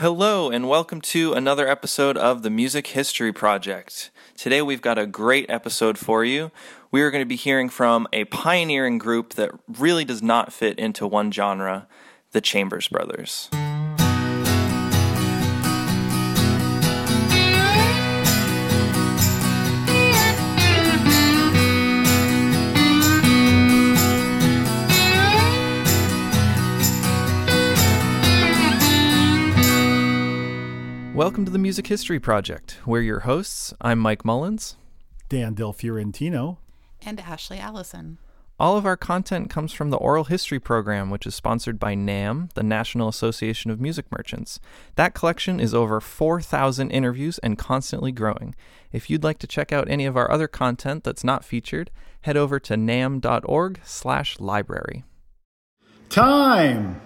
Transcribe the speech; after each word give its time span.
Hello, 0.00 0.48
and 0.48 0.68
welcome 0.68 1.00
to 1.00 1.32
another 1.32 1.66
episode 1.66 2.16
of 2.16 2.42
the 2.44 2.50
Music 2.50 2.86
History 2.86 3.32
Project. 3.32 4.12
Today 4.36 4.62
we've 4.62 4.80
got 4.80 4.96
a 4.96 5.06
great 5.06 5.50
episode 5.50 5.98
for 5.98 6.24
you. 6.24 6.52
We 6.92 7.02
are 7.02 7.10
going 7.10 7.22
to 7.22 7.28
be 7.28 7.34
hearing 7.34 7.68
from 7.68 8.06
a 8.12 8.26
pioneering 8.26 8.98
group 8.98 9.34
that 9.34 9.50
really 9.66 10.04
does 10.04 10.22
not 10.22 10.52
fit 10.52 10.78
into 10.78 11.04
one 11.04 11.32
genre 11.32 11.88
the 12.30 12.40
Chambers 12.40 12.86
Brothers. 12.86 13.50
Welcome 31.18 31.44
to 31.46 31.50
the 31.50 31.58
Music 31.58 31.88
History 31.88 32.20
Project. 32.20 32.78
We're 32.86 33.00
your 33.00 33.18
hosts. 33.20 33.72
I'm 33.80 33.98
Mike 33.98 34.24
Mullins. 34.24 34.76
Dan 35.28 35.54
Del 35.54 35.72
Fiorentino. 35.72 36.58
And 37.04 37.18
Ashley 37.18 37.58
Allison. 37.58 38.18
All 38.60 38.76
of 38.76 38.86
our 38.86 38.96
content 38.96 39.50
comes 39.50 39.72
from 39.72 39.90
the 39.90 39.96
Oral 39.96 40.22
History 40.22 40.60
Program, 40.60 41.10
which 41.10 41.26
is 41.26 41.34
sponsored 41.34 41.80
by 41.80 41.96
NAMM, 41.96 42.54
the 42.54 42.62
National 42.62 43.08
Association 43.08 43.72
of 43.72 43.80
Music 43.80 44.06
Merchants. 44.12 44.60
That 44.94 45.14
collection 45.14 45.58
is 45.58 45.74
over 45.74 46.00
4,000 46.00 46.92
interviews 46.92 47.40
and 47.40 47.58
constantly 47.58 48.12
growing. 48.12 48.54
If 48.92 49.10
you'd 49.10 49.24
like 49.24 49.40
to 49.40 49.48
check 49.48 49.72
out 49.72 49.90
any 49.90 50.06
of 50.06 50.16
our 50.16 50.30
other 50.30 50.46
content 50.46 51.02
that's 51.02 51.24
not 51.24 51.44
featured, 51.44 51.90
head 52.20 52.36
over 52.36 52.60
to 52.60 52.76
namm.org/library. 52.76 55.04
Time. 56.10 57.00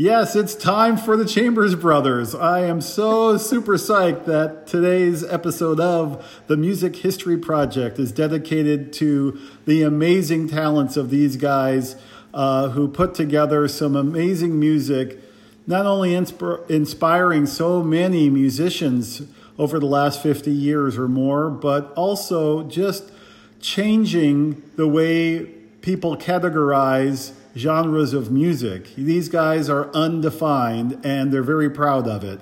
Yes, 0.00 0.36
it's 0.36 0.54
time 0.54 0.96
for 0.96 1.16
the 1.16 1.24
Chambers 1.24 1.74
Brothers. 1.74 2.32
I 2.32 2.60
am 2.60 2.80
so 2.80 3.36
super 3.36 3.72
psyched 3.72 4.26
that 4.26 4.68
today's 4.68 5.24
episode 5.24 5.80
of 5.80 6.40
the 6.46 6.56
Music 6.56 6.94
History 6.94 7.36
Project 7.36 7.98
is 7.98 8.12
dedicated 8.12 8.92
to 8.92 9.36
the 9.66 9.82
amazing 9.82 10.46
talents 10.46 10.96
of 10.96 11.10
these 11.10 11.34
guys 11.34 11.96
uh, 12.32 12.68
who 12.68 12.86
put 12.86 13.12
together 13.12 13.66
some 13.66 13.96
amazing 13.96 14.60
music, 14.60 15.18
not 15.66 15.84
only 15.84 16.12
insp- 16.12 16.70
inspiring 16.70 17.44
so 17.44 17.82
many 17.82 18.30
musicians 18.30 19.22
over 19.58 19.80
the 19.80 19.86
last 19.86 20.22
50 20.22 20.52
years 20.52 20.96
or 20.96 21.08
more, 21.08 21.50
but 21.50 21.92
also 21.94 22.62
just 22.68 23.10
changing 23.60 24.62
the 24.76 24.86
way 24.86 25.46
people 25.80 26.16
categorize 26.16 27.32
genres 27.56 28.12
of 28.12 28.30
music. 28.30 28.94
These 28.94 29.28
guys 29.28 29.68
are 29.68 29.90
undefined 29.92 31.00
and 31.04 31.32
they're 31.32 31.42
very 31.42 31.70
proud 31.70 32.06
of 32.06 32.24
it. 32.24 32.40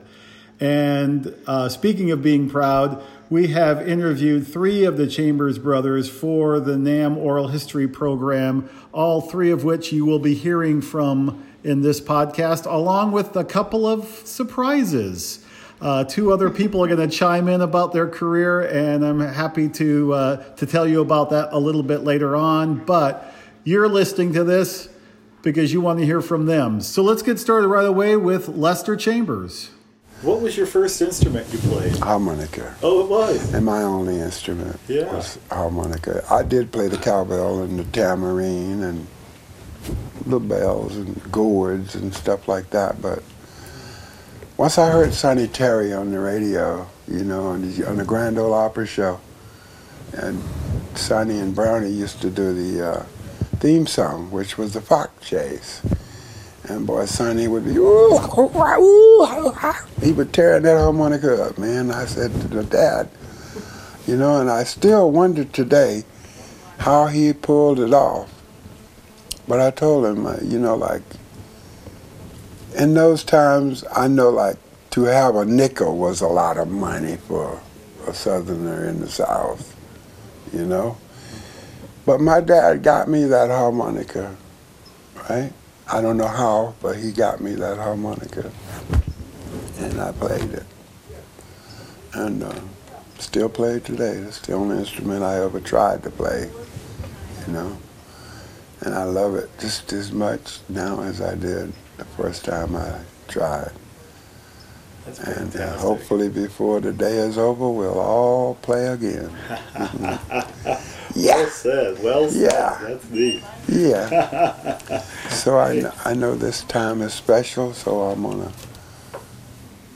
And 0.58 1.34
uh, 1.46 1.68
speaking 1.68 2.10
of 2.10 2.22
being 2.22 2.48
proud, 2.48 3.02
we 3.28 3.48
have 3.48 3.86
interviewed 3.86 4.46
three 4.46 4.84
of 4.84 4.96
the 4.96 5.06
Chambers 5.06 5.58
brothers 5.58 6.08
for 6.08 6.60
the 6.60 6.76
NAMM 6.76 7.16
Oral 7.16 7.48
History 7.48 7.88
Program, 7.88 8.68
all 8.92 9.20
three 9.20 9.50
of 9.50 9.64
which 9.64 9.92
you 9.92 10.06
will 10.06 10.18
be 10.20 10.34
hearing 10.34 10.80
from 10.80 11.44
in 11.64 11.82
this 11.82 12.00
podcast, 12.00 12.70
along 12.70 13.12
with 13.12 13.34
a 13.36 13.44
couple 13.44 13.86
of 13.86 14.06
surprises. 14.24 15.44
Uh, 15.80 16.04
two 16.04 16.32
other 16.32 16.48
people 16.48 16.82
are 16.82 16.86
going 16.86 17.10
to 17.10 17.14
chime 17.14 17.48
in 17.48 17.60
about 17.60 17.92
their 17.92 18.08
career, 18.08 18.62
and 18.62 19.04
I'm 19.04 19.20
happy 19.20 19.68
to 19.70 20.14
uh, 20.14 20.36
to 20.54 20.64
tell 20.64 20.86
you 20.86 21.00
about 21.00 21.30
that 21.30 21.48
a 21.52 21.58
little 21.58 21.82
bit 21.82 22.02
later 22.02 22.34
on. 22.34 22.84
But 22.84 23.34
you're 23.64 23.88
listening 23.88 24.32
to 24.34 24.44
this 24.44 24.88
because 25.46 25.72
you 25.72 25.80
want 25.80 25.96
to 26.00 26.04
hear 26.04 26.20
from 26.20 26.46
them. 26.46 26.80
So 26.80 27.04
let's 27.04 27.22
get 27.22 27.38
started 27.38 27.68
right 27.68 27.86
away 27.86 28.16
with 28.16 28.48
Lester 28.48 28.96
Chambers. 28.96 29.70
What 30.22 30.40
was 30.40 30.56
your 30.56 30.66
first 30.66 31.00
instrument 31.00 31.46
you 31.52 31.60
played? 31.60 31.96
Harmonica. 31.98 32.74
Oh, 32.82 33.04
it 33.04 33.08
was. 33.08 33.54
And 33.54 33.64
my 33.64 33.82
only 33.82 34.18
instrument 34.18 34.80
yeah. 34.88 35.04
was 35.14 35.38
harmonica. 35.48 36.24
I 36.28 36.42
did 36.42 36.72
play 36.72 36.88
the 36.88 36.96
cowbell 36.96 37.62
and 37.62 37.78
the 37.78 37.84
tambourine 37.84 38.82
and 38.82 39.06
the 40.26 40.40
bells 40.40 40.96
and 40.96 41.30
gourds 41.30 41.94
and 41.94 42.12
stuff 42.12 42.48
like 42.48 42.70
that, 42.70 43.00
but 43.00 43.22
once 44.56 44.78
I 44.78 44.90
heard 44.90 45.14
Sonny 45.14 45.46
Terry 45.46 45.92
on 45.92 46.10
the 46.10 46.18
radio, 46.18 46.88
you 47.06 47.22
know, 47.22 47.46
on 47.46 47.70
the, 47.70 47.88
on 47.88 47.98
the 47.98 48.04
Grand 48.04 48.36
Ole 48.36 48.52
Opry 48.52 48.88
show, 48.88 49.20
and 50.12 50.42
Sonny 50.96 51.38
and 51.38 51.54
Brownie 51.54 51.90
used 51.90 52.20
to 52.22 52.30
do 52.30 52.52
the 52.52 52.88
uh, 52.88 53.06
theme 53.56 53.86
song, 53.86 54.30
which 54.30 54.58
was 54.58 54.74
the 54.74 54.80
fox 54.80 55.28
chase. 55.28 55.82
And 56.64 56.86
boy, 56.86 57.06
Sonny 57.06 57.46
would 57.46 57.64
be, 57.64 57.76
ooh, 57.76 58.18
ooh, 58.18 59.26
he 60.02 60.12
would 60.12 60.32
tear 60.32 60.58
that 60.58 60.78
harmonica 60.78 61.44
up, 61.44 61.58
man. 61.58 61.90
I 61.90 62.06
said 62.06 62.32
to 62.40 62.48
the 62.48 62.64
dad, 62.64 63.08
you 64.06 64.16
know, 64.16 64.40
and 64.40 64.50
I 64.50 64.64
still 64.64 65.10
wonder 65.10 65.44
today 65.44 66.04
how 66.78 67.06
he 67.06 67.32
pulled 67.32 67.78
it 67.78 67.94
off. 67.94 68.32
But 69.46 69.60
I 69.60 69.70
told 69.70 70.06
him, 70.06 70.26
uh, 70.26 70.38
you 70.42 70.58
know, 70.58 70.74
like, 70.74 71.02
in 72.76 72.94
those 72.94 73.22
times, 73.22 73.84
I 73.94 74.08
know, 74.08 74.30
like, 74.30 74.56
to 74.90 75.04
have 75.04 75.36
a 75.36 75.44
nickel 75.44 75.96
was 75.96 76.20
a 76.20 76.26
lot 76.26 76.58
of 76.58 76.68
money 76.68 77.16
for 77.16 77.60
a 78.08 78.14
southerner 78.14 78.88
in 78.88 79.00
the 79.00 79.08
South, 79.08 79.76
you 80.52 80.64
know? 80.64 80.96
But 82.06 82.20
my 82.20 82.40
dad 82.40 82.84
got 82.84 83.08
me 83.08 83.24
that 83.24 83.50
harmonica, 83.50 84.36
right? 85.28 85.52
I 85.92 86.00
don't 86.00 86.16
know 86.16 86.28
how, 86.28 86.74
but 86.80 86.96
he 86.96 87.10
got 87.10 87.40
me 87.40 87.56
that 87.56 87.78
harmonica. 87.78 88.52
And 89.80 90.00
I 90.00 90.12
played 90.12 90.52
it. 90.52 90.62
And 92.14 92.44
uh, 92.44 92.54
still 93.18 93.48
play 93.48 93.74
it 93.74 93.84
today. 93.84 94.20
That's 94.20 94.38
the 94.40 94.52
only 94.52 94.78
instrument 94.78 95.24
I 95.24 95.42
ever 95.42 95.58
tried 95.58 96.04
to 96.04 96.10
play, 96.10 96.48
you 97.46 97.52
know? 97.52 97.76
And 98.82 98.94
I 98.94 99.02
love 99.02 99.34
it 99.34 99.50
just 99.58 99.92
as 99.92 100.12
much 100.12 100.60
now 100.68 101.02
as 101.02 101.20
I 101.20 101.34
did 101.34 101.72
the 101.96 102.04
first 102.04 102.44
time 102.44 102.76
I 102.76 103.00
tried. 103.26 103.72
and 105.24 105.56
uh, 105.56 105.76
hopefully 105.78 106.28
before 106.28 106.80
the 106.80 106.92
day 106.92 107.16
is 107.16 107.36
over, 107.36 107.68
we'll 107.68 107.98
all 107.98 108.54
play 108.56 108.86
again. 108.86 109.30
Yeah. 111.16 111.36
Well 111.36 111.48
said. 111.48 112.02
Well 112.02 112.28
said. 112.28 112.52
Yeah. 112.52 112.78
That's 112.88 113.10
neat. 113.10 113.42
Yeah. 113.68 114.98
so 115.30 115.58
I, 115.58 115.90
I 116.04 116.14
know 116.14 116.34
this 116.34 116.62
time 116.64 117.00
is 117.00 117.14
special, 117.14 117.72
so 117.72 118.02
I'm 118.02 118.22
going 118.22 118.42
to 118.42 118.52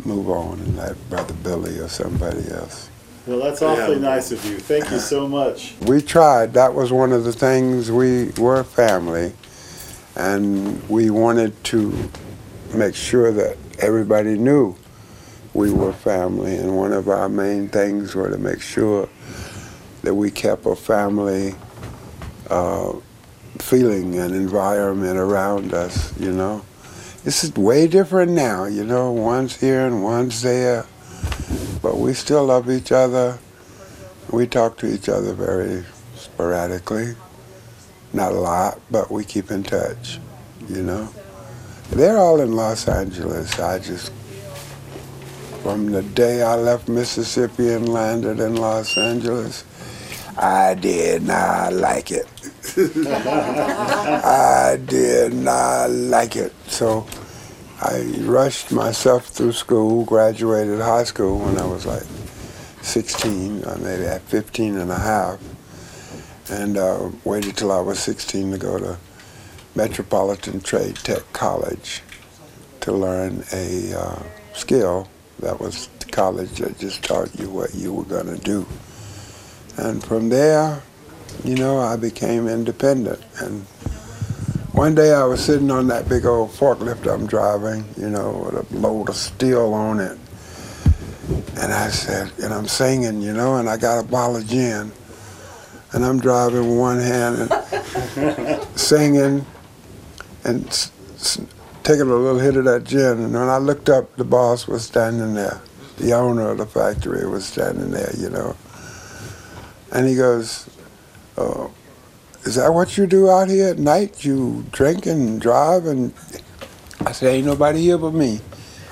move 0.07 0.31
on 0.31 0.61
and 0.61 0.77
let 0.79 1.11
Brother 1.11 1.35
Billy 1.35 1.79
or 1.79 1.89
somebody 1.89 2.51
else. 2.51 2.89
Well, 3.27 3.39
that's 3.41 3.61
awfully 3.61 3.97
yeah. 3.97 4.03
nice 4.03 4.33
of 4.33 4.43
you. 4.47 4.59
Thank 4.59 4.91
you 4.91 4.99
so 4.99 5.29
much. 5.29 5.75
We 5.83 6.01
tried. 6.01 6.55
That 6.55 6.75
was 6.75 6.91
one 6.91 7.13
of 7.13 7.25
the 7.25 7.35
things 7.35 7.93
we 7.93 8.31
were 8.39 8.65
family, 8.65 9.35
and 10.17 10.89
we 10.89 11.11
wanted 11.11 11.63
to 11.65 12.11
make 12.75 12.95
sure 12.95 13.31
that 13.31 13.59
everybody 13.79 14.39
knew 14.39 14.75
we 15.53 15.71
were 15.71 15.93
family. 15.93 16.57
And 16.57 16.77
one 16.77 16.95
of 16.95 17.09
our 17.09 17.29
main 17.29 17.69
things 17.69 18.15
were 18.15 18.31
to 18.31 18.39
make 18.39 18.63
sure 18.63 19.09
that 20.03 20.15
we 20.15 20.31
kept 20.31 20.67
a 20.67 20.75
family 20.75 21.55
uh, 22.49 22.93
feeling 23.59 24.19
and 24.19 24.35
environment 24.35 25.19
around 25.19 25.75
us, 25.75 26.19
you 26.19 26.33
know. 26.33 26.65
This 27.25 27.45
is 27.45 27.55
way 27.55 27.87
different 27.87 28.33
now, 28.33 28.65
you 28.65 28.85
know, 28.85 29.13
one's 29.13 29.61
here 29.61 29.87
and 29.87 30.03
one's 30.03 30.41
there, 30.41 30.87
but 31.83 31.99
we 31.99 32.15
still 32.15 32.47
love 32.47 32.71
each 32.71 32.93
other. 32.93 33.39
We 34.31 34.47
talk 34.47 34.79
to 34.79 34.87
each 34.87 35.09
other 35.09 35.35
very 35.35 35.85
sporadically, 36.15 37.15
not 38.13 38.33
a 38.33 38.41
lot, 38.41 38.81
but 38.91 39.11
we 39.11 39.25
keep 39.25 39.51
in 39.51 39.63
touch, 39.63 40.19
you 40.69 40.83
know. 40.83 41.09
They're 41.91 42.17
all 42.17 42.41
in 42.41 42.53
Los 42.53 42.89
Angeles. 42.89 43.59
I 43.59 43.81
just, 43.81 44.13
from 45.63 45.91
the 45.91 46.03
day 46.03 46.43
I 46.43 46.55
left 46.55 46.89
Mississippi 46.89 47.71
and 47.71 47.93
landed 47.93 48.39
in 48.39 48.57
Los 48.57 48.97
Angeles, 48.97 49.65
I 50.37 50.75
did 50.75 51.23
not 51.23 51.73
like 51.73 52.11
it. 52.11 52.27
I 53.07 54.79
did 54.85 55.35
not 55.35 55.91
like 55.91 56.37
it. 56.37 56.53
So 56.67 57.07
I 57.81 58.15
rushed 58.21 58.73
myself 58.73 59.27
through 59.27 59.53
school, 59.53 60.05
graduated 60.05 60.81
high 60.81 61.05
school 61.05 61.39
when 61.39 61.59
I 61.59 61.67
was 61.67 61.87
like 61.87 62.05
16, 62.83 63.65
or 63.65 63.77
maybe 63.79 64.05
at 64.05 64.23
15 64.23 64.77
and 64.77 64.91
a 64.91 64.99
half, 64.99 65.41
and 66.51 66.77
uh, 66.77 67.11
waited 67.25 67.57
till 67.57 67.73
I 67.73 67.81
was 67.81 67.99
16 67.99 68.53
to 68.53 68.59
go 68.59 68.79
to 68.79 68.99
Metropolitan 69.75 70.61
Trade 70.61 70.97
Tech 70.97 71.23
College 71.33 72.03
to 72.81 72.93
learn 72.93 73.45
a 73.53 73.95
uh, 73.95 74.23
skill 74.55 75.09
that 75.41 75.61
was 75.61 75.89
the 76.01 76.07
college 76.07 76.59
that 76.59 76.79
just 76.79 77.03
taught 77.03 77.35
you 77.39 77.49
what 77.49 77.75
you 77.75 77.93
were 77.93 78.05
going 78.05 78.27
to 78.27 78.39
do. 78.43 78.67
And 79.81 80.05
from 80.05 80.29
there, 80.29 80.83
you 81.43 81.57
know, 81.57 81.79
I 81.79 81.97
became 81.97 82.47
independent 82.47 83.23
and 83.41 83.65
one 84.73 84.95
day 84.95 85.13
I 85.13 85.25
was 85.25 85.45
sitting 85.45 85.71
on 85.71 85.89
that 85.89 86.09
big 86.09 86.25
old 86.25 86.51
forklift 86.51 87.13
I'm 87.13 87.27
driving, 87.27 87.85
you 87.97 88.09
know, 88.09 88.51
with 88.51 88.73
a 88.73 88.77
load 88.77 89.09
of 89.09 89.17
steel 89.17 89.75
on 89.75 89.99
it. 90.01 90.17
And 91.57 91.73
I 91.73 91.89
said, 91.89 92.31
and 92.43 92.55
I'm 92.55 92.69
singing, 92.69 93.21
you 93.21 93.33
know, 93.33 93.57
and 93.57 93.69
I 93.69 93.77
got 93.77 94.05
a 94.05 94.07
bottle 94.07 94.37
of 94.37 94.47
gin. 94.47 94.93
And 95.93 96.05
I'm 96.05 96.21
driving 96.21 96.69
with 96.71 96.79
one 96.79 97.01
hand 97.01 97.51
and 98.17 98.63
singing 98.79 99.45
and 100.45 100.67
s- 100.69 100.93
s- 101.17 101.41
taking 101.83 102.03
a 102.03 102.15
little 102.15 102.39
hit 102.39 102.57
of 102.57 102.65
that 102.67 102.85
gin. 102.85 103.19
And 103.21 103.33
when 103.35 103.49
I 103.49 103.59
looked 103.59 103.89
up, 103.89 104.15
the 104.17 104.25
boss 104.25 104.69
was 104.69 104.85
standing 104.85 105.35
there. 105.35 105.61
The 105.97 106.13
owner 106.13 106.49
of 106.51 106.59
the 106.59 106.67
factory 106.67 107.27
was 107.27 107.45
standing 107.45 107.91
there, 107.91 108.13
you 108.17 108.31
know. 108.31 108.57
And 109.93 110.07
he 110.07 110.15
goes, 110.15 110.69
oh, 111.37 111.73
is 112.45 112.55
that 112.55 112.73
what 112.73 112.97
you 112.97 113.07
do 113.07 113.29
out 113.29 113.49
here 113.49 113.69
at 113.69 113.79
night? 113.79 114.25
You 114.25 114.65
drink 114.73 115.07
and 115.07 115.41
drive? 115.41 115.87
And 115.87 116.13
I 117.05 117.13
said, 117.13 117.35
ain't 117.35 117.47
nobody 117.47 117.83
here 117.83 117.99
but 117.99 118.13
me. 118.13 118.41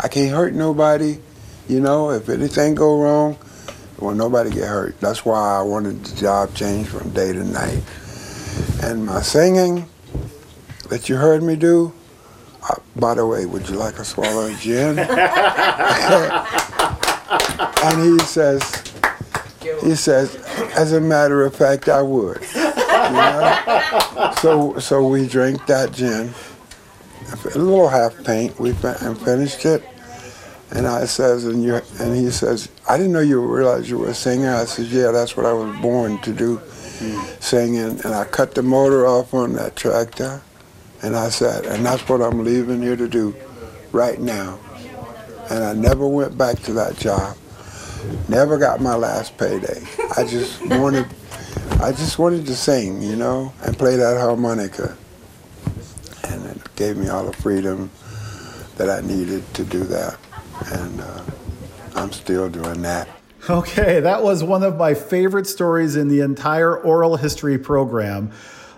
I 0.01 0.09
can't 0.09 0.31
hurt 0.31 0.55
nobody. 0.55 1.19
You 1.69 1.81
know, 1.81 2.11
if 2.11 2.29
anything 2.29 2.75
go 2.75 3.01
wrong, 3.01 3.39
well, 3.99 4.15
nobody 4.15 4.51
get 4.51 4.65
hurt. 4.65 4.99
That's 5.01 5.25
why 5.25 5.59
I 5.59 5.63
wanted 5.63 6.05
the 6.05 6.17
job 6.17 6.55
changed 6.55 6.91
from 6.91 7.11
day 7.11 7.33
to 7.33 7.45
night. 7.45 7.83
And 8.83 9.07
my 9.07 9.23
singing 9.23 9.89
that 10.89 11.09
you 11.09 11.17
heard 11.17 11.43
me 11.43 11.57
do, 11.57 11.93
uh, 12.69 12.77
by 12.97 13.15
the 13.15 13.27
way, 13.27 13.47
would 13.47 13.69
you 13.69 13.77
like 13.77 13.99
a 13.99 14.05
swallow 14.05 14.51
of 14.51 14.59
gin? 14.59 14.99
and 17.85 18.03
he 18.03 18.19
says, 18.25 18.89
he 19.89 19.97
says, 19.97 20.37
as 20.77 20.93
a 20.93 21.01
matter 21.01 21.45
of 21.45 21.55
fact, 21.55 21.89
I 21.89 22.03
would. 22.03 22.43
You 22.55 22.61
know? 22.61 24.35
So, 24.41 24.79
so 24.79 25.07
we 25.07 25.27
drank 25.27 25.67
that 25.67 25.93
gin, 25.93 26.33
a 27.55 27.59
little 27.59 27.89
half 27.89 28.23
pint. 28.25 28.59
We 28.61 28.73
fin- 28.73 28.97
and 29.01 29.19
finished 29.19 29.65
it. 29.65 29.83
And 30.71 30.87
I 30.87 31.07
says, 31.07 31.47
and 31.47 31.63
you, 31.63 31.81
and 31.99 32.15
he 32.15 32.31
says, 32.31 32.69
I 32.87 32.99
didn't 32.99 33.13
know 33.13 33.21
you 33.21 33.41
realized 33.41 33.89
you 33.89 33.99
were 33.99 34.11
a 34.11 34.15
singer. 34.15 34.55
I 34.55 34.67
says, 34.67 34.93
yeah, 34.93 35.11
that's 35.11 35.35
what 35.35 35.47
I 35.47 35.53
was 35.55 35.75
born 35.81 36.19
to 36.19 36.33
do, 36.35 36.61
singing. 37.41 38.01
And 38.05 38.15
I 38.15 38.25
cut 38.25 38.55
the 38.55 38.63
motor 38.63 39.07
off 39.07 39.33
on 39.33 39.55
that 39.55 39.77
tractor, 39.77 40.43
and 41.03 41.17
I 41.17 41.31
said, 41.31 41.65
and 41.65 41.87
that's 41.87 42.07
what 42.07 42.21
I'm 42.21 42.45
leaving 42.45 42.83
here 42.83 42.97
to 42.97 43.09
do, 43.09 43.35
right 43.93 44.21
now. 44.21 44.59
And 45.49 45.65
I 45.65 45.73
never 45.73 46.07
went 46.07 46.37
back 46.37 46.61
to 46.65 46.75
that 46.75 46.99
job. 46.99 47.35
Never 48.29 48.59
got 48.59 48.81
my 48.81 48.95
last 48.95 49.37
payday. 49.39 49.83
I 50.17 50.25
just 50.25 50.61
wanted, 50.67 51.07
I 51.81 51.93
just 51.93 52.19
wanted 52.19 52.47
to 52.47 52.55
sing, 52.55 53.03
you 53.03 53.17
know, 53.17 53.53
and 53.63 53.77
play 53.79 53.97
that 53.97 54.19
harmonica. 54.19 54.97
And 56.25 56.45
it 56.47 56.77
gave 56.77 56.97
me 56.97 57.09
all 57.09 57.25
the 57.25 57.33
freedom 57.33 57.91
that 58.77 58.91
I 58.91 59.01
needed 59.01 59.43
to 59.55 59.65
do 59.65 59.85
that. 59.85 60.19
And 60.67 61.01
uh, 61.01 61.23
I'm 61.95 62.13
still 62.13 62.49
doing 62.49 62.83
that. 62.83 63.09
Okay, 63.49 64.01
that 64.01 64.23
was 64.23 64.45
one 64.45 64.63
of 64.63 64.77
my 64.77 64.95
favorite 64.95 65.47
stories 65.47 65.97
in 65.97 66.09
the 66.09 66.21
entire 66.21 66.77
oral 66.77 67.17
history 67.17 67.59
program. 67.59 68.31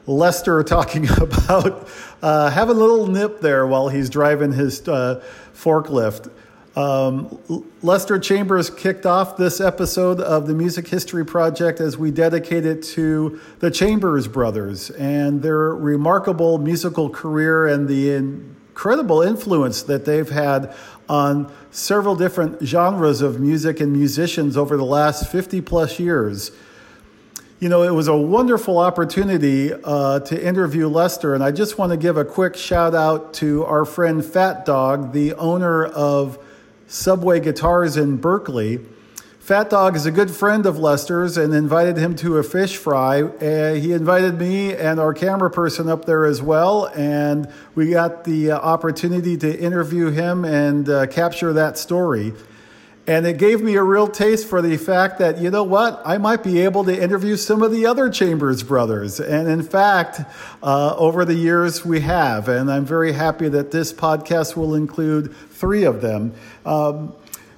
Lester 0.07 0.63
talking 0.63 1.09
about 1.21 1.89
uh, 2.23 2.51
having 2.51 2.77
a 2.77 2.79
little 2.79 3.07
nip 3.07 3.41
there 3.41 3.67
while 3.67 3.89
he's 3.89 4.11
driving 4.11 4.53
his 4.53 4.87
uh, 4.89 5.23
forklift. 5.55 6.31
Um, 6.77 7.41
Lester 7.83 8.19
Chambers 8.19 8.71
kicked 8.71 9.05
off 9.05 9.37
this 9.37 9.61
episode 9.61 10.21
of 10.21 10.47
the 10.47 10.55
Music 10.55 10.87
History 10.87 11.27
Project 11.27 11.81
as 11.81 11.99
we 11.99 12.13
dedicate 12.13 12.65
it 12.65 12.83
to 12.95 13.41
the 13.59 13.73
Chambers 13.73 14.29
brothers 14.29 14.91
and 14.91 15.43
their 15.43 15.75
remarkable 15.75 16.59
musical 16.59 17.11
career 17.11 17.67
and 17.67 17.89
the 17.89 18.13
incredible 18.13 19.21
influence 19.21 19.83
that 19.83 20.05
they've 20.05 20.29
had 20.29 20.73
on 21.09 21.53
several 21.73 22.15
different 22.15 22.63
genres 22.65 23.21
of 23.21 23.41
music 23.41 23.81
and 23.81 23.93
musicians 23.93 24.57
over 24.57 24.77
the 24.77 24.85
last 24.85 25.29
50 25.31 25.61
plus 25.63 25.99
years. 25.99 26.53
You 27.59 27.69
know, 27.69 27.83
it 27.83 27.91
was 27.91 28.07
a 28.07 28.17
wonderful 28.17 28.79
opportunity 28.79 29.73
uh, 29.73 30.21
to 30.21 30.47
interview 30.47 30.87
Lester, 30.87 31.35
and 31.35 31.43
I 31.43 31.51
just 31.51 31.79
want 31.79 31.91
to 31.91 31.97
give 31.97 32.17
a 32.17 32.25
quick 32.25 32.57
shout 32.57 32.95
out 32.95 33.35
to 33.35 33.65
our 33.65 33.85
friend 33.85 34.25
Fat 34.25 34.65
Dog, 34.65 35.13
the 35.13 35.35
owner 35.35 35.85
of 35.85 36.39
Subway 36.91 37.39
Guitars 37.39 37.97
in 37.97 38.17
Berkeley. 38.17 38.81
Fat 39.39 39.71
Dog 39.71 39.95
is 39.95 40.07
a 40.07 40.11
good 40.11 40.29
friend 40.29 40.67
of 40.67 40.77
Lester's 40.77 41.37
and 41.37 41.55
invited 41.55 41.97
him 41.97 42.17
to 42.17 42.39
a 42.39 42.43
fish 42.43 42.77
fry. 42.77 43.23
Uh, 43.23 43.75
he 43.75 43.93
invited 43.93 44.41
me 44.41 44.75
and 44.75 44.99
our 44.99 45.15
camera 45.15 45.53
person 45.53 45.89
up 45.89 46.05
there 46.05 46.25
as 46.25 46.43
well, 46.43 46.87
and 46.97 47.49
we 47.77 47.91
got 47.91 48.25
the 48.25 48.51
uh, 48.51 48.59
opportunity 48.59 49.37
to 49.37 49.57
interview 49.57 50.11
him 50.11 50.45
and 50.45 50.89
uh, 50.89 51.07
capture 51.07 51.53
that 51.53 51.79
story. 51.79 52.35
And 53.07 53.27
it 53.27 53.39
gave 53.39 53.61
me 53.61 53.75
a 53.75 53.83
real 53.83 54.07
taste 54.07 54.47
for 54.47 54.63
the 54.63 54.77
fact 54.77 55.19
that, 55.19 55.39
you 55.39 55.51
know 55.51 55.65
what, 55.65 56.01
I 56.05 56.19
might 56.19 56.45
be 56.45 56.61
able 56.61 56.85
to 56.85 57.03
interview 57.03 57.37
some 57.37 57.63
of 57.63 57.73
the 57.73 57.87
other 57.87 58.09
Chambers 58.09 58.63
brothers. 58.63 59.19
And 59.19 59.49
in 59.49 59.63
fact, 59.63 60.21
uh, 60.63 60.95
over 60.97 61.25
the 61.25 61.35
years 61.35 61.85
we 61.85 62.01
have. 62.01 62.49
And 62.49 62.71
I'm 62.71 62.85
very 62.85 63.13
happy 63.13 63.49
that 63.49 63.71
this 63.71 63.93
podcast 63.93 64.55
will 64.57 64.75
include 64.75 65.35
three 65.35 65.85
of 65.85 66.03
them. 66.03 66.35
Um, 66.65 67.15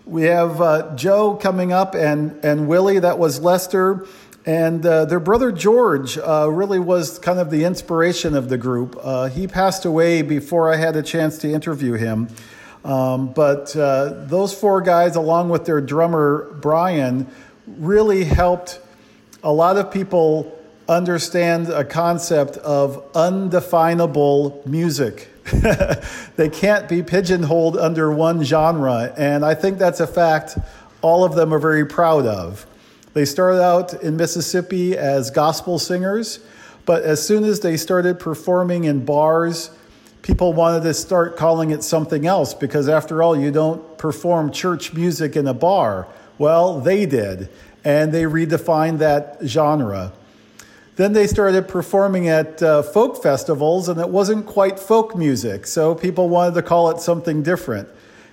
we 0.06 0.22
have 0.22 0.60
uh, 0.60 0.94
Joe 0.96 1.34
coming 1.34 1.72
up 1.72 1.94
and, 1.94 2.42
and 2.44 2.66
Willie, 2.66 3.00
that 3.00 3.18
was 3.18 3.40
Lester. 3.40 4.06
And 4.44 4.84
uh, 4.84 5.04
their 5.04 5.20
brother 5.20 5.52
George 5.52 6.18
uh, 6.18 6.48
really 6.50 6.80
was 6.80 7.18
kind 7.18 7.38
of 7.38 7.50
the 7.50 7.64
inspiration 7.64 8.34
of 8.34 8.48
the 8.48 8.58
group. 8.58 8.98
Uh, 9.00 9.28
he 9.28 9.46
passed 9.46 9.84
away 9.84 10.22
before 10.22 10.72
I 10.72 10.76
had 10.76 10.96
a 10.96 11.02
chance 11.02 11.38
to 11.38 11.52
interview 11.52 11.92
him. 11.92 12.28
Um, 12.84 13.32
but 13.32 13.74
uh, 13.76 14.24
those 14.26 14.52
four 14.52 14.80
guys, 14.80 15.16
along 15.16 15.50
with 15.50 15.64
their 15.64 15.80
drummer 15.80 16.52
Brian, 16.60 17.26
really 17.66 18.24
helped 18.24 18.80
a 19.42 19.52
lot 19.52 19.76
of 19.76 19.92
people 19.92 20.58
understand 20.88 21.68
a 21.68 21.84
concept 21.84 22.56
of 22.58 23.04
undefinable 23.14 24.62
music. 24.66 25.28
they 26.36 26.48
can't 26.48 26.88
be 26.88 27.02
pigeonholed 27.02 27.76
under 27.76 28.12
one 28.12 28.44
genre, 28.44 29.12
and 29.16 29.44
I 29.44 29.54
think 29.54 29.78
that's 29.78 30.00
a 30.00 30.06
fact 30.06 30.58
all 31.02 31.24
of 31.24 31.34
them 31.34 31.52
are 31.52 31.58
very 31.58 31.84
proud 31.84 32.26
of. 32.26 32.66
They 33.14 33.24
started 33.24 33.62
out 33.62 34.02
in 34.02 34.16
Mississippi 34.16 34.96
as 34.96 35.30
gospel 35.30 35.78
singers, 35.78 36.40
but 36.86 37.02
as 37.02 37.24
soon 37.24 37.44
as 37.44 37.60
they 37.60 37.76
started 37.76 38.18
performing 38.18 38.84
in 38.84 39.04
bars, 39.04 39.70
people 40.22 40.52
wanted 40.52 40.84
to 40.84 40.94
start 40.94 41.36
calling 41.36 41.70
it 41.70 41.82
something 41.82 42.26
else 42.26 42.54
because, 42.54 42.88
after 42.88 43.22
all, 43.22 43.36
you 43.36 43.50
don't 43.50 43.98
perform 43.98 44.52
church 44.52 44.94
music 44.94 45.36
in 45.36 45.46
a 45.46 45.54
bar. 45.54 46.06
Well, 46.38 46.80
they 46.80 47.06
did, 47.06 47.48
and 47.84 48.12
they 48.12 48.22
redefined 48.22 48.98
that 48.98 49.38
genre. 49.44 50.12
Then 50.96 51.12
they 51.12 51.26
started 51.26 51.68
performing 51.68 52.28
at 52.28 52.62
uh, 52.62 52.82
folk 52.82 53.22
festivals, 53.22 53.88
and 53.88 54.00
it 54.00 54.08
wasn't 54.08 54.46
quite 54.46 54.78
folk 54.78 55.16
music, 55.16 55.66
so 55.66 55.94
people 55.94 56.28
wanted 56.28 56.54
to 56.54 56.62
call 56.62 56.90
it 56.90 57.00
something 57.00 57.42
different. 57.42 57.88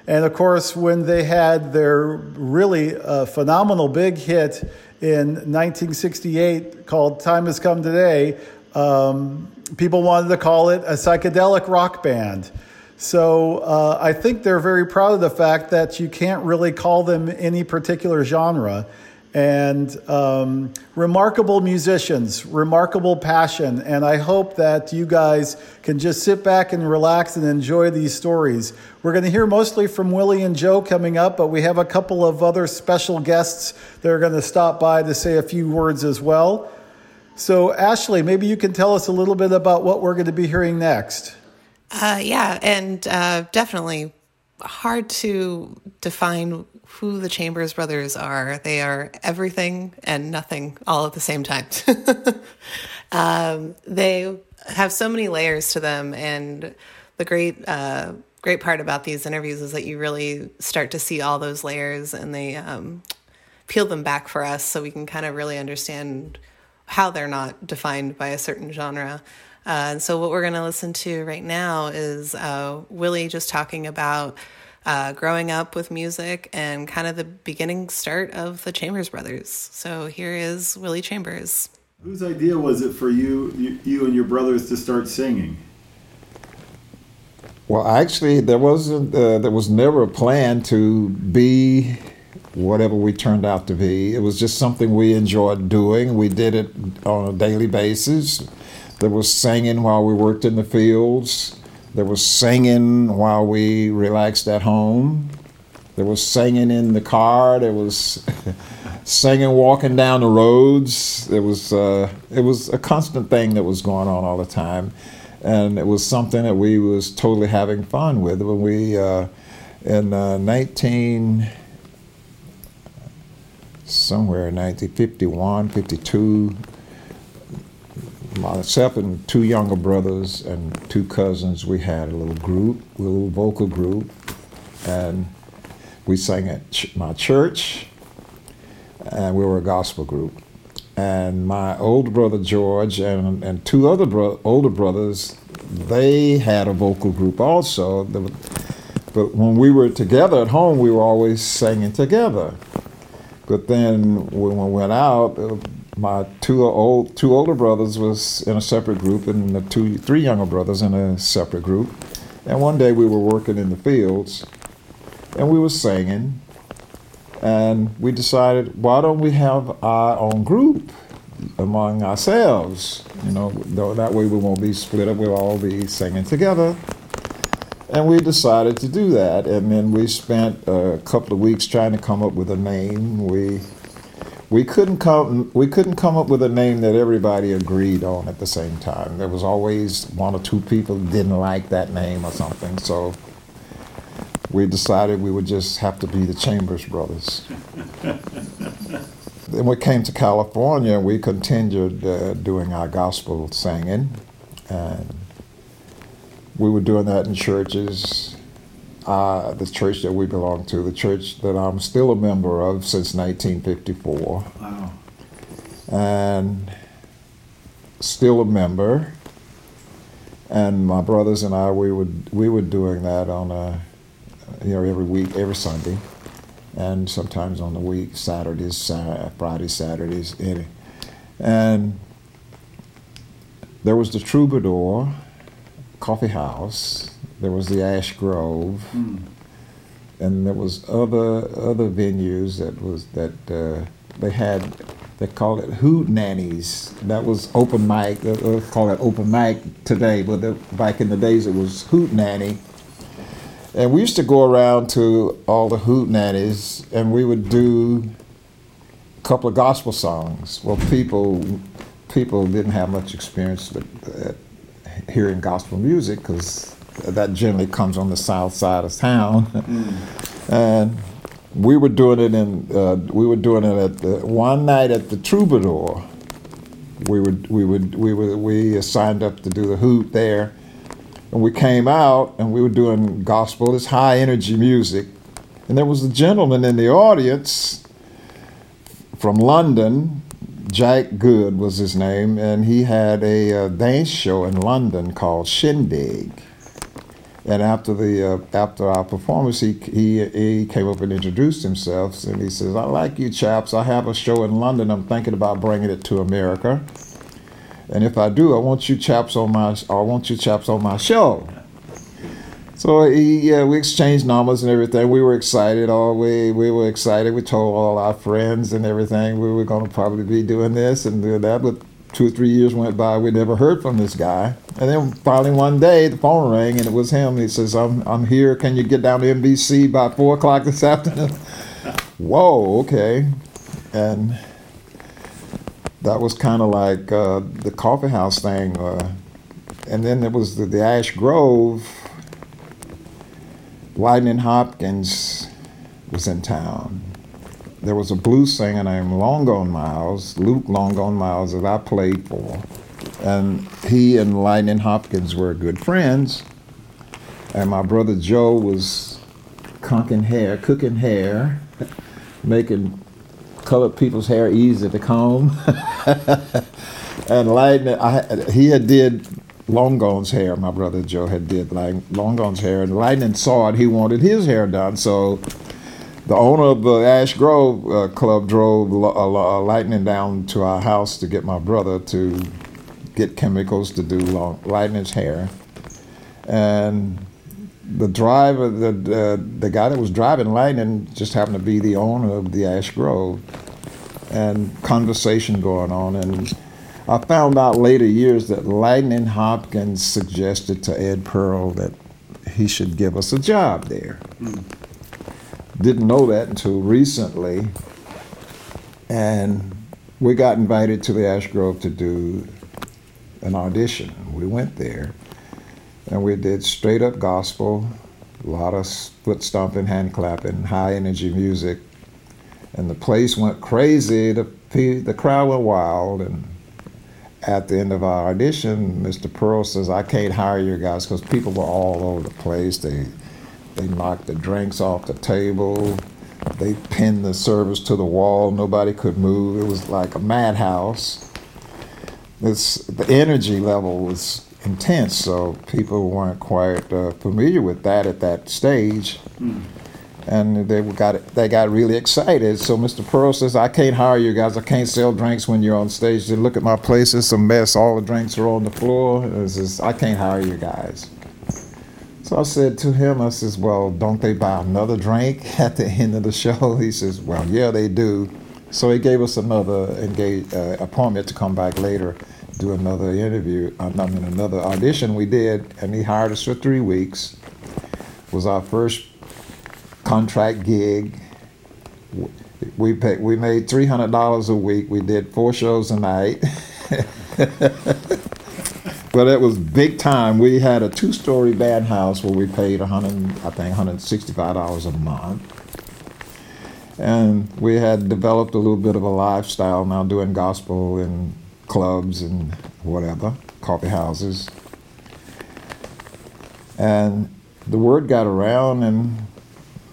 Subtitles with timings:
[0.07, 4.63] And of course, when they had their really uh, phenomenal big hit
[5.01, 8.37] in 1968 called Time Has Come Today,
[8.75, 12.51] um, people wanted to call it a psychedelic rock band.
[12.97, 17.03] So uh, I think they're very proud of the fact that you can't really call
[17.03, 18.85] them any particular genre.
[19.33, 23.79] And um, remarkable musicians, remarkable passion.
[23.83, 28.13] And I hope that you guys can just sit back and relax and enjoy these
[28.13, 28.73] stories.
[29.03, 31.85] We're going to hear mostly from Willie and Joe coming up, but we have a
[31.85, 35.69] couple of other special guests that are going to stop by to say a few
[35.69, 36.69] words as well.
[37.39, 40.33] So, Ashley, maybe you can tell us a little bit about what we're going to
[40.33, 41.37] be hearing next.
[41.89, 44.11] Uh, yeah, and uh, definitely
[44.59, 48.59] hard to define who the Chambers brothers are.
[48.61, 51.65] They are everything and nothing all at the same time.
[53.13, 56.75] um, they have so many layers to them, and
[57.15, 61.21] the great uh, great part about these interviews is that you really start to see
[61.21, 63.01] all those layers, and they um,
[63.67, 66.37] peel them back for us so we can kind of really understand
[66.89, 69.21] how they're not defined by a certain genre.
[69.63, 73.47] Uh, and so, what we're going to listen to right now is uh, Willie just
[73.47, 74.35] talking about
[74.87, 79.49] uh, growing up with music and kind of the beginning start of the Chambers Brothers.
[79.49, 81.69] So, here is Willie Chambers.
[82.03, 85.57] Whose idea was it for you, you, you and your brothers to start singing?
[87.67, 89.13] Well, actually, there wasn't.
[89.13, 91.97] Uh, there was never a plan to be
[92.59, 94.15] whatever we turned out to be.
[94.15, 96.15] It was just something we enjoyed doing.
[96.15, 96.73] We did it
[97.05, 98.47] on a daily basis.
[98.99, 101.55] There was singing while we worked in the fields.
[101.95, 105.29] There was singing while we relaxed at home.
[105.95, 107.59] There was singing in the car.
[107.59, 108.23] There was
[109.03, 111.29] singing walking down the roads.
[111.31, 114.91] It was uh, it was a constant thing that was going on all the time,
[115.43, 118.41] and it was something that we was totally having fun with.
[118.41, 119.27] When we uh,
[119.83, 121.49] in uh, 19
[123.89, 126.55] somewhere in 1951, 52,
[128.39, 133.29] myself and two younger brothers and two cousins, we had a little group, a little
[133.29, 134.11] vocal group,
[134.85, 135.27] and
[136.05, 137.87] we sang at ch- my church,
[139.11, 140.33] and we were a gospel group.
[140.95, 145.37] And my older brother George and, and two other bro- older brothers,
[145.71, 148.03] they had a vocal group also.
[149.13, 152.55] But when we were together at home, we were always singing together.
[153.49, 155.57] But then when we went out, uh,
[155.97, 160.21] my two old two older brothers was in a separate group, and the two three
[160.21, 161.89] younger brothers in a separate group.
[162.45, 164.45] And one day we were working in the fields,
[165.35, 166.39] and we were singing,
[167.41, 170.91] and we decided, why don't we have our own group
[171.57, 173.03] among ourselves?
[173.25, 175.17] You know, that way we won't be split up.
[175.17, 176.75] We'll all be singing together.
[177.91, 181.91] And we decided to do that, and then we spent a couple of weeks trying
[181.93, 183.27] to come up with a name.
[183.27, 183.61] We
[184.49, 188.39] we couldn't come we couldn't come up with a name that everybody agreed on at
[188.39, 189.17] the same time.
[189.17, 192.77] There was always one or two people didn't like that name or something.
[192.79, 193.13] So
[194.51, 197.45] we decided we would just have to be the Chambers Brothers.
[199.49, 200.93] then we came to California.
[200.97, 204.09] And we continued uh, doing our gospel singing,
[204.69, 205.13] and
[206.59, 208.35] we were doing that in churches.
[209.07, 212.85] Uh, the church that we belong to, the church that I'm still a member of
[212.85, 214.45] since 1954.
[214.59, 214.91] Wow.
[215.91, 216.71] And
[218.01, 219.13] still a member.
[220.49, 223.81] And my brothers and I, we would we were doing that on a,
[224.63, 225.97] you know, every week, every Sunday,
[226.75, 228.91] and sometimes on the week, Saturdays,
[229.37, 230.65] Fridays, Saturdays, any.
[231.39, 231.99] and
[233.83, 235.13] there was the Troubadour
[235.99, 237.11] coffee house.
[237.39, 239.21] There was the Ash Grove, mm.
[240.19, 243.85] and there was other other venues that was that uh,
[244.19, 244.61] they had.
[245.19, 246.97] They called it Hootenannies.
[247.01, 248.21] That was open mic.
[248.21, 252.57] They call it open mic today, but the, back in the days it was Hootenanny.
[253.75, 258.09] And we used to go around to all the Hootenannies, and we would do
[259.17, 260.61] a couple of gospel songs.
[260.63, 261.43] Well, people
[262.07, 264.35] people didn't have much experience at
[265.09, 266.75] hearing gospel music because
[267.05, 269.45] that generally comes on the south side of town.
[269.47, 270.51] Mm.
[270.51, 270.97] and
[271.55, 275.09] we were doing it in uh, we were doing it at the one night at
[275.09, 276.03] the Troubadour.
[277.07, 280.53] We would we would we were we signed up to do the hoot there,
[281.31, 283.75] and we came out and we were doing gospel.
[283.75, 285.07] It's high energy music,
[285.67, 287.83] and there was a gentleman in the audience
[289.17, 290.21] from London
[290.71, 295.47] Jack Good was his name, and he had a uh, dance show in London called
[295.47, 296.31] Shindig.
[297.45, 302.23] And after the uh, after our performance, he, he he came up and introduced himself,
[302.25, 303.73] and he says, "I like you chaps.
[303.73, 304.91] I have a show in London.
[304.91, 306.83] I'm thinking about bringing it to America.
[307.91, 310.83] And if I do, I want you chaps on my I want you chaps on
[310.83, 311.47] my show."
[312.79, 315.09] So he, yeah, we exchanged numbers and everything.
[315.09, 315.89] We were excited.
[315.89, 317.33] All we we were excited.
[317.33, 321.05] We told all our friends and everything we were going to probably be doing this
[321.05, 321.61] and doing that.
[321.61, 321.81] But
[322.13, 323.17] two or three years went by.
[323.17, 324.55] We never heard from this guy.
[324.79, 327.35] And then finally one day the phone rang and it was him.
[327.35, 328.55] He says, "I'm I'm here.
[328.55, 331.31] Can you get down to NBC by four o'clock this afternoon?"
[332.17, 333.27] Whoa, okay.
[333.91, 334.39] And
[336.01, 338.77] that was kind of like uh, the coffee house thing.
[338.77, 339.11] Uh,
[339.85, 341.85] and then there was the, the Ash Grove
[343.99, 345.47] Lightning Hopkins
[346.09, 347.01] was in town.
[347.83, 351.79] There was a blues singer named Long Gone Miles, Luke Long Gone Miles, that I
[351.79, 352.63] played for.
[353.21, 356.43] And he and Lightning Hopkins were good friends.
[357.53, 359.19] And my brother Joe was
[359.81, 361.59] conking hair, cooking hair,
[362.45, 363.03] making
[363.65, 365.57] colored people's hair easy to comb.
[367.29, 369.27] and Lightning, I, he had did
[369.69, 370.55] Long Gone's hair.
[370.55, 373.75] My brother Joe had did like Long Gone's hair, and Lightning saw it.
[373.75, 375.35] He wanted his hair done, so
[376.25, 381.27] the owner of the Ash Grove uh, Club drove Lightning down to our house to
[381.27, 382.39] get my brother to
[383.15, 385.49] get chemicals to do long, Lightning's hair,
[386.47, 387.25] and
[387.83, 391.95] the driver, the, the the guy that was driving Lightning, just happened to be the
[391.95, 393.41] owner of the Ash Grove,
[394.31, 396.55] and conversation going on, and
[397.09, 401.91] I found out later years that Lightning Hopkins suggested to Ed Pearl that
[402.51, 404.19] he should give us a job there.
[404.39, 404.63] Mm.
[405.81, 407.67] Didn't know that until recently.
[409.09, 409.75] And
[410.19, 412.47] we got invited to the Ash Grove to do
[413.41, 414.13] an audition.
[414.31, 415.15] We went there
[416.11, 417.89] and we did straight up gospel,
[418.43, 421.79] a lot of foot stomping, hand clapping, high energy music.
[422.75, 424.31] And the place went crazy.
[424.31, 426.21] The, the crowd went wild.
[426.21, 426.43] And
[427.49, 429.31] at the end of our audition, Mr.
[429.31, 432.77] Pearl says, I can't hire you guys because people were all over the place.
[432.77, 433.07] They
[433.75, 435.97] they knocked the drinks off the table.
[436.57, 438.51] They pinned the servers to the wall.
[438.51, 439.63] Nobody could move.
[439.63, 441.31] It was like a madhouse.
[442.41, 448.19] It's, the energy level was intense, so people weren't quite uh, familiar with that at
[448.19, 449.17] that stage.
[449.39, 449.63] Mm.
[450.27, 452.59] And they got they got really excited.
[452.59, 453.05] So Mr.
[453.05, 454.57] Pearl says, "I can't hire you guys.
[454.57, 456.27] I can't sell drinks when you're on stage.
[456.27, 457.13] They look at my place.
[457.13, 457.75] It's a mess.
[457.75, 459.27] All the drinks are on the floor.
[459.47, 461.09] Just, I can't hire you guys."
[462.29, 465.87] So I said to him, I says, well, don't they buy another drink at the
[465.87, 466.75] end of the show?
[466.79, 468.29] He says, well, yeah, they do.
[468.69, 472.15] So he gave us another engage, uh, appointment to come back later,
[472.59, 476.53] do another interview, uh, I mean another audition we did, and he hired us for
[476.53, 477.35] three weeks.
[478.27, 479.08] It was our first
[480.03, 481.19] contract gig.
[482.77, 484.89] We paid, we made three hundred dollars a week.
[484.89, 486.43] We did four shows a night.
[489.11, 490.37] But it was big time.
[490.37, 495.55] We had a two-story band house where we paid 100, I think, $165 a month.
[496.99, 501.33] And we had developed a little bit of a lifestyle now doing gospel in
[501.67, 504.47] clubs and whatever, coffee houses.
[506.77, 507.33] And
[507.67, 509.28] the word got around and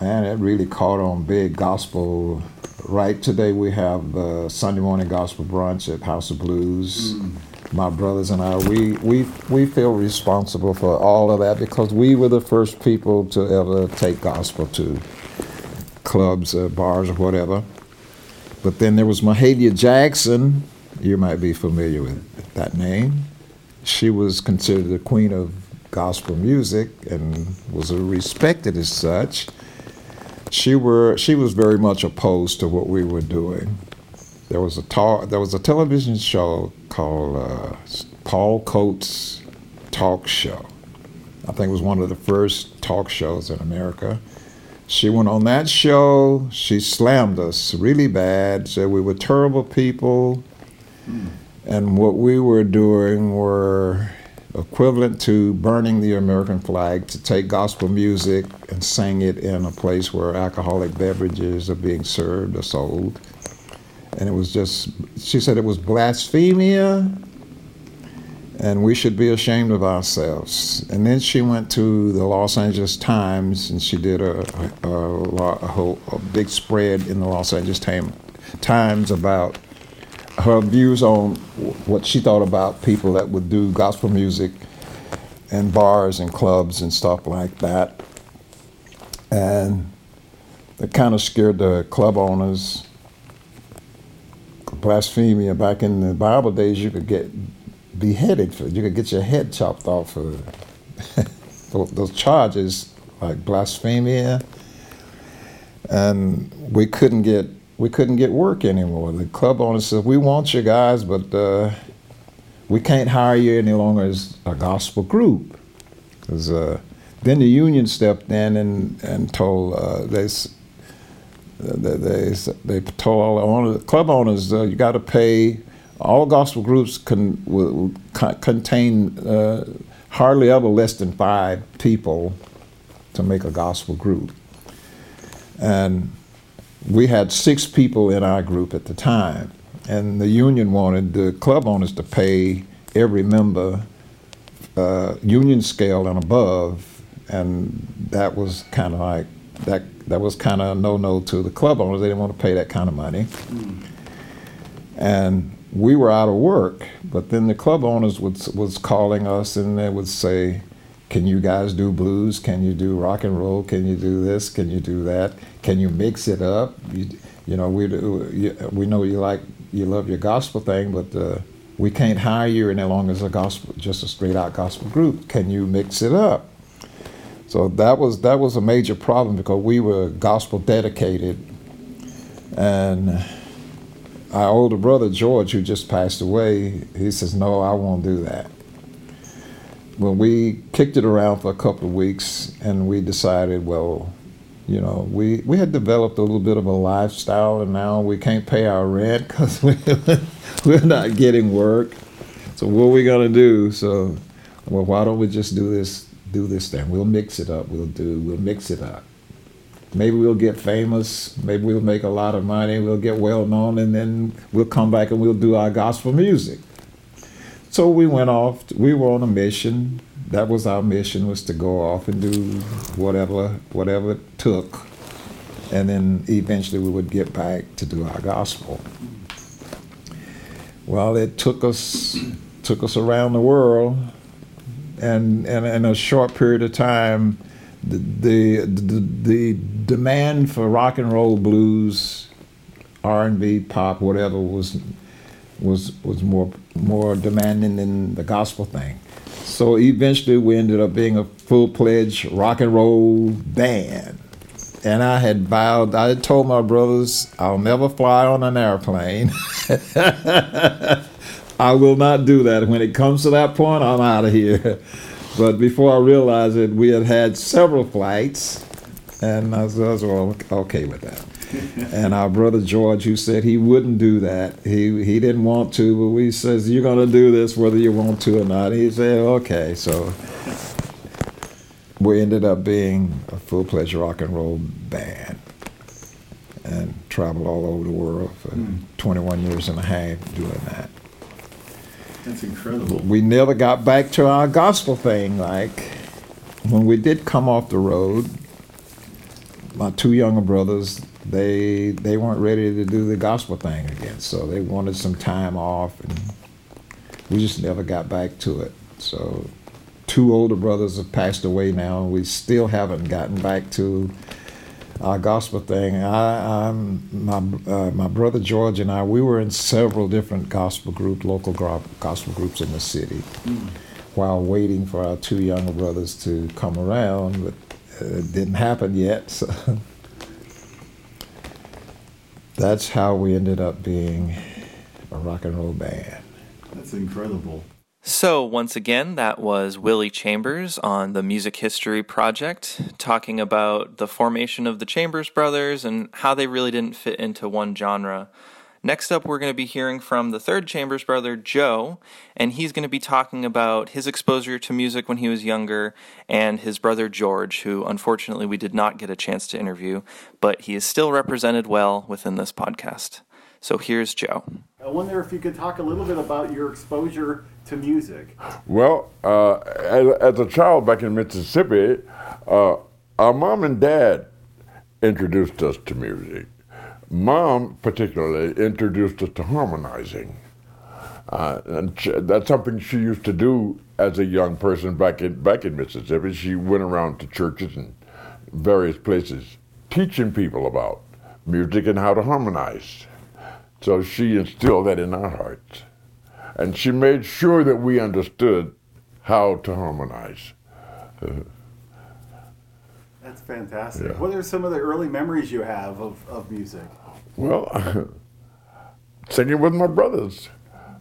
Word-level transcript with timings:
man, 0.01 0.25
it 0.25 0.39
really 0.39 0.67
caught 0.67 1.01
on 1.01 1.25
big 1.25 1.57
gospel. 1.57 2.43
Right 2.85 3.21
today 3.21 3.53
we 3.53 3.71
have 3.73 4.13
the 4.13 4.49
Sunday 4.49 4.81
morning 4.81 5.09
gospel 5.09 5.45
brunch 5.45 5.93
at 5.93 6.03
House 6.03 6.31
of 6.31 6.39
Blues. 6.39 7.15
Mm 7.15 7.37
my 7.73 7.91
brothers 7.91 8.31
and 8.31 8.43
I, 8.43 8.57
we, 8.57 8.93
we, 8.99 9.27
we 9.51 9.67
feel 9.67 9.93
responsible 9.93 10.75
for 10.75 10.99
all 10.99 11.31
of 11.31 11.41
that 11.41 11.59
because 11.59 11.93
we 11.93 12.15
were 12.15 12.29
the 12.29 12.41
first 12.41 12.81
people 12.81 13.27
to 13.31 13.41
ever 13.43 13.89
take 13.97 14.21
gospel 14.21 14.67
to 14.69 14.99
clubs 16.05 16.55
or 16.55 16.69
bars 16.69 17.11
or 17.11 17.15
whatever. 17.15 17.63
But 18.63 18.79
then 18.79 18.97
there 18.97 19.07
was 19.07 19.21
Mahalia 19.21 19.77
Jackson. 19.77 20.63
You 21.01 21.17
might 21.17 21.37
be 21.37 21.53
familiar 21.53 22.03
with 22.03 22.55
that 22.55 22.77
name. 22.77 23.25
She 23.85 24.11
was 24.11 24.41
considered 24.41 24.89
the 24.89 24.99
queen 24.99 25.33
of 25.33 25.53
gospel 25.91 26.37
music 26.37 26.89
and 27.11 27.47
was 27.71 27.93
respected 27.93 28.77
as 28.77 28.91
such. 28.91 29.47
She 30.51 30.75
were 30.75 31.17
she 31.19 31.35
was 31.35 31.53
very 31.53 31.79
much 31.79 32.05
opposed 32.05 32.61
to 32.61 32.69
what 32.69 32.89
we 32.89 33.05
were 33.05 33.21
doing 33.21 33.79
there 34.49 34.61
was 34.61 34.79
a 34.79 34.83
talk, 34.83 35.29
there 35.29 35.41
was 35.41 35.55
a 35.55 35.59
television 35.59 36.17
show 36.17 36.73
called 36.89 37.37
uh, 37.37 37.77
Paul 38.25 38.63
Coates 38.63 39.43
Talk 39.91 40.27
Show. 40.29 40.67
I 41.49 41.53
think 41.53 41.69
it 41.69 41.73
was 41.73 41.83
one 41.83 42.01
of 42.01 42.09
the 42.09 42.17
first 42.17 42.81
talk 42.83 43.09
shows 43.09 43.51
in 43.51 43.59
America. 43.61 44.21
She 44.87 45.11
went 45.11 45.29
on 45.29 45.45
that 45.45 45.69
show. 45.69 46.49
She 46.53 46.79
slammed 46.79 47.39
us 47.41 47.75
really 47.75 48.07
bad. 48.07 48.69
Said 48.69 48.89
we 48.89 49.01
were 49.01 49.15
terrible 49.15 49.65
people, 49.65 50.45
mm. 51.09 51.29
and 51.65 51.99
what 51.99 52.15
we 52.15 52.39
were 52.39 52.63
doing 52.63 53.35
were 53.35 54.11
equivalent 54.59 55.21
to 55.23 55.55
burning 55.55 56.01
the 56.01 56.15
American 56.15 56.59
flag 56.59 57.07
to 57.09 57.23
take 57.23 57.49
gospel 57.49 57.89
music 57.89 58.47
and 58.71 58.83
sing 58.83 59.23
it 59.23 59.39
in 59.39 59.65
a 59.65 59.71
place 59.71 60.13
where 60.13 60.35
alcoholic 60.35 60.97
beverages 60.97 61.69
are 61.69 61.75
being 61.75 62.05
served 62.05 62.57
or 62.57 62.63
sold. 62.63 63.21
And 64.19 64.29
it 64.29 64.33
was 64.33 64.53
just 64.53 64.89
she 65.19 65.41
said 65.41 65.59
it 65.59 65.65
was 65.65 65.79
blasphemia 65.79 67.11
and 68.59 68.83
we 68.83 68.95
should 68.95 69.17
be 69.17 69.29
ashamed 69.29 69.71
of 69.71 69.83
ourselves. 69.83 70.89
And 70.89 71.07
then 71.07 71.21
she 71.21 71.43
went 71.43 71.71
to 71.73 72.13
the 72.13 72.25
los 72.25 72.57
angeles 72.57 72.97
times 72.97 73.71
and 73.71 73.83
she 73.83 73.97
did 73.97 74.23
a, 74.23 74.41
a, 74.83 74.89
a, 74.89 75.53
a 75.53 75.67
whole 75.67 75.99
a 76.13 76.19
big 76.19 76.49
spread 76.49 77.07
in 77.07 77.21
the 77.21 77.27
los 77.27 77.53
angeles 77.53 77.81
times 78.61 79.11
about 79.11 79.59
her 80.39 80.61
views 80.61 81.03
on 81.03 81.37
what 81.87 82.05
she 82.05 82.21
thought 82.21 82.43
about 82.43 82.83
people 82.83 83.13
that 83.15 83.29
would 83.29 83.49
do 83.49 83.73
gospel 83.73 84.09
music 84.09 84.53
and 85.51 85.73
bars 85.73 86.21
and 86.21 86.33
clubs 86.33 86.83
and 86.83 86.93
stuff 86.93 87.27
like 87.27 87.59
that. 87.59 88.01
And 89.31 89.91
it 90.79 90.93
kind 90.93 91.15
of 91.15 91.23
scared 91.23 91.59
the 91.59 91.87
club 91.91 92.17
owners. 92.17 92.87
Blasphemia 94.73 95.55
back 95.55 95.83
in 95.83 96.01
the 96.01 96.13
Bible 96.15 96.53
days, 96.53 96.79
you 96.79 96.91
could 96.91 97.07
get 97.07 97.31
beheaded 97.99 98.55
for 98.55 98.69
you 98.69 98.83
could 98.83 98.95
get 98.95 99.11
your 99.11 99.23
head 99.23 99.53
chopped 99.53 99.87
off 99.87 100.13
for 100.13 100.37
those 101.73 102.13
charges 102.13 102.93
like 103.21 103.43
blasphemia, 103.45 104.41
and 105.89 106.53
we 106.73 106.87
couldn't 106.87 107.23
get 107.23 107.47
we 107.79 107.89
couldn't 107.89 108.17
get 108.17 108.31
work 108.31 108.65
anymore. 108.65 109.13
The 109.13 109.27
club 109.27 109.61
owner 109.61 109.81
said, 109.81 110.05
"We 110.05 110.17
want 110.17 110.55
you 110.55 110.63
guys, 110.63 111.05
but 111.05 111.35
uh, 111.35 111.71
we 112.69 112.81
can't 112.81 113.11
hire 113.11 113.37
you 113.37 113.59
any 113.59 113.73
longer 113.73 114.03
as 114.03 114.37
a 114.47 114.55
gospel 114.55 115.03
group." 115.03 115.59
Because 116.21 116.51
uh, 116.51 116.81
then 117.23 117.39
the 117.39 117.47
union 117.47 117.87
stepped 117.87 118.31
in 118.31 118.57
and 118.57 119.03
and 119.03 119.33
told 119.33 119.75
uh, 119.75 120.07
they 120.07 120.29
they, 121.59 121.97
they, 121.97 122.35
they 122.65 122.81
told 122.93 123.23
all 123.23 123.37
the 123.37 123.43
owners, 123.43 123.85
club 123.85 124.11
owners, 124.11 124.53
uh, 124.53 124.63
you 124.63 124.77
got 124.77 124.93
to 124.93 125.01
pay. 125.01 125.61
All 125.99 126.27
gospel 126.27 126.63
groups 126.63 126.99
can 126.99 127.43
will, 127.47 127.91
contain 128.13 129.19
uh, 129.19 129.65
hardly 130.11 130.51
ever 130.51 130.67
less 130.67 130.95
than 130.95 131.13
five 131.13 131.63
people 131.79 132.35
to 133.15 133.23
make 133.23 133.45
a 133.45 133.51
gospel 133.51 133.95
group. 133.95 134.33
And 135.59 136.13
we 136.91 137.07
had 137.07 137.33
six 137.33 137.67
people 137.67 138.11
in 138.11 138.23
our 138.23 138.43
group 138.43 138.75
at 138.75 138.85
the 138.85 138.95
time, 138.95 139.53
and 139.89 140.21
the 140.21 140.29
union 140.29 140.73
wanted 140.73 141.13
the 141.13 141.33
club 141.33 141.67
owners 141.67 141.93
to 141.93 142.03
pay 142.03 142.65
every 142.95 143.23
member 143.23 143.83
uh, 144.77 145.17
union 145.23 145.63
scale 145.63 146.07
and 146.07 146.23
above, 146.23 147.03
and 147.29 147.87
that 148.11 148.37
was 148.37 148.65
kind 148.71 148.95
of 148.95 149.01
like 149.01 149.27
that 149.65 149.83
that 150.09 150.21
was 150.21 150.37
kind 150.37 150.63
of 150.63 150.77
no-no 150.79 151.21
to 151.21 151.43
the 151.43 151.51
club 151.51 151.81
owners. 151.81 152.01
They 152.01 152.09
didn't 152.09 152.21
want 152.21 152.37
to 152.37 152.43
pay 152.43 152.55
that 152.55 152.69
kind 152.69 152.89
of 152.89 152.95
money. 152.95 153.27
And 154.97 155.57
we 155.73 155.97
were 155.97 156.11
out 156.11 156.29
of 156.29 156.35
work, 156.37 156.87
but 157.05 157.31
then 157.31 157.49
the 157.49 157.55
club 157.55 157.85
owners 157.85 158.21
was 158.21 158.49
was 158.51 158.79
calling 158.79 159.27
us 159.27 159.57
and 159.57 159.79
they 159.79 159.89
would 159.89 160.09
say, 160.09 160.63
"Can 161.09 161.27
you 161.27 161.41
guys 161.41 161.73
do 161.73 161.93
blues? 161.93 162.39
Can 162.39 162.63
you 162.65 162.75
do 162.75 162.99
rock 162.99 163.25
and 163.25 163.39
roll? 163.39 163.63
Can 163.63 163.87
you 163.87 163.97
do 163.97 164.25
this? 164.25 164.49
Can 164.51 164.71
you 164.71 164.81
do 164.81 165.05
that? 165.05 165.35
Can 165.63 165.79
you 165.79 165.89
mix 165.89 166.29
it 166.29 166.43
up? 166.43 166.77
You, 166.93 167.09
you 167.47 167.57
know, 167.57 167.69
we 167.69 167.87
do, 167.87 168.69
we 168.73 168.87
know 168.87 169.03
you 169.05 169.19
like 169.21 169.41
you 169.73 169.87
love 169.87 170.09
your 170.09 170.19
gospel 170.19 170.61
thing, 170.61 170.93
but 170.93 171.15
uh, 171.17 171.39
we 171.79 171.91
can't 171.91 172.19
hire 172.19 172.49
you 172.49 172.71
any 172.71 172.83
longer 172.83 173.13
as 173.13 173.23
a 173.23 173.29
gospel, 173.29 173.75
just 173.77 174.03
a 174.03 174.09
straight 174.09 174.37
out 174.37 174.53
gospel 174.55 174.89
group. 174.89 175.29
Can 175.29 175.51
you 175.51 175.67
mix 175.67 176.03
it 176.03 176.13
up?" 176.13 176.49
So 177.49 177.69
that 177.69 177.99
was 177.99 178.23
that 178.23 178.41
was 178.41 178.57
a 178.57 178.61
major 178.61 178.97
problem 178.97 179.37
because 179.37 179.63
we 179.63 179.79
were 179.79 180.09
gospel 180.11 180.59
dedicated, 180.59 181.39
and 182.57 183.25
our 184.33 184.49
older 184.49 184.77
brother 184.77 185.09
George, 185.09 185.53
who 185.53 185.63
just 185.63 185.89
passed 185.89 186.21
away, 186.21 186.83
he 186.97 187.11
says, 187.13 187.35
"No, 187.35 187.61
I 187.61 187.73
won't 187.73 188.03
do 188.03 188.25
that." 188.25 188.51
When 189.99 190.19
we 190.19 190.63
kicked 190.73 190.97
it 190.97 191.05
around 191.05 191.41
for 191.41 191.51
a 191.51 191.55
couple 191.55 191.89
of 191.89 191.95
weeks, 191.95 192.53
and 192.61 192.87
we 192.87 193.01
decided, 193.01 193.65
well, 193.65 194.13
you 194.69 194.81
know, 194.81 195.09
we, 195.11 195.43
we 195.47 195.59
had 195.59 195.73
developed 195.73 196.19
a 196.19 196.23
little 196.23 196.41
bit 196.41 196.57
of 196.57 196.67
a 196.67 196.73
lifestyle, 196.73 197.61
and 197.63 197.73
now 197.73 198.01
we 198.01 198.19
can't 198.19 198.47
pay 198.47 198.67
our 198.67 198.87
rent 198.87 199.29
because 199.29 199.63
we, 199.63 199.77
we're 200.65 200.85
not 200.85 201.17
getting 201.17 201.53
work. 201.53 201.93
So 202.57 202.67
what 202.67 202.85
are 202.85 202.91
we 202.91 203.05
gonna 203.05 203.29
do? 203.29 203.71
So, 203.71 204.17
well, 204.67 204.85
why 204.85 205.05
don't 205.05 205.19
we 205.19 205.29
just 205.29 205.55
do 205.55 205.71
this 205.71 206.09
do 206.33 206.47
this 206.47 206.71
thing? 206.71 206.91
We'll 206.91 207.05
mix 207.05 207.39
it 207.39 207.51
up. 207.51 207.69
We'll 207.69 207.87
do. 207.87 208.19
We'll 208.21 208.39
mix 208.39 208.71
it 208.71 208.83
up. 208.83 209.05
Maybe 209.95 210.17
we'll 210.17 210.35
get 210.35 210.59
famous. 210.59 211.37
Maybe 211.39 211.65
we'll 211.65 211.81
make 211.81 212.03
a 212.03 212.09
lot 212.09 212.35
of 212.35 212.45
money. 212.45 212.81
We'll 212.81 212.99
get 212.99 213.17
well 213.17 213.47
known, 213.47 213.79
and 213.79 213.95
then 213.95 214.33
we'll 214.53 214.65
come 214.65 214.91
back 214.91 215.11
and 215.11 215.21
we'll 215.21 215.35
do 215.35 215.55
our 215.55 215.71
gospel 215.71 216.13
music. 216.13 216.59
So 217.77 217.91
we 217.91 218.07
went 218.07 218.31
off. 218.31 218.73
We 218.73 218.95
were 218.95 219.09
on 219.11 219.23
a 219.23 219.27
mission. 219.27 220.01
That 220.29 220.49
was 220.49 220.67
our 220.67 220.83
mission: 220.83 221.27
was 221.27 221.43
to 221.43 221.53
go 221.53 221.83
off 221.83 222.09
and 222.09 222.23
do 222.23 222.33
whatever 222.97 223.49
whatever 223.73 224.13
it 224.13 224.39
took, 224.39 224.87
and 225.71 225.87
then 225.87 226.25
eventually 226.27 226.79
we 226.79 226.89
would 226.89 227.11
get 227.11 227.35
back 227.35 227.77
to 227.77 227.85
do 227.85 228.05
our 228.05 228.19
gospel. 228.23 228.81
Well, 230.87 231.19
it 231.19 231.37
took 231.37 231.63
us 231.65 232.19
took 232.63 232.83
us 232.83 232.97
around 232.97 233.35
the 233.35 233.43
world, 233.43 233.99
and, 235.03 235.47
and 235.47 235.67
in 235.67 235.85
a 235.85 235.95
short 235.95 236.35
period 236.35 236.63
of 236.63 236.73
time, 236.73 237.37
the, 237.85 237.99
the, 237.99 238.61
the, 238.65 239.01
the 239.01 239.59
demand 239.85 240.51
for 240.51 240.67
rock 240.67 240.97
and 240.97 241.13
roll 241.13 241.37
blues, 241.37 242.29
R&B, 243.05 243.61
pop, 243.69 244.01
whatever 244.01 244.41
was 244.41 244.79
was 245.61 245.93
was 246.05 246.23
more 246.23 246.51
more 246.75 247.17
demanding 247.17 247.77
than 247.77 248.15
the 248.15 248.25
gospel 248.25 248.65
thing. 248.65 248.99
So 249.45 249.79
eventually 249.79 250.37
we 250.37 250.57
ended 250.57 250.81
up 250.81 250.93
being 250.93 251.17
a 251.17 251.25
full-fledged 251.25 252.33
rock 252.33 252.61
and 252.61 252.75
roll 252.75 253.31
band. 253.31 254.19
And 254.85 255.03
I 255.03 255.19
had 255.19 255.49
vowed, 255.49 255.95
I 255.95 256.09
had 256.09 256.23
told 256.23 256.47
my 256.47 256.63
brothers, 256.63 257.33
I'll 257.39 257.59
never 257.59 257.89
fly 257.89 258.27
on 258.27 258.43
an 258.43 258.57
airplane. 258.57 259.31
I 261.59 261.73
will 261.73 261.97
not 261.97 262.25
do 262.25 262.43
that. 262.43 262.69
When 262.69 262.83
it 262.83 262.95
comes 262.95 263.23
to 263.23 263.31
that 263.31 263.55
point, 263.55 263.83
I'm 263.83 264.01
out 264.01 264.25
of 264.25 264.33
here. 264.33 264.79
But 265.39 265.59
before 265.59 265.93
I 265.95 265.99
realized 265.99 266.57
it, 266.57 266.71
we 266.71 266.89
had 266.89 267.05
had 267.05 267.37
several 267.37 267.85
flights, 267.85 268.65
and 269.23 269.55
I 269.55 269.65
was, 269.65 269.79
I 269.81 269.89
was 269.89 270.05
okay 270.53 270.85
with 270.85 271.01
that. 271.03 271.25
and 271.93 272.13
our 272.13 272.29
brother 272.29 272.61
George, 272.61 273.05
who 273.05 273.17
said 273.17 273.45
he 273.45 273.57
wouldn't 273.57 273.99
do 273.99 274.19
that, 274.21 274.59
he 274.65 275.05
he 275.05 275.21
didn't 275.21 275.45
want 275.45 275.73
to, 275.75 275.97
but 275.97 276.09
we 276.09 276.31
says 276.31 276.69
you're 276.69 276.83
going 276.83 277.05
to 277.05 277.11
do 277.11 277.31
this 277.31 277.57
whether 277.57 277.77
you 277.77 277.93
want 277.93 278.21
to 278.23 278.41
or 278.41 278.45
not. 278.45 278.73
He 278.73 278.91
said 278.91 279.19
okay, 279.19 279.75
so 279.75 280.13
we 282.01 282.21
ended 282.21 282.45
up 282.45 282.65
being 282.65 283.21
a 283.29 283.37
full 283.37 283.65
fledged 283.65 283.95
rock 283.95 284.21
and 284.21 284.35
roll 284.35 284.59
band, 284.59 285.39
and 286.65 286.95
traveled 287.09 287.47
all 287.47 287.67
over 287.67 287.85
the 287.85 287.93
world 287.93 288.37
for 288.39 288.49
mm. 288.49 288.79
21 288.99 289.43
years 289.43 289.69
and 289.69 289.79
a 289.79 289.83
half 289.83 290.35
doing 290.35 290.61
that. 290.67 290.91
That's 292.25 292.43
incredible. 292.43 292.99
We 292.99 293.21
never 293.21 293.55
got 293.55 293.85
back 293.85 294.11
to 294.13 294.27
our 294.27 294.49
gospel 294.49 294.97
thing. 294.97 295.39
Like 295.39 295.93
when 296.69 296.87
we 296.87 296.97
did 296.97 297.25
come 297.25 297.49
off 297.49 297.69
the 297.69 297.79
road, 297.79 298.29
my 299.77 299.91
two 299.93 300.13
younger 300.13 300.41
brothers, 300.41 301.01
they 301.31 301.91
they 301.91 302.17
weren't 302.17 302.41
ready 302.41 302.75
to 302.75 302.85
do 302.85 303.07
the 303.07 303.17
gospel 303.17 303.57
thing 303.57 303.91
again. 303.91 304.21
So 304.21 304.47
they 304.47 304.61
wanted 304.61 304.97
some 304.97 305.15
time 305.15 305.57
off, 305.57 305.99
and 306.01 306.21
we 307.31 307.39
just 307.39 307.63
never 307.63 307.83
got 307.83 308.09
back 308.09 308.39
to 308.41 308.63
it. 308.63 308.73
So 308.99 309.49
two 310.07 310.35
older 310.35 310.57
brothers 310.57 310.97
have 310.97 311.13
passed 311.13 311.45
away 311.45 311.73
now, 311.73 312.03
and 312.03 312.13
we 312.13 312.25
still 312.25 312.69
haven't 312.69 313.05
gotten 313.05 313.41
back 313.41 313.71
to 313.73 314.11
our 315.01 315.19
gospel 315.19 315.61
thing. 315.61 315.97
I, 315.97 316.69
I'm, 316.69 317.09
my 317.13 317.37
uh, 317.71 317.91
my 317.91 318.09
brother 318.09 318.39
George 318.39 318.81
and 318.81 318.91
I, 318.91 319.03
we 319.03 319.21
were 319.21 319.41
in 319.41 319.51
several 319.51 320.09
different 320.09 320.49
gospel 320.49 320.93
groups, 320.93 321.25
local 321.25 321.53
gospel 322.01 322.33
groups 322.33 322.61
in 322.61 322.73
the 322.73 322.81
city, 322.81 323.23
mm. 323.45 323.69
while 324.15 324.43
waiting 324.43 324.87
for 324.87 325.05
our 325.05 325.17
two 325.17 325.43
younger 325.43 325.73
brothers 325.73 326.15
to 326.25 326.49
come 326.57 326.79
around, 326.79 327.45
but 327.45 327.55
it 328.01 328.33
didn't 328.33 328.55
happen 328.55 328.95
yet. 328.95 329.31
So 329.47 329.79
that's 332.57 332.89
how 332.89 333.15
we 333.15 333.35
ended 333.35 333.61
up 333.61 333.83
being 333.83 334.35
a 335.11 335.17
rock 335.19 335.45
and 335.45 335.57
roll 335.57 335.73
band. 335.73 336.23
That's 336.73 336.93
incredible. 336.93 337.65
So, 338.09 338.45
once 338.45 338.77
again, 338.77 339.17
that 339.17 339.41
was 339.41 339.79
Willie 339.79 340.11
Chambers 340.11 340.79
on 340.79 341.13
the 341.13 341.25
Music 341.25 341.57
History 341.57 342.05
Project, 342.05 342.81
talking 342.99 343.41
about 343.41 343.97
the 343.97 344.07
formation 344.07 344.69
of 344.69 344.79
the 344.79 344.87
Chambers 344.87 345.29
Brothers 345.29 345.85
and 345.85 346.09
how 346.13 346.33
they 346.33 346.47
really 346.47 346.71
didn't 346.71 346.95
fit 346.95 347.19
into 347.19 347.49
one 347.49 347.75
genre. 347.75 348.29
Next 348.87 349.11
up, 349.11 349.25
we're 349.25 349.41
going 349.41 349.51
to 349.51 349.57
be 349.57 349.65
hearing 349.65 349.99
from 349.99 350.31
the 350.31 350.39
third 350.39 350.69
Chambers 350.69 351.03
brother, 351.03 351.35
Joe, 351.35 351.99
and 352.37 352.53
he's 352.53 352.71
going 352.71 352.85
to 352.85 352.89
be 352.89 353.01
talking 353.01 353.45
about 353.45 353.89
his 353.89 354.07
exposure 354.07 354.61
to 354.61 354.73
music 354.73 355.09
when 355.09 355.19
he 355.19 355.29
was 355.29 355.45
younger 355.45 355.93
and 356.29 356.61
his 356.61 356.79
brother, 356.79 357.09
George, 357.09 357.63
who 357.63 357.85
unfortunately 357.85 358.47
we 358.47 358.57
did 358.57 358.77
not 358.77 358.97
get 358.97 359.11
a 359.11 359.17
chance 359.17 359.49
to 359.49 359.59
interview, 359.59 360.03
but 360.41 360.61
he 360.61 360.77
is 360.77 360.85
still 360.85 361.11
represented 361.11 361.67
well 361.67 362.05
within 362.07 362.37
this 362.37 362.53
podcast. 362.53 363.23
So 363.61 363.77
here's 363.77 364.15
Joe. 364.15 364.45
I 364.81 364.89
wonder 364.89 365.19
if 365.19 365.33
you 365.33 365.41
could 365.41 365.57
talk 365.57 365.81
a 365.81 365.83
little 365.83 366.05
bit 366.05 366.17
about 366.17 366.53
your 366.53 366.71
exposure 366.71 367.45
to 367.65 367.77
music. 367.77 368.39
Well, 368.69 369.11
uh, 369.25 369.55
as, 369.57 370.07
as, 370.21 370.39
a 370.39 370.47
child 370.47 370.87
back 370.87 371.03
in 371.03 371.13
Mississippi, 371.13 372.03
uh, 372.47 372.77
our 373.19 373.33
mom 373.35 373.65
and 373.65 373.81
dad 373.81 374.27
introduced 375.03 375.61
us 375.65 375.77
to 375.87 375.97
music. 375.97 376.47
Mom, 377.11 377.79
particularly, 377.83 378.53
introduced 378.63 379.23
us 379.23 379.31
to 379.35 379.43
harmonizing. 379.43 380.37
Uh, 381.29 381.61
and 381.67 381.97
that's 382.29 382.49
something 382.49 382.79
she 382.79 382.99
used 382.99 383.25
to 383.25 383.33
do 383.33 383.81
as 383.99 384.19
a 384.19 384.25
young 384.25 384.57
person 384.57 384.95
back 384.97 385.21
in 385.23 385.41
back 385.43 385.65
in 385.65 385.77
Mississippi. 385.77 386.33
She 386.33 386.55
went 386.55 386.83
around 386.83 387.19
to 387.19 387.27
churches 387.27 387.77
and 387.77 387.95
various 388.53 388.97
places 388.97 389.57
teaching 389.91 390.33
people 390.33 390.67
about 390.67 391.03
music 391.47 391.87
and 391.87 391.99
how 391.99 392.15
to 392.15 392.23
harmonize. 392.23 393.07
So 393.81 394.03
she 394.03 394.37
instilled 394.37 394.87
that 394.87 394.99
in 394.99 395.15
our 395.15 395.31
hearts. 395.31 395.83
And 396.55 396.77
she 396.77 396.91
made 396.91 397.25
sure 397.25 397.63
that 397.65 397.77
we 397.77 398.01
understood 398.01 398.75
how 399.23 399.57
to 399.57 399.75
harmonize. 399.75 400.55
That's 401.21 401.49
fantastic. 403.47 404.09
Yeah. 404.09 404.19
What 404.19 404.35
are 404.35 404.43
some 404.43 404.65
of 404.65 404.73
the 404.73 404.79
early 404.79 405.09
memories 405.09 405.53
you 405.53 405.63
have 405.63 406.01
of, 406.01 406.29
of 406.29 406.51
music? 406.51 406.83
Well, 407.37 408.11
singing 409.31 409.61
with 409.61 409.75
my 409.75 409.87
brothers. 409.87 410.49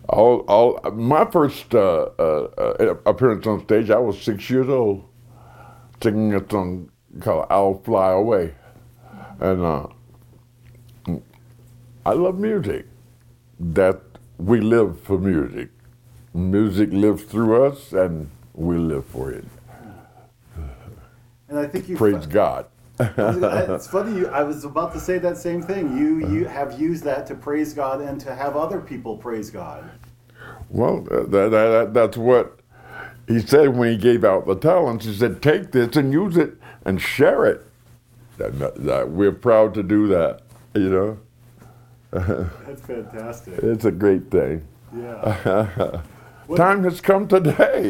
All, 0.08 0.40
all, 0.48 0.80
my 0.92 1.26
first 1.26 1.74
uh, 1.74 2.10
uh, 2.20 2.48
uh, 2.58 2.96
appearance 3.06 3.48
on 3.48 3.64
stage, 3.64 3.90
I 3.90 3.98
was 3.98 4.22
six 4.22 4.50
years 4.50 4.70
old, 4.70 5.04
singing 6.02 6.36
a 6.36 6.48
song 6.48 6.92
called 7.20 7.48
"I'll 7.50 7.82
Fly 7.84 8.12
Away," 8.12 8.54
and 9.40 9.64
uh, 9.64 9.88
I 12.06 12.14
love 12.14 12.38
music. 12.38 12.86
That 13.60 14.02
we 14.38 14.60
live 14.60 15.00
for 15.02 15.18
music. 15.18 15.70
Music 16.34 16.90
lives 16.92 17.24
through 17.24 17.66
us, 17.66 17.94
and 17.94 18.30
we 18.54 18.78
live 18.78 19.06
for 19.06 19.32
it. 19.32 19.46
And 21.50 21.60
I 21.60 21.68
think 21.68 21.88
you 21.88 21.96
praise 21.96 22.26
God. 22.26 22.66
it's 23.00 23.88
funny. 23.92 24.20
You, 24.20 24.28
I 24.28 24.44
was 24.44 24.64
about 24.64 24.94
to 24.94 25.00
say 25.00 25.18
that 25.20 25.38
same 25.38 25.62
thing. 25.62 25.98
You 25.98 26.28
you 26.28 26.46
uh-huh. 26.46 26.54
have 26.54 26.80
used 26.80 27.04
that 27.04 27.28
to 27.28 27.36
praise 27.36 27.74
God 27.74 28.02
and 28.02 28.20
to 28.22 28.34
have 28.34 28.56
other 28.56 28.80
people 28.80 29.18
praise 29.18 29.50
God. 29.50 29.90
Well, 30.70 31.08
uh, 31.12 31.24
that, 31.24 31.50
that, 31.52 31.94
that's 31.94 32.18
what 32.18 32.60
he 33.28 33.40
said 33.40 33.76
when 33.76 33.92
he 33.92 33.98
gave 33.98 34.24
out 34.24 34.48
the 34.48 34.56
talents. 34.56 35.06
He 35.06 35.14
said, 35.14 35.42
"Take 35.42 35.72
this 35.72 35.96
and 35.96 36.12
use 36.12 36.38
it 36.38 36.56
and 36.86 37.02
share 37.02 37.46
it." 37.46 37.66
That, 38.38 38.76
that, 38.84 39.10
we're 39.10 39.32
proud 39.32 39.74
to 39.76 39.84
do 39.84 40.08
that. 40.08 40.42
You 40.74 40.90
know. 40.90 41.20
That's 42.12 42.82
fantastic. 42.82 43.56
It's 43.60 43.86
a 43.86 43.92
great 43.92 44.32
thing. 44.32 44.66
Yeah. 44.96 46.02
Time 46.56 46.84
has 46.84 47.02
come 47.02 47.28
today. 47.28 47.90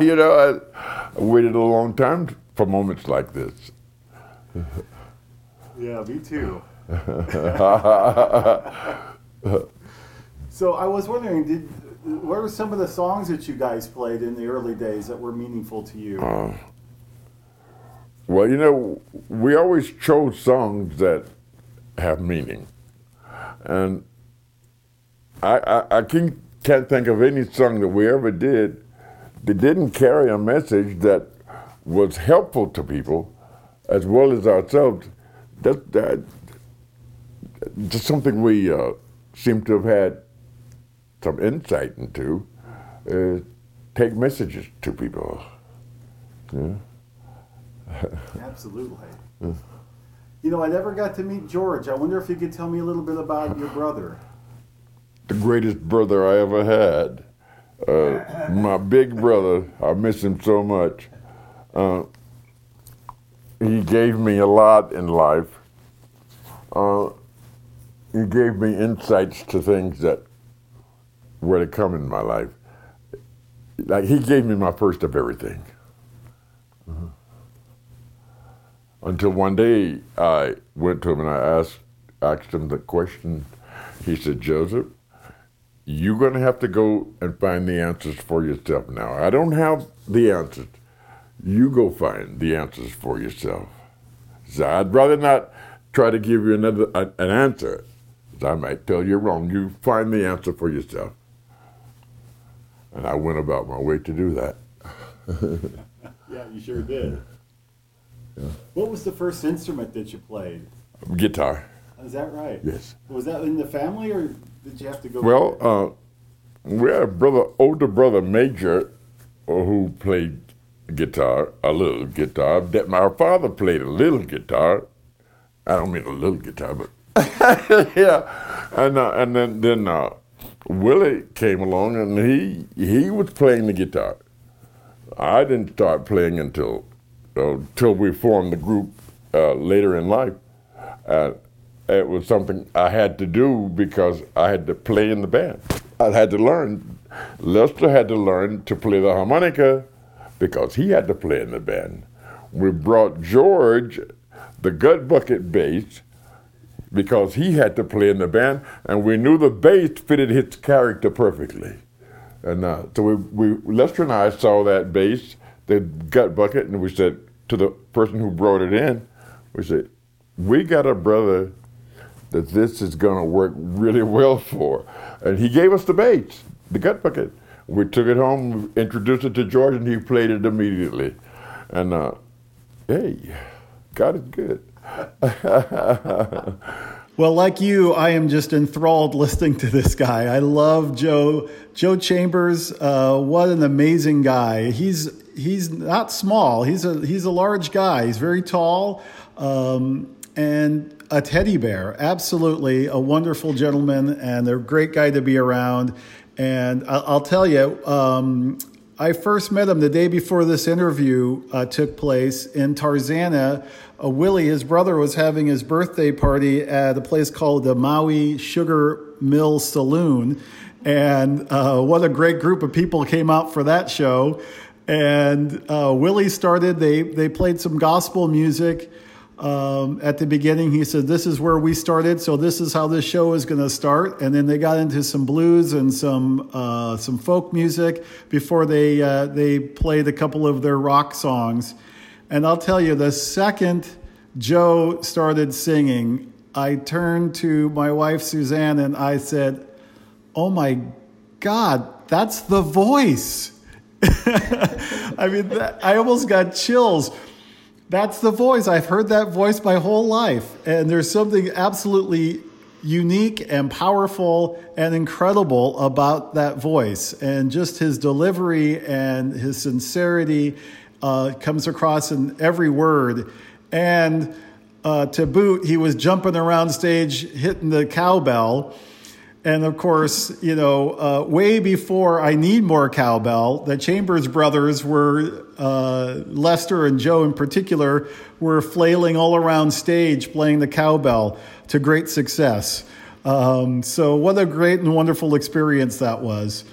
you 0.00 0.16
know, 0.16 0.62
I, 0.78 1.05
I 1.16 1.20
waited 1.20 1.54
a 1.54 1.60
long 1.60 1.94
time 1.94 2.36
for 2.54 2.66
moments 2.66 3.08
like 3.08 3.32
this. 3.32 3.72
Yeah, 5.78 6.02
me 6.04 6.18
too. 6.20 6.62
so 10.48 10.72
I 10.72 10.86
was 10.86 11.06
wondering, 11.06 11.44
did 11.46 11.68
what 12.06 12.40
were 12.40 12.48
some 12.48 12.72
of 12.72 12.78
the 12.78 12.88
songs 12.88 13.28
that 13.28 13.46
you 13.46 13.54
guys 13.54 13.86
played 13.86 14.22
in 14.22 14.36
the 14.36 14.46
early 14.46 14.74
days 14.74 15.06
that 15.08 15.18
were 15.18 15.32
meaningful 15.32 15.82
to 15.82 15.98
you? 15.98 16.18
Uh, 16.18 16.56
well, 18.26 18.48
you 18.48 18.56
know, 18.56 19.02
we 19.28 19.54
always 19.54 19.92
chose 19.92 20.38
songs 20.38 20.98
that 20.98 21.26
have 21.98 22.20
meaning. 22.20 22.68
And 23.64 24.04
I, 25.42 25.58
I, 25.58 25.98
I 25.98 26.02
can, 26.02 26.40
can't 26.62 26.88
think 26.88 27.06
of 27.06 27.20
any 27.20 27.44
song 27.44 27.80
that 27.80 27.88
we 27.88 28.08
ever 28.08 28.30
did 28.30 28.82
didn't 29.54 29.90
carry 29.92 30.30
a 30.30 30.38
message 30.38 31.00
that 31.00 31.28
was 31.84 32.16
helpful 32.16 32.68
to 32.68 32.82
people 32.82 33.32
as 33.88 34.06
well 34.06 34.32
as 34.32 34.46
ourselves. 34.46 35.08
That, 35.62 35.92
that 35.92 36.24
just 37.88 38.04
something 38.06 38.42
we 38.42 38.72
uh, 38.72 38.92
seem 39.34 39.62
to 39.64 39.74
have 39.74 39.84
had 39.84 40.22
some 41.22 41.40
insight 41.42 41.96
into. 41.98 42.46
Uh, 43.10 43.40
take 43.94 44.14
messages 44.14 44.66
to 44.82 44.92
people. 44.92 45.42
Yeah. 46.52 46.74
Absolutely. 48.42 49.08
You 50.42 50.50
know, 50.50 50.62
I 50.62 50.68
never 50.68 50.92
got 50.94 51.14
to 51.16 51.22
meet 51.22 51.48
George. 51.48 51.88
I 51.88 51.94
wonder 51.94 52.20
if 52.20 52.28
you 52.28 52.36
could 52.36 52.52
tell 52.52 52.68
me 52.68 52.78
a 52.80 52.84
little 52.84 53.02
bit 53.02 53.16
about 53.16 53.58
your 53.58 53.68
brother. 53.70 54.18
the 55.28 55.34
greatest 55.34 55.80
brother 55.80 56.26
I 56.26 56.38
ever 56.38 56.64
had. 56.64 57.24
Uh, 57.86 58.24
my 58.50 58.76
big 58.78 59.14
brother, 59.16 59.70
I 59.82 59.92
miss 59.92 60.22
him 60.22 60.40
so 60.40 60.62
much. 60.62 61.08
Uh, 61.74 62.04
he 63.60 63.82
gave 63.82 64.18
me 64.18 64.38
a 64.38 64.46
lot 64.46 64.92
in 64.92 65.08
life. 65.08 65.48
Uh, 66.72 67.10
he 68.12 68.24
gave 68.26 68.56
me 68.56 68.76
insights 68.76 69.42
to 69.44 69.60
things 69.60 69.98
that 70.00 70.22
were 71.40 71.58
to 71.58 71.66
come 71.66 71.94
in 71.94 72.08
my 72.08 72.20
life. 72.20 72.48
Like 73.78 74.04
he 74.04 74.18
gave 74.18 74.46
me 74.46 74.54
my 74.54 74.72
first 74.72 75.02
of 75.02 75.14
everything. 75.14 75.62
Uh-huh. 76.88 77.06
Until 79.02 79.30
one 79.30 79.54
day 79.54 80.00
I 80.16 80.54
went 80.74 81.02
to 81.02 81.10
him 81.10 81.20
and 81.20 81.28
I 81.28 81.36
asked 81.36 81.78
asked 82.22 82.52
him 82.52 82.68
the 82.68 82.78
question. 82.78 83.44
He 84.04 84.16
said, 84.16 84.40
Joseph, 84.40 84.86
you're 85.86 86.18
going 86.18 86.34
to 86.34 86.40
have 86.40 86.58
to 86.58 86.68
go 86.68 87.06
and 87.20 87.38
find 87.38 87.66
the 87.68 87.80
answers 87.80 88.16
for 88.16 88.44
yourself 88.44 88.88
now. 88.88 89.12
I 89.14 89.30
don't 89.30 89.52
have 89.52 89.86
the 90.08 90.30
answers. 90.32 90.66
You 91.42 91.70
go 91.70 91.90
find 91.90 92.40
the 92.40 92.56
answers 92.56 92.90
for 92.92 93.20
yourself. 93.20 93.68
So 94.48 94.66
I'd 94.68 94.92
rather 94.92 95.16
not 95.16 95.52
try 95.92 96.10
to 96.10 96.18
give 96.18 96.44
you 96.44 96.54
another 96.54 96.90
an 96.94 97.12
answer. 97.30 97.84
'cause 98.32 98.44
I 98.50 98.54
might 98.54 98.86
tell 98.86 99.02
you 99.04 99.16
wrong. 99.16 99.48
You 99.48 99.70
find 99.80 100.12
the 100.12 100.26
answer 100.26 100.52
for 100.52 100.68
yourself. 100.68 101.12
And 102.92 103.06
I 103.06 103.14
went 103.14 103.38
about 103.38 103.68
my 103.68 103.78
way 103.78 103.98
to 103.98 104.12
do 104.12 104.30
that. 104.34 104.56
Yeah, 106.28 106.44
you 106.52 106.60
sure 106.60 106.82
did. 106.82 107.22
What 108.74 108.90
was 108.90 109.04
the 109.04 109.12
first 109.12 109.44
instrument 109.44 109.94
that 109.94 110.12
you 110.12 110.18
played? 110.18 110.66
Guitar, 111.16 111.64
Is 112.02 112.12
that 112.12 112.32
right? 112.32 112.60
yes. 112.64 112.96
Was 113.08 113.24
that 113.26 113.42
in 113.42 113.56
the 113.56 113.64
family, 113.64 114.10
or 114.10 114.34
did 114.66 114.80
you 114.80 114.88
have 114.88 115.00
to 115.02 115.08
go? 115.08 115.20
Well, 115.20 115.56
uh, 115.60 116.68
we 116.68 116.90
had 116.90 117.02
a 117.02 117.06
brother, 117.06 117.44
older 117.58 117.86
brother, 117.86 118.20
Major, 118.20 118.92
uh, 119.48 119.52
who 119.52 119.94
played 120.00 120.40
guitar, 120.94 121.52
a 121.62 121.72
little 121.72 122.06
guitar. 122.06 122.60
That 122.60 122.88
my 122.88 123.08
father 123.08 123.48
played 123.48 123.82
a 123.82 123.90
little 123.90 124.24
guitar. 124.24 124.86
I 125.66 125.76
don't 125.76 125.92
mean 125.92 126.04
a 126.04 126.10
little 126.10 126.36
guitar, 126.36 126.74
but 126.74 126.90
yeah. 127.96 128.68
And 128.72 128.98
uh, 128.98 129.12
and 129.14 129.34
then 129.36 129.60
then 129.60 129.88
uh, 129.88 130.10
Willie 130.68 131.24
came 131.34 131.60
along, 131.60 131.96
and 131.96 132.18
he 132.18 132.66
he 132.76 133.10
was 133.10 133.30
playing 133.30 133.66
the 133.66 133.72
guitar. 133.72 134.16
I 135.16 135.44
didn't 135.44 135.72
start 135.74 136.04
playing 136.04 136.40
until 136.40 136.84
uh, 137.36 137.52
until 137.52 137.94
we 137.94 138.12
formed 138.12 138.52
the 138.52 138.56
group 138.56 138.90
uh, 139.32 139.54
later 139.54 139.96
in 139.96 140.08
life. 140.08 140.34
Uh, 141.06 141.32
it 141.88 142.08
was 142.08 142.26
something 142.26 142.68
I 142.74 142.90
had 142.90 143.18
to 143.18 143.26
do 143.26 143.70
because 143.74 144.22
I 144.34 144.50
had 144.50 144.66
to 144.66 144.74
play 144.74 145.10
in 145.10 145.20
the 145.20 145.28
band. 145.28 145.60
I 146.00 146.06
had 146.06 146.30
to 146.30 146.38
learn. 146.38 146.98
Lester 147.38 147.88
had 147.88 148.08
to 148.08 148.16
learn 148.16 148.64
to 148.64 148.76
play 148.76 149.00
the 149.00 149.12
harmonica 149.12 149.84
because 150.38 150.74
he 150.74 150.90
had 150.90 151.06
to 151.08 151.14
play 151.14 151.40
in 151.40 151.52
the 151.52 151.60
band. 151.60 152.04
We 152.52 152.70
brought 152.70 153.20
George, 153.20 154.00
the 154.60 154.70
gut 154.70 155.08
bucket 155.08 155.52
bass, 155.52 156.02
because 156.92 157.34
he 157.34 157.52
had 157.52 157.76
to 157.76 157.84
play 157.84 158.10
in 158.10 158.18
the 158.18 158.28
band, 158.28 158.62
and 158.84 159.04
we 159.04 159.16
knew 159.16 159.38
the 159.38 159.50
bass 159.50 160.00
fitted 160.00 160.30
his 160.30 160.56
character 160.56 161.10
perfectly. 161.10 161.76
And 162.42 162.64
uh, 162.64 162.84
so 162.94 163.02
we, 163.02 163.14
we, 163.14 163.74
Lester 163.74 164.02
and 164.02 164.12
I 164.12 164.30
saw 164.30 164.62
that 164.64 164.92
bass, 164.92 165.36
the 165.66 165.80
gut 165.80 166.34
bucket, 166.34 166.66
and 166.66 166.80
we 166.80 166.94
said 166.94 167.18
to 167.48 167.56
the 167.56 167.68
person 167.92 168.18
who 168.18 168.30
brought 168.30 168.60
it 168.60 168.72
in, 168.72 169.06
we 169.52 169.64
said, 169.64 169.88
"We 170.36 170.64
got 170.64 170.86
a 170.86 170.94
brother 170.94 171.52
that 172.30 172.48
this 172.48 172.82
is 172.82 172.94
going 172.94 173.18
to 173.18 173.24
work 173.24 173.52
really 173.56 174.02
well 174.02 174.38
for," 174.38 174.84
and 175.20 175.38
he 175.38 175.48
gave 175.48 175.72
us 175.72 175.84
the 175.84 175.94
bass, 175.94 176.42
the 176.70 176.78
gut 176.78 177.02
bucket. 177.02 177.32
We 177.66 177.84
took 177.84 178.06
it 178.06 178.16
home, 178.16 178.72
introduced 178.76 179.24
it 179.24 179.34
to 179.34 179.44
George, 179.44 179.74
and 179.74 179.86
he 179.88 179.96
played 179.96 180.30
it 180.30 180.44
immediately. 180.44 181.14
And 181.70 181.92
uh, 181.92 182.12
hey, 182.86 183.34
God 183.94 184.16
is 184.16 184.22
good. 184.30 184.62
Well, 187.18 187.32
like 187.32 187.62
you, 187.62 187.94
I 187.94 188.10
am 188.10 188.28
just 188.28 188.52
enthralled 188.52 189.14
listening 189.14 189.56
to 189.58 189.68
this 189.68 189.94
guy. 189.94 190.24
I 190.24 190.40
love 190.40 190.94
Joe. 190.94 191.48
Joe 191.72 191.96
Chambers. 191.96 192.72
Uh, 192.72 193.18
what 193.18 193.48
an 193.48 193.62
amazing 193.62 194.20
guy. 194.20 194.70
He's 194.70 195.10
he's 195.34 195.70
not 195.70 196.12
small. 196.12 196.62
He's 196.64 196.84
a 196.84 197.06
he's 197.06 197.24
a 197.24 197.30
large 197.30 197.70
guy. 197.70 198.04
He's 198.04 198.18
very 198.18 198.42
tall, 198.42 199.02
um, 199.38 200.14
and 200.36 200.94
a 201.10 201.22
teddy 201.22 201.56
bear. 201.56 201.96
Absolutely 201.98 202.86
a 202.86 202.98
wonderful 202.98 203.52
gentleman 203.52 204.20
and 204.20 204.48
a 204.48 204.56
great 204.56 204.92
guy 204.92 205.10
to 205.10 205.20
be 205.20 205.36
around. 205.36 205.92
And 206.36 206.84
I'll, 206.86 207.20
tell 207.20 207.46
you, 207.46 207.84
um, 207.86 208.58
I 208.98 209.12
first 209.12 209.52
met 209.52 209.68
him 209.68 209.80
the 209.80 209.88
day 209.88 210.08
before 210.08 210.44
this 210.44 210.66
interview 210.66 211.42
uh, 211.52 211.66
took 211.66 211.96
place 211.96 212.46
in 212.46 212.74
Tarzana. 212.74 213.66
Uh, 214.02 214.10
Willie, 214.10 214.46
his 214.46 214.64
brother, 214.64 214.96
was 214.96 215.14
having 215.14 215.46
his 215.46 215.62
birthday 215.62 216.12
party 216.12 216.62
at 216.62 216.98
a 216.98 217.00
place 217.00 217.30
called 217.30 217.64
the 217.64 217.74
Maui 217.74 218.36
Sugar 218.36 219.14
Mill 219.20 219.58
Saloon. 219.58 220.42
And 220.84 221.50
uh, 221.50 221.80
what 221.80 222.04
a 222.04 222.08
great 222.08 222.40
group 222.40 222.62
of 222.62 222.72
people 222.72 223.04
came 223.04 223.30
out 223.30 223.54
for 223.54 223.64
that 223.64 223.88
show. 223.88 224.42
And 224.86 225.64
uh, 225.70 225.92
Willie 225.96 226.28
started, 226.28 226.78
they, 226.78 227.02
they 227.02 227.28
played 227.28 227.60
some 227.60 227.78
gospel 227.78 228.28
music. 228.28 228.90
Um, 229.38 230.00
at 230.02 230.16
the 230.16 230.26
beginning, 230.26 230.72
he 230.72 230.82
said, 230.84 231.06
This 231.06 231.26
is 231.26 231.38
where 231.40 231.58
we 231.58 231.74
started, 231.74 232.20
so 232.20 232.36
this 232.38 232.60
is 232.60 232.72
how 232.72 232.86
this 232.86 233.04
show 233.04 233.34
is 233.34 233.44
going 233.44 233.60
to 233.60 233.68
start. 233.68 234.22
And 234.22 234.34
then 234.34 234.46
they 234.46 234.56
got 234.56 234.78
into 234.78 235.02
some 235.02 235.26
blues 235.26 235.74
and 235.74 235.92
some, 235.92 236.48
uh, 236.54 236.96
some 236.96 237.18
folk 237.18 237.52
music 237.52 238.04
before 238.30 238.64
they, 238.64 239.02
uh, 239.02 239.26
they 239.26 239.58
played 239.58 240.08
a 240.08 240.12
couple 240.12 240.46
of 240.46 240.62
their 240.62 240.78
rock 240.78 241.14
songs. 241.14 241.74
And 242.30 242.46
I'll 242.46 242.56
tell 242.56 242.80
you, 242.80 242.94
the 242.94 243.12
second 243.12 243.88
Joe 244.38 245.02
started 245.02 245.52
singing, 245.52 246.32
I 246.54 246.76
turned 246.76 247.34
to 247.36 247.68
my 247.70 247.92
wife, 247.92 248.22
Suzanne, 248.22 248.78
and 248.78 248.96
I 248.96 249.18
said, 249.18 249.66
Oh 250.34 250.48
my 250.48 250.80
God, 251.40 252.08
that's 252.08 252.40
the 252.42 252.62
voice. 252.62 253.52
I 254.02 255.28
mean, 255.30 255.48
that, 255.50 255.78
I 255.82 255.96
almost 255.96 256.28
got 256.28 256.54
chills. 256.54 257.10
That's 257.88 258.20
the 258.20 258.32
voice. 258.32 258.66
I've 258.66 258.86
heard 258.86 259.08
that 259.08 259.28
voice 259.28 259.62
my 259.62 259.76
whole 259.76 260.06
life. 260.06 260.66
And 260.66 260.90
there's 260.90 261.08
something 261.10 261.50
absolutely 261.50 262.42
unique 262.82 263.46
and 263.48 263.70
powerful 263.70 264.62
and 264.76 264.94
incredible 264.94 265.78
about 265.78 266.34
that 266.34 266.56
voice. 266.56 267.12
And 267.22 267.50
just 267.50 267.78
his 267.78 267.98
delivery 267.98 268.84
and 268.84 269.32
his 269.32 269.60
sincerity 269.62 270.56
uh, 271.00 271.34
comes 271.38 271.68
across 271.68 272.10
in 272.10 272.40
every 272.40 272.70
word. 272.70 273.32
And 273.70 274.34
uh, 274.84 275.06
to 275.06 275.26
boot, 275.26 275.64
he 275.64 275.76
was 275.76 275.94
jumping 275.94 276.36
around 276.36 276.70
stage, 276.70 277.30
hitting 277.30 277.70
the 277.70 277.86
cowbell. 277.86 278.74
And 279.46 279.62
of 279.62 279.76
course, 279.76 280.42
you 280.42 280.56
know, 280.56 280.90
uh, 280.98 281.24
way 281.24 281.60
before 281.60 282.20
I 282.20 282.34
Need 282.34 282.64
More 282.64 282.90
Cowbell, 282.90 283.58
the 283.58 283.76
Chambers 283.76 284.26
brothers 284.26 284.84
were, 284.84 285.46
uh, 285.56 286.22
Lester 286.26 286.84
and 286.84 286.98
Joe 286.98 287.22
in 287.22 287.32
particular, 287.32 288.08
were 288.40 288.60
flailing 288.60 289.16
all 289.16 289.36
around 289.36 289.70
stage 289.70 290.32
playing 290.32 290.58
the 290.58 290.66
cowbell 290.66 291.38
to 291.68 291.78
great 291.78 292.08
success. 292.08 292.82
Um, 293.24 293.84
so, 293.84 294.16
what 294.16 294.36
a 294.36 294.46
great 294.46 294.80
and 294.80 294.92
wonderful 294.96 295.36
experience 295.36 295.98
that 295.98 296.22
was. 296.22 296.64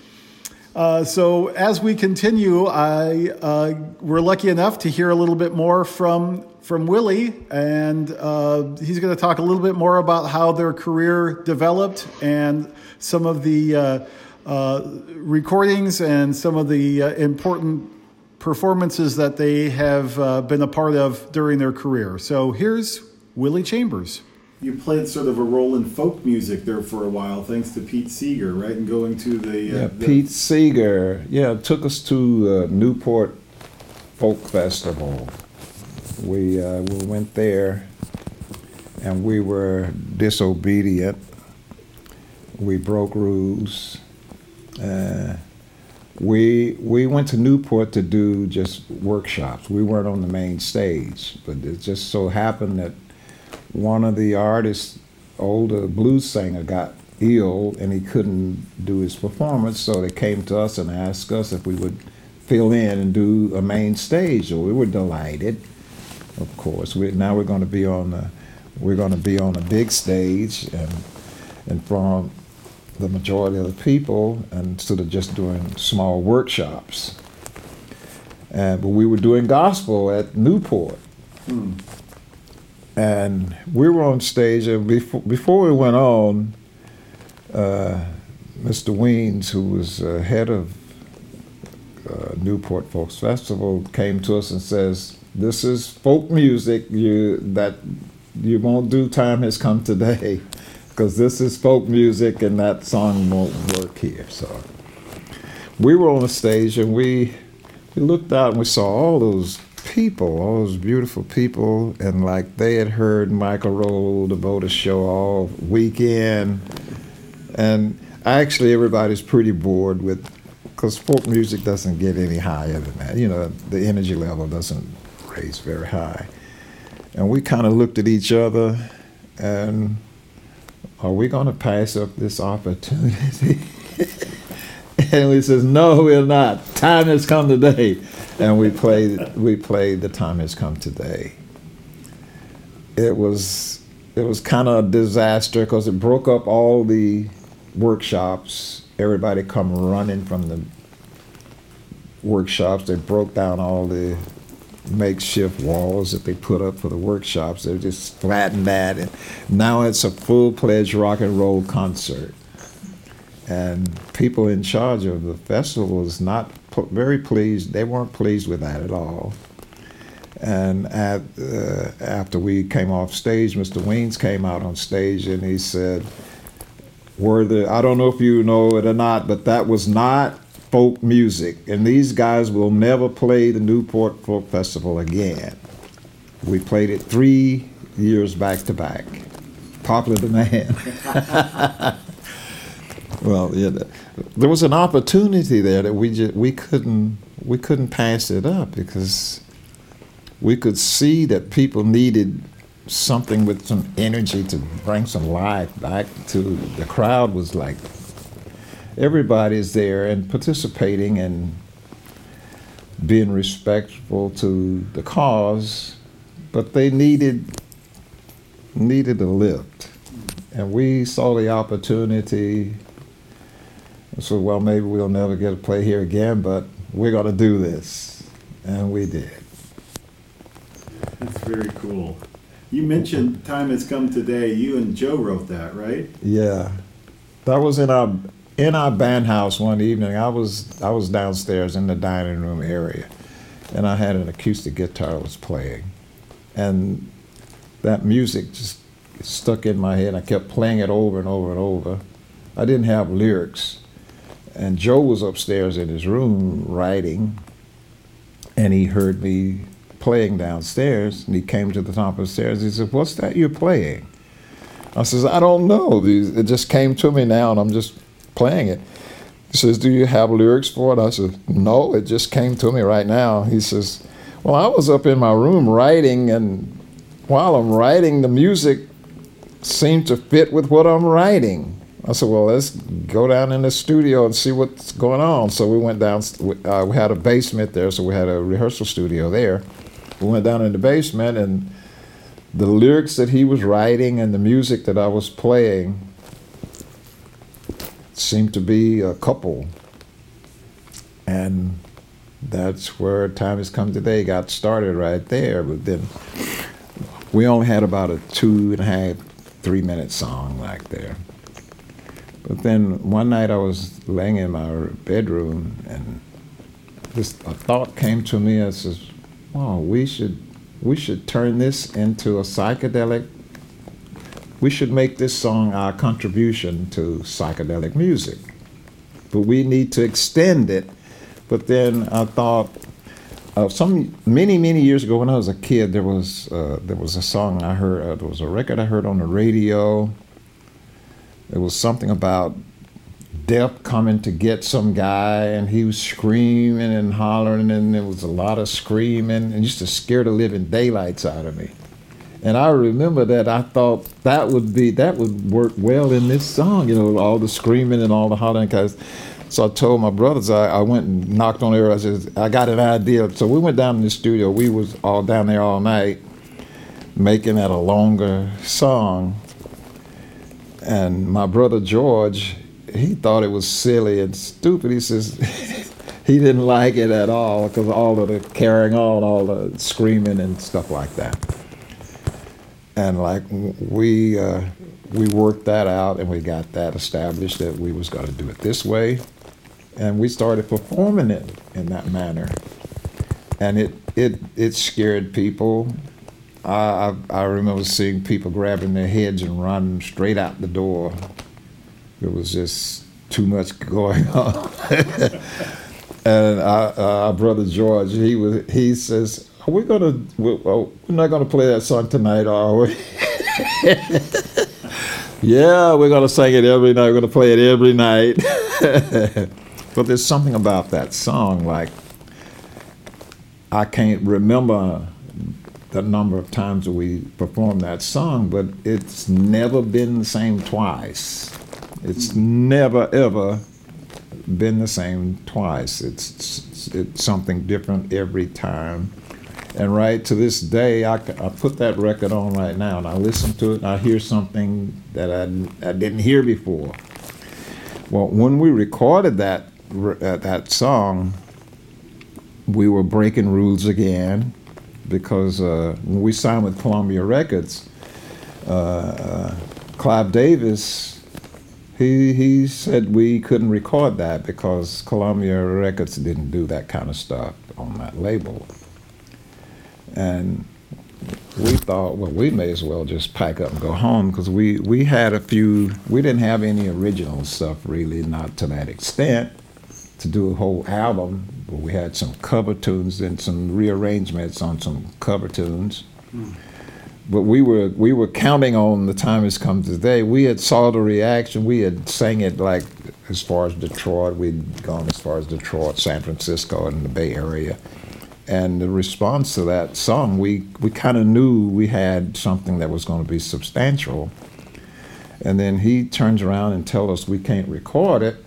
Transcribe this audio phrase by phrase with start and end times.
[0.76, 5.54] Uh, so, as we continue, I, uh, we're lucky enough to hear a little bit
[5.54, 10.30] more from from Willie, and uh, he's going to talk a little bit more about
[10.30, 14.00] how their career developed and some of the uh,
[14.46, 17.92] uh, recordings and some of the uh, important
[18.40, 22.18] performances that they have uh, been a part of during their career.
[22.18, 23.02] So here's
[23.36, 24.22] Willie Chambers.
[24.62, 27.82] You played sort of a role in folk music there for a while, thanks to
[27.82, 28.72] Pete Seeger, right?
[28.72, 33.36] And going to the yeah, the, Pete Seeger, yeah, took us to Newport
[34.16, 35.28] Folk Festival
[36.22, 37.88] we uh, we went there,
[39.02, 41.18] and we were disobedient.
[42.60, 43.98] We broke rules.
[44.82, 45.38] Uh,
[46.20, 49.70] we we went to Newport to do just workshops.
[49.70, 52.92] We weren't on the main stage, but it just so happened that
[53.72, 55.00] one of the artists,
[55.40, 59.80] older blues singer, got ill and he couldn't do his performance.
[59.80, 61.98] So they came to us and asked us if we would
[62.42, 64.50] fill in and do a main stage.
[64.50, 65.62] So we were delighted
[66.40, 66.96] of course.
[66.96, 68.30] We, now we're going to be on the,
[68.80, 70.92] we're going to be on a big stage and
[71.68, 77.18] in front of the majority of the people instead of just doing small workshops.
[78.52, 81.00] And, but we were doing gospel at Newport.
[81.46, 81.74] Hmm.
[82.96, 86.54] And we were on stage, and before, before we went on,
[87.52, 88.06] uh,
[88.60, 88.96] Mr.
[88.96, 90.74] Weens, who was uh, head of
[92.08, 97.76] uh, Newport Folks Festival, came to us and says, this is folk music you that
[98.40, 100.42] you won't do time has come today.
[100.90, 104.62] Because this is folk music and that song won't work here so.
[105.80, 107.34] We were on the stage and we
[107.96, 112.58] we looked out and we saw all those people all those beautiful people and like
[112.58, 116.62] they had heard Michael Row the Boat Ashore all weekend.
[117.56, 120.24] And actually everybody's pretty bored with
[120.66, 123.18] because folk music doesn't get any higher than that.
[123.18, 124.86] You know the energy level doesn't
[125.36, 126.28] raised very high.
[127.16, 128.90] And we kind of looked at each other
[129.38, 129.98] and
[131.00, 133.60] are we going to pass up this opportunity?
[135.12, 136.66] and we says, no, we're not.
[136.76, 138.02] Time has come today.
[138.40, 141.34] And we played, we played The Time Has Come Today.
[142.96, 143.84] It was,
[144.16, 147.28] it was kind of a disaster because it broke up all the
[147.76, 148.88] workshops.
[148.98, 150.62] Everybody come running from the
[152.24, 152.86] workshops.
[152.86, 154.18] They broke down all the
[154.90, 157.64] makeshift walls that they put up for the workshops.
[157.64, 159.12] They just flattened that, and
[159.50, 162.34] now it's a full-fledged rock and roll concert.
[163.48, 166.52] And people in charge of the festival was not
[166.92, 167.74] very pleased.
[167.74, 169.34] They weren't pleased with that at all.
[170.42, 173.82] And at, uh, after we came off stage, Mr.
[173.82, 176.04] Weens came out on stage and he said,
[177.18, 180.40] "Were the I don't know if you know it or not, but that was not
[180.74, 185.56] folk music, and these guys will never play the Newport Folk Festival again.
[186.48, 189.06] We played it three years back to back.
[189.84, 190.76] Popular demand.
[193.22, 193.70] well, yeah,
[194.36, 198.72] there was an opportunity there that we just, we couldn't we couldn't pass it up
[198.72, 199.42] because
[200.42, 202.42] we could see that people needed
[202.88, 206.42] something with some energy to bring some life back to
[206.78, 207.78] the crowd was like
[208.98, 211.56] everybody's there and participating and
[213.06, 215.98] being respectful to the cause,
[216.52, 217.60] but they needed
[218.76, 219.90] needed a lift.
[220.54, 222.76] And we saw the opportunity.
[224.20, 227.58] So, well, maybe we'll never get to play here again, but we're going to do
[227.58, 228.24] this.
[228.64, 229.32] And we did.
[231.20, 232.18] That's very cool.
[232.72, 234.54] You mentioned Time Has Come Today.
[234.54, 236.10] You and Joe wrote that, right?
[236.22, 236.72] Yeah.
[237.46, 238.16] That was in our
[238.58, 242.62] in our band house one evening, I was I was downstairs in the dining room
[242.62, 243.08] area,
[243.74, 245.84] and I had an acoustic guitar I was playing,
[246.56, 247.10] and
[247.82, 248.80] that music just
[249.22, 250.16] stuck in my head.
[250.16, 252.00] I kept playing it over and over and over.
[252.56, 253.80] I didn't have lyrics,
[254.56, 257.40] and Joe was upstairs in his room writing,
[258.56, 259.62] and he heard me
[260.00, 262.62] playing downstairs, and he came to the top of the stairs.
[262.62, 264.06] He said, "What's that you're playing?"
[264.96, 266.04] I says, "I don't know.
[266.06, 267.94] It just came to me now, and I'm just
[268.36, 268.80] playing it.
[269.52, 271.00] He says, Do you have lyrics for it?
[271.00, 273.44] I said, No, it just came to me right now.
[273.44, 274.06] He says,
[274.44, 276.80] Well, I was up in my room writing, and
[277.28, 278.80] while I'm writing, the music
[279.62, 281.80] seemed to fit with what I'm writing.
[282.06, 285.50] I said, well, let's go down in the studio and see what's going on.
[285.52, 286.22] So we went down.
[286.66, 289.64] Uh, we had a basement there, so we had a rehearsal studio there.
[290.20, 291.72] We went down in the basement, and
[292.54, 296.13] the lyrics that he was writing and the music that I was playing
[298.18, 299.68] seemed to be a couple.
[301.26, 301.80] And
[302.42, 305.64] that's where Time Has Come Today got started right there.
[305.64, 306.08] But then
[307.32, 309.18] we only had about a two and a half,
[309.62, 311.16] three minute song like there.
[312.44, 316.20] But then one night I was laying in my bedroom and
[317.14, 318.62] this a thought came to me.
[318.62, 319.02] I says,
[319.56, 320.38] "Oh, we should
[320.82, 323.28] we should turn this into a psychedelic.
[324.64, 328.40] We should make this song our contribution to psychedelic music,
[329.32, 330.86] but we need to extend it."
[331.50, 332.70] But then I thought,
[333.58, 336.96] uh, some many many years ago when I was a kid, there was uh, there
[336.96, 338.02] was a song I heard.
[338.04, 340.10] Uh, there was a record I heard on the radio
[341.54, 342.56] it was something about
[343.46, 348.24] death coming to get some guy, and he was screaming and hollering, and there was
[348.24, 351.70] a lot of screaming, and used to scare the living daylights out of me.
[352.44, 356.46] And I remember that I thought that would be that would work well in this
[356.46, 358.68] song, you know, all the screaming and all the hollering.
[358.68, 358.98] Cause
[359.48, 361.92] so I told my brothers, I, I went and knocked on their.
[361.92, 363.30] I said, I got an idea.
[363.36, 364.50] So we went down in the studio.
[364.50, 366.22] We was all down there all night,
[367.16, 369.40] making that a longer song.
[370.82, 372.58] And my brother George,
[372.92, 374.90] he thought it was silly and stupid.
[374.90, 375.36] He says
[376.26, 380.40] he didn't like it at all because all of the carrying on, all the screaming
[380.40, 381.53] and stuff like that.
[382.96, 384.62] And like we uh,
[385.12, 388.50] we worked that out and we got that established that we was going to do
[388.50, 389.20] it this way,
[389.98, 392.50] and we started performing it in that manner.
[393.60, 395.94] And it it it scared people
[396.66, 401.14] I, I, I remember seeing people grabbing their heads and running straight out the door.
[402.22, 404.72] It was just too much going on.
[406.26, 410.20] and our, our, brother George, he was he says, "Are we gonna?
[410.38, 412.96] We're, we're not gonna play that song tonight, are we?"
[415.42, 417.08] yeah, we're gonna sing it every night.
[417.08, 418.38] We're gonna play it every night.
[419.96, 421.90] but there's something about that song, like
[423.72, 425.08] I can't remember
[425.90, 431.52] the number of times we performed that song, but it's never been the same twice.
[432.04, 433.60] It's never ever
[434.58, 436.02] been the same twice.
[436.02, 439.12] It's, it's something different every time.
[439.76, 443.16] And right to this day, I, I put that record on right now and I
[443.16, 445.44] listen to it and I hear something that I,
[445.90, 446.94] I didn't hear before.
[448.12, 451.34] Well, when we recorded that, uh, that song,
[452.68, 454.54] we were breaking rules again
[455.08, 457.90] because uh, when we signed with Columbia Records,
[458.68, 459.56] uh, uh,
[459.98, 461.24] Clive Davis,
[461.98, 467.16] he, he said we couldn't record that because Columbia Records didn't do that kind of
[467.16, 468.68] stuff on that label.
[470.14, 470.66] And
[471.58, 474.80] we thought, well, we may as well just pack up and go home because we,
[474.80, 479.52] we had a few, we didn't have any original stuff really, not to that extent,
[480.20, 484.80] to do a whole album but we had some cover tunes and some rearrangements on
[484.80, 486.04] some cover tunes.
[486.32, 486.54] Mm.
[487.30, 490.22] But we were we were counting on the time has come today.
[490.22, 491.66] We had saw the reaction.
[491.66, 492.84] We had sang it like
[493.30, 494.36] as far as Detroit.
[494.36, 497.78] We'd gone as far as Detroit, San Francisco, and the Bay Area.
[498.48, 502.90] And the response to that song, we, we kind of knew we had something that
[502.90, 504.32] was going to be substantial.
[505.42, 508.44] And then he turns around and tells us we can't record it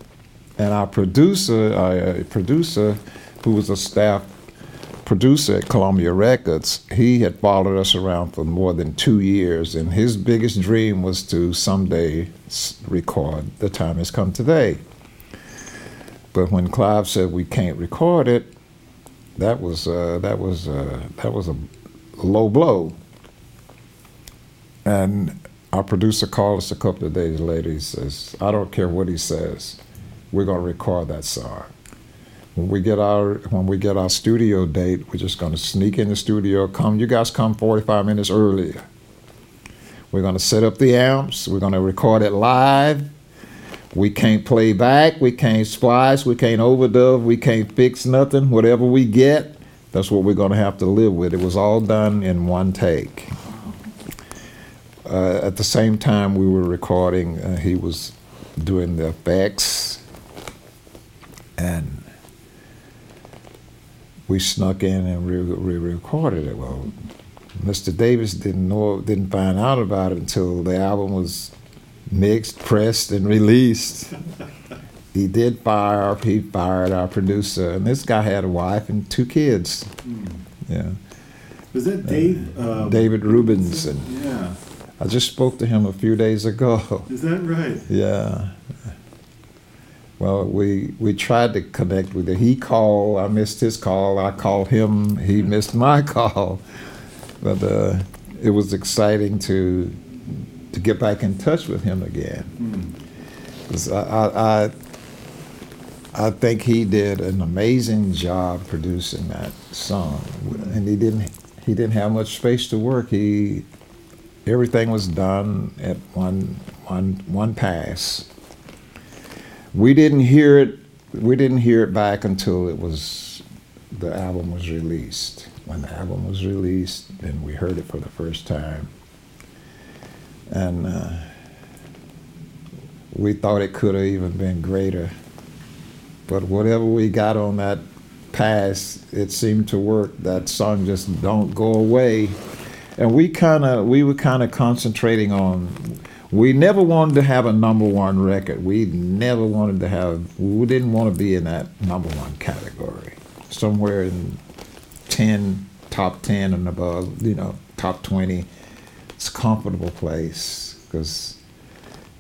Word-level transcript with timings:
and 0.59 0.73
our 0.73 0.87
producer, 0.87 1.73
uh, 1.75 2.17
our 2.19 2.25
producer, 2.25 2.97
who 3.45 3.53
was 3.53 3.69
a 3.71 3.77
staff 3.77 4.25
producer 5.05 5.57
at 5.59 5.69
Columbia 5.69 6.13
Records, 6.13 6.85
he 6.93 7.21
had 7.21 7.39
followed 7.39 7.79
us 7.79 7.95
around 7.95 8.33
for 8.33 8.45
more 8.45 8.73
than 8.73 8.95
two 8.95 9.21
years, 9.21 9.75
and 9.75 9.93
his 9.93 10.17
biggest 10.17 10.61
dream 10.61 11.03
was 11.03 11.23
to 11.25 11.53
someday 11.53 12.29
record 12.89 13.57
"The 13.59 13.71
Time 13.71 13.99
Has 13.99 14.11
Come 14.11 14.33
Today." 14.33 14.79
But 16.33 16.51
when 16.51 16.69
Clive 16.69 17.07
said 17.07 17.33
we 17.33 17.45
can't 17.45 17.79
record 17.79 18.27
it, 18.27 18.56
that 19.39 19.61
was 19.61 19.87
uh, 19.87 20.19
that 20.21 20.39
was 20.39 20.69
uh, 20.69 21.03
that 21.17 21.33
was 21.33 21.49
a 21.49 21.57
low 22.17 22.49
blow. 22.49 22.93
And 24.85 25.41
our 25.73 25.83
producer 25.83 26.27
called 26.27 26.59
us 26.59 26.71
a 26.71 26.77
couple 26.77 27.07
of 27.07 27.13
days 27.13 27.41
later. 27.41 27.71
He 27.71 27.81
says, 27.81 28.37
"I 28.41 28.51
don't 28.51 28.73
care 28.73 28.89
what 28.89 29.09
he 29.09 29.17
says 29.17 29.81
we're 30.33 30.45
going 30.45 30.61
to 30.61 30.67
record 30.67 31.09
that 31.09 31.25
song. 31.25 31.65
When 32.55 32.69
we 32.69 32.81
get 32.81 32.99
our 32.99 33.35
when 33.51 33.67
we 33.67 33.77
get 33.77 33.97
our 33.97 34.09
studio 34.09 34.67
date, 34.67 35.07
we're 35.09 35.19
just 35.19 35.39
going 35.39 35.53
to 35.53 35.59
sneak 35.59 35.99
in 35.99 36.09
the 36.09 36.17
studio. 36.17 36.67
Come, 36.69 36.99
you 36.99 37.07
guys 37.07 37.31
come 37.31 37.55
45 37.55 38.07
minutes 38.07 38.31
earlier. 38.31 38.83
We're 40.11 40.23
going 40.23 40.35
to 40.35 40.41
set 40.41 40.63
up 40.63 40.79
the 40.79 40.97
amps. 40.97 41.49
We're 41.49 41.61
going 41.61 41.75
to 41.75 41.81
record 41.81 42.23
it 42.23 42.31
live. 42.31 43.11
We 43.97 44.11
can't 44.11 44.45
play 44.45 44.75
back. 44.75 45.21
We 45.23 45.33
can't 45.33 45.67
splice. 45.67 46.27
We 46.27 46.37
can't 46.37 46.61
overdub. 46.61 47.23
We 47.23 47.39
can't 47.39 47.73
fix 47.73 48.05
nothing. 48.05 48.51
Whatever 48.51 48.85
we 48.85 49.07
get, 49.07 49.57
that's 49.91 50.11
what 50.11 50.23
we're 50.23 50.35
going 50.35 50.51
to 50.53 50.59
have 50.59 50.77
to 50.79 50.87
live 50.87 51.15
with. 51.15 51.33
It 51.33 51.41
was 51.41 51.57
all 51.57 51.81
done 51.81 52.23
in 52.23 52.47
one 52.47 52.75
take. 52.75 53.27
Uh, 55.07 55.39
at 55.43 55.57
the 55.57 55.65
same 55.65 55.97
time 55.97 56.35
we 56.35 56.47
were 56.47 56.63
recording, 56.63 57.39
uh, 57.39 57.57
he 57.57 57.75
was 57.75 58.13
doing 58.63 58.97
the 58.97 59.09
effects 59.09 60.03
and 61.57 62.05
we 64.29 64.39
snuck 64.39 64.83
in 64.83 65.07
and 65.07 65.27
re- 65.27 65.79
recorded 65.79 66.47
it. 66.47 66.59
Well, 66.59 66.93
Mr. 67.63 67.97
Davis 67.97 68.35
didn't 68.35 68.69
know, 68.69 69.01
didn't 69.01 69.31
find 69.31 69.59
out 69.59 69.79
about 69.79 70.13
it 70.13 70.19
until 70.19 70.63
the 70.63 70.77
album 70.77 71.13
was 71.13 71.56
mixed, 72.11 72.59
pressed, 72.61 73.11
and 73.13 73.27
released. 73.27 74.13
he 75.15 75.27
did 75.27 75.61
fire. 75.61 76.15
He 76.17 76.41
fired 76.41 76.93
our 76.93 77.09
producer, 77.09 77.71
and 77.71 77.87
this 77.87 78.03
guy 78.05 78.23
had 78.23 78.45
a 78.45 78.49
wife 78.49 78.89
and 78.89 79.09
two 79.11 79.27
kids. 79.27 79.85
Mm. 79.85 80.33
Yeah, 80.69 80.91
Was 81.73 81.85
that 81.85 82.07
Dave? 82.07 82.59
Uh, 82.59 82.89
David 82.89 83.23
Rubinson. 83.23 83.99
Yeah. 84.25 84.55
I 84.99 85.07
just 85.07 85.31
spoke 85.31 85.59
to 85.59 85.67
him 85.67 85.87
a 85.87 85.93
few 85.93 86.17
days 86.17 86.45
ago. 86.45 87.05
Is 87.11 87.23
that 87.23 87.41
right? 87.43 87.81
Yeah. 87.89 88.49
Well, 90.19 90.47
we 90.47 90.95
we 90.99 91.13
tried 91.13 91.53
to 91.53 91.61
connect 91.61 92.15
with 92.15 92.29
him. 92.29 92.39
He 92.39 92.57
called. 92.57 93.19
I 93.19 93.29
missed 93.29 93.61
his 93.61 93.77
call. 93.77 94.19
I 94.19 94.31
called 94.31 94.69
him. 94.69 95.19
He 95.19 95.43
missed 95.43 95.75
my 95.75 96.01
call. 96.17 96.61
But 97.43 97.63
uh, 97.63 97.99
it 98.41 98.51
was 98.51 98.73
exciting 98.73 99.39
to 99.41 99.95
to 100.77 100.81
get 100.81 101.01
back 101.01 101.23
in 101.23 101.39
touch 101.39 101.69
with 101.69 101.83
him 101.85 102.03
again. 102.03 102.45
Mm. 102.61 103.69
'Cause 103.71 103.91
I, 103.91 104.03
I, 104.03 104.65
I 104.67 104.71
I 106.27 106.31
think 106.31 106.63
he 106.63 106.85
did 106.85 107.21
an 107.21 107.41
amazing 107.41 108.13
job 108.13 108.67
producing 108.69 109.27
that 109.29 109.53
song, 109.73 110.23
and 110.75 110.87
he 110.87 110.97
didn't 110.97 111.31
he 111.65 111.75
didn't 111.75 111.93
have 111.95 112.13
much 112.13 112.37
space 112.37 112.69
to 112.69 112.79
work. 112.79 113.09
He 113.09 113.65
everything 114.47 114.91
was 114.91 115.09
done 115.09 115.75
at 115.81 115.97
one 116.15 116.57
one 116.87 117.23
one 117.27 117.55
pass. 117.55 118.29
We 119.75 119.95
didn't 119.95 120.21
hear 120.21 120.59
it. 120.59 120.79
We 121.15 121.37
didn't 121.37 121.59
hear 121.59 121.83
it 121.85 121.93
back 121.95 122.25
until 122.25 122.69
it 122.69 122.79
was 122.79 123.43
the 123.99 124.15
album 124.15 124.53
was 124.53 124.69
released. 124.71 125.49
When 125.65 125.81
the 125.83 125.93
album 125.99 126.29
was 126.29 126.45
released, 126.47 127.11
and 127.23 127.43
we 127.43 127.55
heard 127.55 127.79
it 127.79 127.87
for 127.87 127.99
the 127.99 128.09
first 128.11 128.47
time, 128.47 128.89
and 130.51 130.87
uh, 130.87 131.11
we 133.15 133.33
thought 133.33 133.63
it 133.63 133.73
could 133.73 133.95
have 133.95 134.05
even 134.05 134.33
been 134.33 134.61
greater. 134.61 135.11
But 136.27 136.45
whatever 136.45 136.85
we 136.85 137.09
got 137.09 137.37
on 137.37 137.57
that 137.57 137.79
pass, 138.33 139.05
it 139.13 139.31
seemed 139.33 139.69
to 139.69 139.79
work. 139.79 140.17
That 140.19 140.49
song 140.49 140.87
just 140.87 141.23
don't 141.23 141.55
go 141.55 141.73
away. 141.75 142.29
And 142.99 143.15
we 143.15 143.29
kind 143.29 143.65
of 143.65 143.87
we 143.87 144.03
were 144.03 144.15
kind 144.15 144.43
of 144.43 144.51
concentrating 144.51 145.33
on. 145.33 145.69
We 146.33 146.53
never 146.53 146.83
wanted 146.83 147.15
to 147.17 147.23
have 147.23 147.47
a 147.47 147.53
number 147.53 147.85
one 147.85 148.21
record. 148.23 148.65
We 148.65 148.87
never 148.87 149.45
wanted 149.45 149.81
to 149.81 149.89
have. 149.89 150.39
We 150.39 150.67
didn't 150.67 150.93
want 150.93 151.13
to 151.13 151.19
be 151.19 151.35
in 151.35 151.45
that 151.45 151.81
number 151.81 152.09
one 152.17 152.37
category. 152.39 153.15
Somewhere 153.51 154.03
in 154.03 154.37
ten, 155.09 155.69
top 155.91 156.23
ten 156.23 156.53
and 156.53 156.67
above. 156.69 157.23
You 157.23 157.35
know, 157.35 157.55
top 157.77 158.03
twenty. 158.03 158.45
It's 159.17 159.29
a 159.29 159.33
comfortable 159.33 159.91
place 159.91 160.79
because 160.85 161.37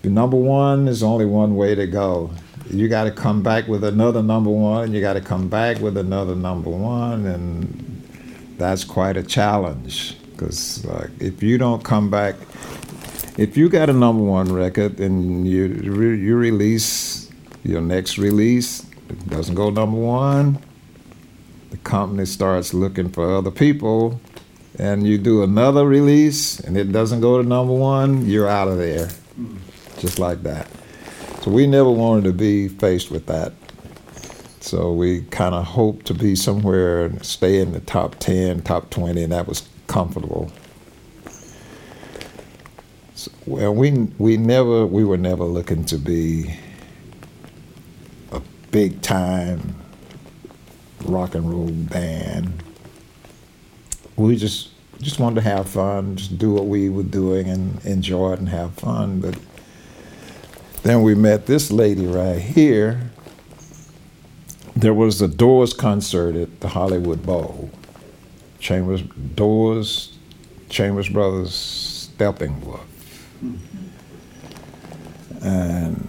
number 0.02 0.36
one 0.36 0.88
is 0.88 1.02
only 1.02 1.26
one 1.26 1.56
way 1.56 1.74
to 1.74 1.86
go. 1.86 2.30
You 2.70 2.88
got 2.88 3.04
to 3.04 3.10
come 3.10 3.42
back 3.42 3.68
with 3.68 3.84
another 3.84 4.22
number 4.22 4.50
one. 4.50 4.84
And 4.84 4.94
you 4.94 5.00
got 5.00 5.12
to 5.12 5.20
come 5.20 5.48
back 5.48 5.78
with 5.78 5.96
another 5.96 6.34
number 6.34 6.70
one, 6.70 7.26
and 7.26 8.54
that's 8.58 8.82
quite 8.82 9.16
a 9.16 9.22
challenge. 9.22 10.16
Because 10.32 10.86
if 11.20 11.42
you 11.42 11.58
don't 11.58 11.84
come 11.84 12.10
back, 12.10 12.34
if 13.36 13.56
you 13.56 13.68
got 13.68 13.90
a 13.90 13.92
number 13.92 14.22
one 14.22 14.52
record 14.52 14.98
and 14.98 15.46
you 15.46 15.68
re- 15.84 16.18
you 16.18 16.36
release 16.36 17.30
your 17.62 17.82
next 17.82 18.18
release, 18.18 18.84
it 19.08 19.28
doesn't 19.28 19.54
go 19.54 19.70
number 19.70 19.98
one. 19.98 20.58
The 21.70 21.76
company 21.78 22.24
starts 22.26 22.72
looking 22.72 23.10
for 23.10 23.34
other 23.34 23.50
people, 23.50 24.20
and 24.78 25.06
you 25.06 25.18
do 25.18 25.42
another 25.42 25.86
release 25.86 26.60
and 26.60 26.76
it 26.76 26.92
doesn't 26.92 27.20
go 27.20 27.40
to 27.40 27.48
number 27.48 27.72
one, 27.72 28.26
you're 28.26 28.48
out 28.48 28.68
of 28.68 28.78
there, 28.78 29.08
just 29.98 30.18
like 30.18 30.42
that. 30.42 30.68
So 31.42 31.50
we 31.50 31.66
never 31.66 31.90
wanted 31.90 32.24
to 32.24 32.32
be 32.32 32.68
faced 32.68 33.10
with 33.10 33.26
that. 33.26 33.52
So 34.60 34.92
we 34.92 35.22
kind 35.30 35.54
of 35.54 35.64
hoped 35.64 36.06
to 36.06 36.14
be 36.14 36.34
somewhere 36.34 37.04
and 37.04 37.24
stay 37.24 37.60
in 37.60 37.72
the 37.72 37.80
top 37.80 38.16
10, 38.18 38.62
top 38.62 38.90
20, 38.90 39.22
and 39.22 39.32
that 39.32 39.46
was 39.46 39.68
comfortable. 39.86 40.50
So, 43.14 43.30
well, 43.46 43.74
we 43.74 43.92
we 44.18 44.36
never 44.36 44.84
we 44.84 45.04
were 45.04 45.16
never 45.16 45.44
looking 45.44 45.84
to 45.86 45.96
be 45.96 46.54
a 48.32 48.42
big 48.72 49.00
time 49.02 49.76
rock 51.04 51.34
and 51.34 51.48
roll 51.48 51.70
band. 51.70 52.62
We 54.16 54.36
just 54.36 54.70
just 55.00 55.20
wanted 55.20 55.36
to 55.36 55.40
have 55.42 55.68
fun, 55.68 56.16
just 56.16 56.38
do 56.38 56.52
what 56.52 56.66
we 56.66 56.88
were 56.88 57.02
doing 57.02 57.48
and 57.48 57.84
enjoy 57.84 58.32
it 58.32 58.38
and 58.38 58.48
have 58.48 58.74
fun. 58.74 59.20
But 59.20 59.38
then 60.82 61.02
we 61.02 61.14
met 61.14 61.46
this 61.46 61.70
lady 61.70 62.06
right 62.06 62.40
here. 62.40 63.10
There 64.74 64.94
was 64.94 65.20
a 65.20 65.28
Doors 65.28 65.72
concert 65.74 66.34
at 66.34 66.60
the 66.60 66.68
Hollywood 66.68 67.24
Bowl. 67.24 67.70
Chambers 68.58 69.02
Doors, 69.02 70.16
Chambers 70.68 71.08
Brothers, 71.08 72.10
Steppenwolf. 72.18 72.80
And 75.42 76.08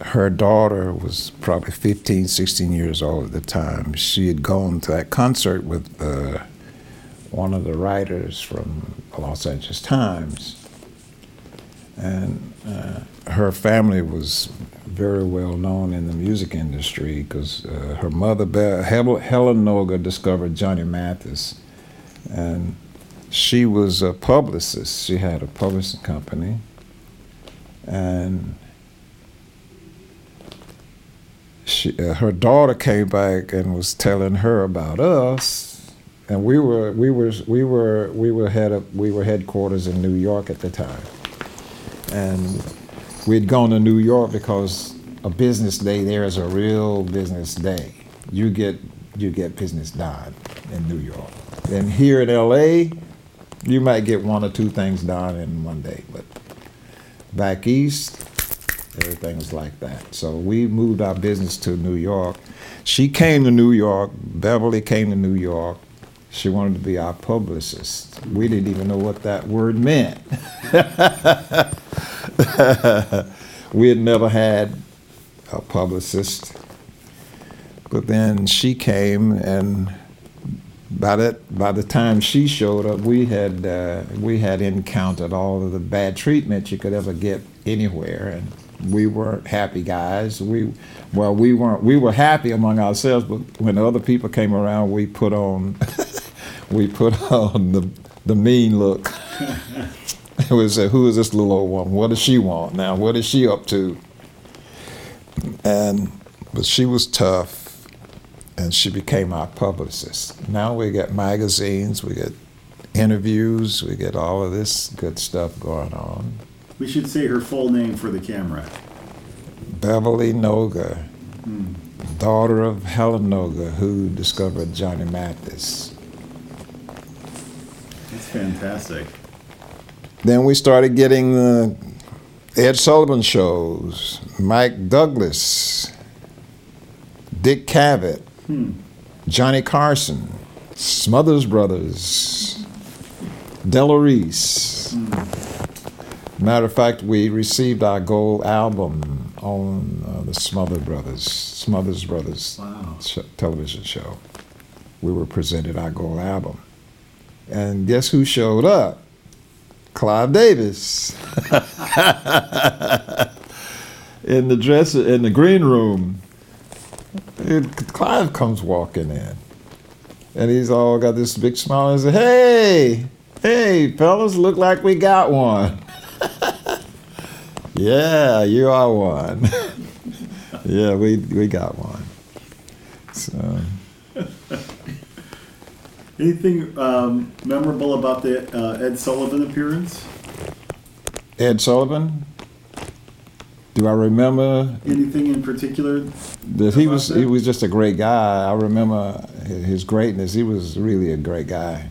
her 0.00 0.30
daughter 0.30 0.92
was 0.92 1.30
probably 1.40 1.70
15, 1.72 2.28
16 2.28 2.72
years 2.72 3.02
old 3.02 3.26
at 3.26 3.32
the 3.32 3.40
time. 3.40 3.94
She 3.94 4.28
had 4.28 4.42
gone 4.42 4.80
to 4.82 4.92
that 4.92 5.10
concert 5.10 5.64
with 5.64 6.00
uh, 6.00 6.42
one 7.34 7.52
of 7.52 7.64
the 7.64 7.74
writers 7.74 8.40
from 8.40 8.94
the 9.12 9.20
Los 9.20 9.44
Angeles 9.44 9.80
Times. 9.82 10.60
And 11.96 12.52
uh, 12.66 13.00
her 13.30 13.50
family 13.52 14.02
was 14.02 14.46
very 14.86 15.24
well 15.24 15.56
known 15.56 15.92
in 15.92 16.06
the 16.06 16.12
music 16.14 16.54
industry 16.54 17.22
because 17.22 17.64
uh, 17.66 17.98
her 18.00 18.10
mother, 18.10 18.44
Be- 18.46 18.84
Hel- 18.84 19.16
Helen 19.16 19.64
Noga, 19.64 20.00
discovered 20.00 20.54
Johnny 20.54 20.84
Mathis. 20.84 21.60
And 22.30 22.76
she 23.30 23.66
was 23.66 24.02
a 24.02 24.12
publicist. 24.12 25.04
She 25.04 25.16
had 25.16 25.42
a 25.42 25.46
publishing 25.46 26.00
company. 26.00 26.58
And 27.86 28.54
she, 31.64 31.98
uh, 31.98 32.14
her 32.14 32.32
daughter 32.32 32.74
came 32.74 33.08
back 33.08 33.52
and 33.52 33.74
was 33.74 33.94
telling 33.94 34.36
her 34.36 34.62
about 34.62 35.00
us, 35.00 35.73
and 36.28 36.44
we 36.44 36.58
were 36.58 36.92
we 36.92 37.10
were 37.10 37.32
we 37.46 37.64
were 37.64 38.10
we 38.12 38.30
were 38.30 38.48
head 38.48 38.72
of, 38.72 38.94
we 38.96 39.10
were 39.10 39.24
headquarters 39.24 39.86
in 39.86 40.00
New 40.00 40.14
York 40.14 40.50
at 40.50 40.60
the 40.60 40.70
time, 40.70 41.02
and 42.12 42.62
we'd 43.26 43.48
gone 43.48 43.70
to 43.70 43.80
New 43.80 43.98
York 43.98 44.32
because 44.32 44.94
a 45.22 45.30
business 45.30 45.78
day 45.78 46.04
there 46.04 46.24
is 46.24 46.36
a 46.36 46.46
real 46.46 47.02
business 47.04 47.54
day. 47.54 47.94
You 48.30 48.50
get 48.50 48.78
you 49.16 49.30
get 49.30 49.56
business 49.56 49.90
done 49.90 50.34
in 50.72 50.88
New 50.88 50.98
York. 50.98 51.30
And 51.70 51.90
here 51.90 52.20
in 52.20 52.28
L.A., 52.28 52.90
you 53.64 53.80
might 53.80 54.04
get 54.04 54.22
one 54.22 54.44
or 54.44 54.50
two 54.50 54.68
things 54.68 55.02
done 55.02 55.36
in 55.36 55.64
one 55.64 55.80
day, 55.80 56.04
but 56.12 56.24
back 57.32 57.66
east, 57.66 58.20
everything 58.98 59.36
was 59.36 59.52
like 59.52 59.78
that. 59.80 60.14
So 60.14 60.36
we 60.36 60.66
moved 60.66 61.00
our 61.00 61.14
business 61.14 61.56
to 61.58 61.76
New 61.76 61.94
York. 61.94 62.36
She 62.84 63.08
came 63.08 63.44
to 63.44 63.50
New 63.50 63.72
York. 63.72 64.10
Beverly 64.14 64.80
came 64.80 65.10
to 65.10 65.16
New 65.16 65.34
York. 65.34 65.78
She 66.34 66.48
wanted 66.48 66.74
to 66.74 66.80
be 66.80 66.98
our 66.98 67.14
publicist. 67.14 68.26
We 68.26 68.48
didn't 68.48 68.68
even 68.68 68.88
know 68.88 68.96
what 68.98 69.22
that 69.22 69.46
word 69.46 69.78
meant. 69.78 70.18
we 73.72 73.88
had 73.88 73.98
never 73.98 74.28
had 74.28 74.74
a 75.52 75.60
publicist. 75.62 76.56
But 77.90 78.06
then 78.08 78.46
she 78.46 78.74
came, 78.74 79.32
and 79.32 79.94
by 80.90 81.14
that 81.16 81.56
by 81.56 81.70
the 81.72 81.82
time 81.84 82.20
she 82.20 82.48
showed 82.48 82.84
up, 82.86 83.00
we 83.02 83.26
had 83.26 83.64
uh, 83.64 84.02
we 84.20 84.38
had 84.38 84.60
encountered 84.60 85.32
all 85.32 85.64
of 85.64 85.70
the 85.72 85.78
bad 85.78 86.16
treatment 86.16 86.72
you 86.72 86.78
could 86.78 86.92
ever 86.92 87.12
get 87.12 87.40
anywhere, 87.66 88.40
and 88.42 88.92
we 88.92 89.06
weren't 89.06 89.46
happy 89.46 89.82
guys. 89.82 90.40
We 90.42 90.72
well, 91.12 91.32
we 91.34 91.54
weren't. 91.54 91.84
We 91.84 91.96
were 91.96 92.12
happy 92.12 92.50
among 92.50 92.78
ourselves, 92.80 93.24
but 93.26 93.38
when 93.60 93.78
other 93.78 94.00
people 94.00 94.28
came 94.28 94.52
around, 94.54 94.90
we 94.90 95.06
put 95.06 95.32
on 95.32 95.76
we 96.74 96.88
put 96.88 97.20
on 97.32 97.72
the 97.72 97.88
the 98.26 98.34
mean 98.34 98.78
look. 98.78 99.10
it 100.38 100.50
was 100.50 100.78
uh, 100.78 100.88
who 100.88 101.08
is 101.08 101.16
this 101.16 101.32
little 101.32 101.52
old 101.52 101.70
woman? 101.70 101.94
What 101.94 102.10
does 102.10 102.18
she 102.18 102.38
want 102.38 102.74
now? 102.74 102.94
What 102.94 103.16
is 103.16 103.24
she 103.24 103.46
up 103.46 103.66
to? 103.66 103.96
And 105.64 106.10
but 106.52 106.64
she 106.64 106.86
was 106.86 107.06
tough 107.06 107.64
and 108.56 108.72
she 108.72 108.90
became 108.90 109.32
our 109.32 109.46
publicist. 109.46 110.48
Now 110.48 110.74
we 110.74 110.90
get 110.90 111.12
magazines, 111.12 112.04
we 112.04 112.14
get 112.14 112.32
interviews, 112.94 113.82
we 113.82 113.96
get 113.96 114.14
all 114.14 114.44
of 114.44 114.52
this 114.52 114.88
good 114.90 115.18
stuff 115.18 115.58
going 115.58 115.92
on. 115.92 116.38
We 116.78 116.88
should 116.88 117.08
say 117.08 117.26
her 117.26 117.40
full 117.40 117.70
name 117.70 117.96
for 117.96 118.10
the 118.10 118.20
camera. 118.20 118.68
Beverly 119.80 120.32
Noga, 120.32 121.04
daughter 122.18 122.62
of 122.62 122.84
Helen 122.84 123.28
Noga, 123.28 123.72
who 123.74 124.08
discovered 124.08 124.72
Johnny 124.72 125.04
Mathis. 125.04 125.83
Fantastic. 128.34 129.06
Then 130.24 130.44
we 130.44 130.54
started 130.56 130.96
getting 130.96 131.32
the 131.34 131.76
Ed 132.56 132.76
Sullivan 132.76 133.22
shows, 133.22 134.20
Mike 134.40 134.88
Douglas, 134.88 135.92
Dick 137.42 137.68
Cavett, 137.68 138.22
Johnny 139.28 139.62
Carson, 139.62 140.32
Smothers 140.74 141.46
Brothers, 141.46 142.64
Della 143.68 143.96
Reese. 144.00 144.96
Matter 146.40 146.66
of 146.66 146.72
fact, 146.72 147.04
we 147.04 147.28
received 147.28 147.84
our 147.84 148.00
gold 148.00 148.42
album 148.44 149.32
on 149.42 150.02
uh, 150.08 150.22
the 150.22 150.34
Smothers 150.34 150.82
Brothers, 150.82 151.22
Smothers 151.22 152.04
Brothers 152.04 152.58
Wow. 152.58 152.98
television 153.36 153.84
show. 153.84 154.18
We 155.02 155.12
were 155.12 155.24
presented 155.26 155.76
our 155.78 155.90
gold 155.92 156.18
album. 156.18 156.60
And 157.50 157.86
guess 157.86 158.08
who 158.08 158.24
showed 158.24 158.64
up? 158.64 159.02
Clive 159.92 160.32
Davis. 160.32 161.12
in 164.24 164.48
the 164.48 164.56
dress 164.56 164.94
in 164.94 165.22
the 165.22 165.30
green 165.30 165.64
room. 165.64 166.20
And 167.38 167.76
Clive 167.92 168.32
comes 168.32 168.62
walking 168.62 169.10
in. 169.10 169.36
And 170.34 170.50
he's 170.50 170.70
all 170.70 170.98
got 170.98 171.12
this 171.12 171.36
big 171.36 171.56
smile 171.56 171.90
and 171.90 172.00
says, 172.00 172.14
Hey, 172.14 173.06
hey, 173.42 173.96
fellas, 173.96 174.34
look 174.34 174.56
like 174.56 174.82
we 174.82 174.96
got 174.96 175.30
one. 175.30 175.78
yeah, 177.74 178.42
you 178.42 178.68
are 178.68 178.92
one. 178.92 179.48
yeah, 180.64 180.94
we 180.94 181.18
we 181.18 181.46
got 181.46 181.78
one. 181.78 182.02
So 183.12 183.60
Anything 186.18 186.78
um, 186.78 187.32
memorable 187.44 187.94
about 187.94 188.22
the 188.22 188.46
uh, 188.56 188.78
Ed 188.84 188.98
Sullivan 188.98 189.50
appearance? 189.50 190.04
Ed 191.38 191.60
Sullivan. 191.60 192.24
Do 193.74 193.88
I 193.88 193.92
remember 193.92 194.76
Anything 194.86 195.26
in 195.34 195.42
particular? 195.42 196.00
that 196.56 196.74
he 196.74 196.86
was 196.86 197.08
that? 197.08 197.18
he 197.18 197.26
was 197.26 197.44
just 197.44 197.64
a 197.64 197.68
great 197.68 197.96
guy. 197.96 198.48
I 198.48 198.52
remember 198.52 199.26
his 199.46 199.82
greatness. 199.82 200.32
He 200.34 200.44
was 200.44 200.78
really 200.78 201.10
a 201.12 201.16
great 201.16 201.48
guy. 201.48 201.88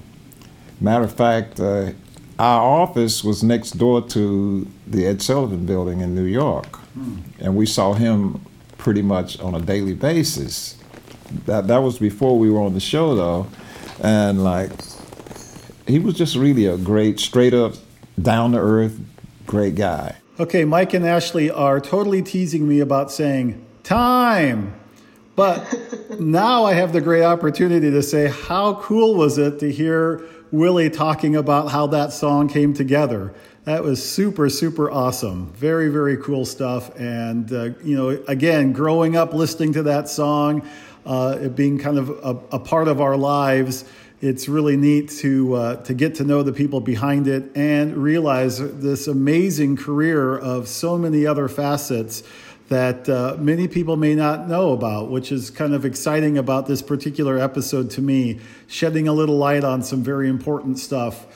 Matter 0.80 1.04
of 1.04 1.14
fact, 1.14 1.60
uh, 1.60 1.92
our 2.40 2.62
office 2.82 3.22
was 3.26 3.44
next 3.44 3.72
door 3.72 4.02
to 4.10 4.66
the 4.88 5.06
Ed 5.06 5.22
Sullivan 5.22 5.66
Building 5.66 6.00
in 6.00 6.16
New 6.16 6.24
York, 6.24 6.80
and 7.40 7.56
we 7.58 7.66
saw 7.66 7.94
him 7.94 8.40
pretty 8.78 9.02
much 9.02 9.38
on 9.42 9.54
a 9.54 9.60
daily 9.62 9.94
basis. 9.94 10.78
That 11.46 11.68
that 11.68 11.80
was 11.80 12.00
before 12.00 12.40
we 12.40 12.50
were 12.50 12.62
on 12.62 12.74
the 12.74 12.80
show 12.80 13.14
though, 13.16 13.48
and 14.04 14.43
like 14.43 14.72
he 15.88 15.99
was 15.99 16.16
just 16.16 16.36
really 16.36 16.66
a 16.66 16.78
great, 16.78 17.20
straight 17.20 17.54
up, 17.54 17.74
down 18.22 18.51
to 18.51 18.60
earth, 18.60 18.99
great 19.45 19.76
guy. 19.76 20.18
Okay, 20.39 20.66
Mike 20.66 20.93
and 20.93 21.06
Ashley 21.06 21.49
are 21.49 21.80
totally 21.80 22.22
teasing 22.22 22.68
me 22.68 22.80
about 22.80 23.12
saying 23.12 23.64
time. 23.84 24.74
But 25.36 26.20
now 26.20 26.66
I 26.66 26.74
have 26.74 26.93
the 26.93 27.01
great 27.01 27.24
opportunity 27.24 27.91
to 27.91 28.04
say, 28.04 28.28
how 28.28 28.76
cool 28.76 29.16
was 29.16 29.38
it 29.38 29.60
to 29.60 29.72
hear 29.72 30.24
Willie 30.51 30.89
talking 30.89 31.36
about 31.36 31.70
how 31.72 31.88
that 31.88 32.14
song 32.14 32.47
came 32.47 32.74
together? 32.74 33.34
That 33.66 33.84
was 33.84 34.04
super, 34.04 34.49
super 34.49 34.91
awesome. 34.91 35.54
Very, 35.54 35.89
very 35.89 36.18
cool 36.18 36.45
stuff. 36.45 36.93
And, 36.99 37.51
uh, 37.51 37.70
you 37.84 37.95
know, 37.95 38.10
again, 38.28 38.74
growing 38.74 39.16
up 39.16 39.34
listening 39.34 39.74
to 39.74 39.84
that 39.84 40.10
song, 40.10 40.68
uh, 41.06 41.38
it 41.41 41.56
being 41.56 41.78
kind 41.78 41.97
of 41.97 42.10
a, 42.10 42.56
a 42.56 42.60
part 42.60 42.88
of 42.88 43.01
our 43.01 43.18
lives, 43.18 43.86
it's 44.22 44.47
really 44.47 44.78
neat 44.78 45.10
to 45.10 45.54
uh, 45.54 45.76
to 45.84 45.93
get 45.93 46.16
to 46.16 46.24
know 46.24 46.43
the 46.43 46.54
people 46.54 46.80
behind 46.80 47.28
it 47.28 47.56
and 47.56 47.97
realize 47.97 48.58
this 48.80 49.08
amazing 49.08 49.76
career 49.76 50.38
of 50.38 50.68
so 50.68 50.97
many 50.97 51.26
other 51.26 51.49
facets 51.49 52.24
that 52.70 53.10
uh, 53.10 53.36
many 53.38 53.68
people 53.68 53.97
may 53.97 54.16
not 54.16 54.47
know 54.47 54.72
about, 54.72 55.12
which 55.12 55.32
is 55.32 55.49
kind 55.49 55.74
of 55.74 55.86
exciting 55.86 56.38
about 56.38 56.66
this 56.68 56.82
particular 56.82 57.38
episode 57.38 57.91
to 57.91 58.01
me, 58.01 58.39
shedding 58.68 59.08
a 59.08 59.14
little 59.14 59.38
light 59.38 59.64
on 59.64 59.84
some 59.84 60.01
very 60.01 60.30
important 60.30 60.80
stuff. 60.80 61.28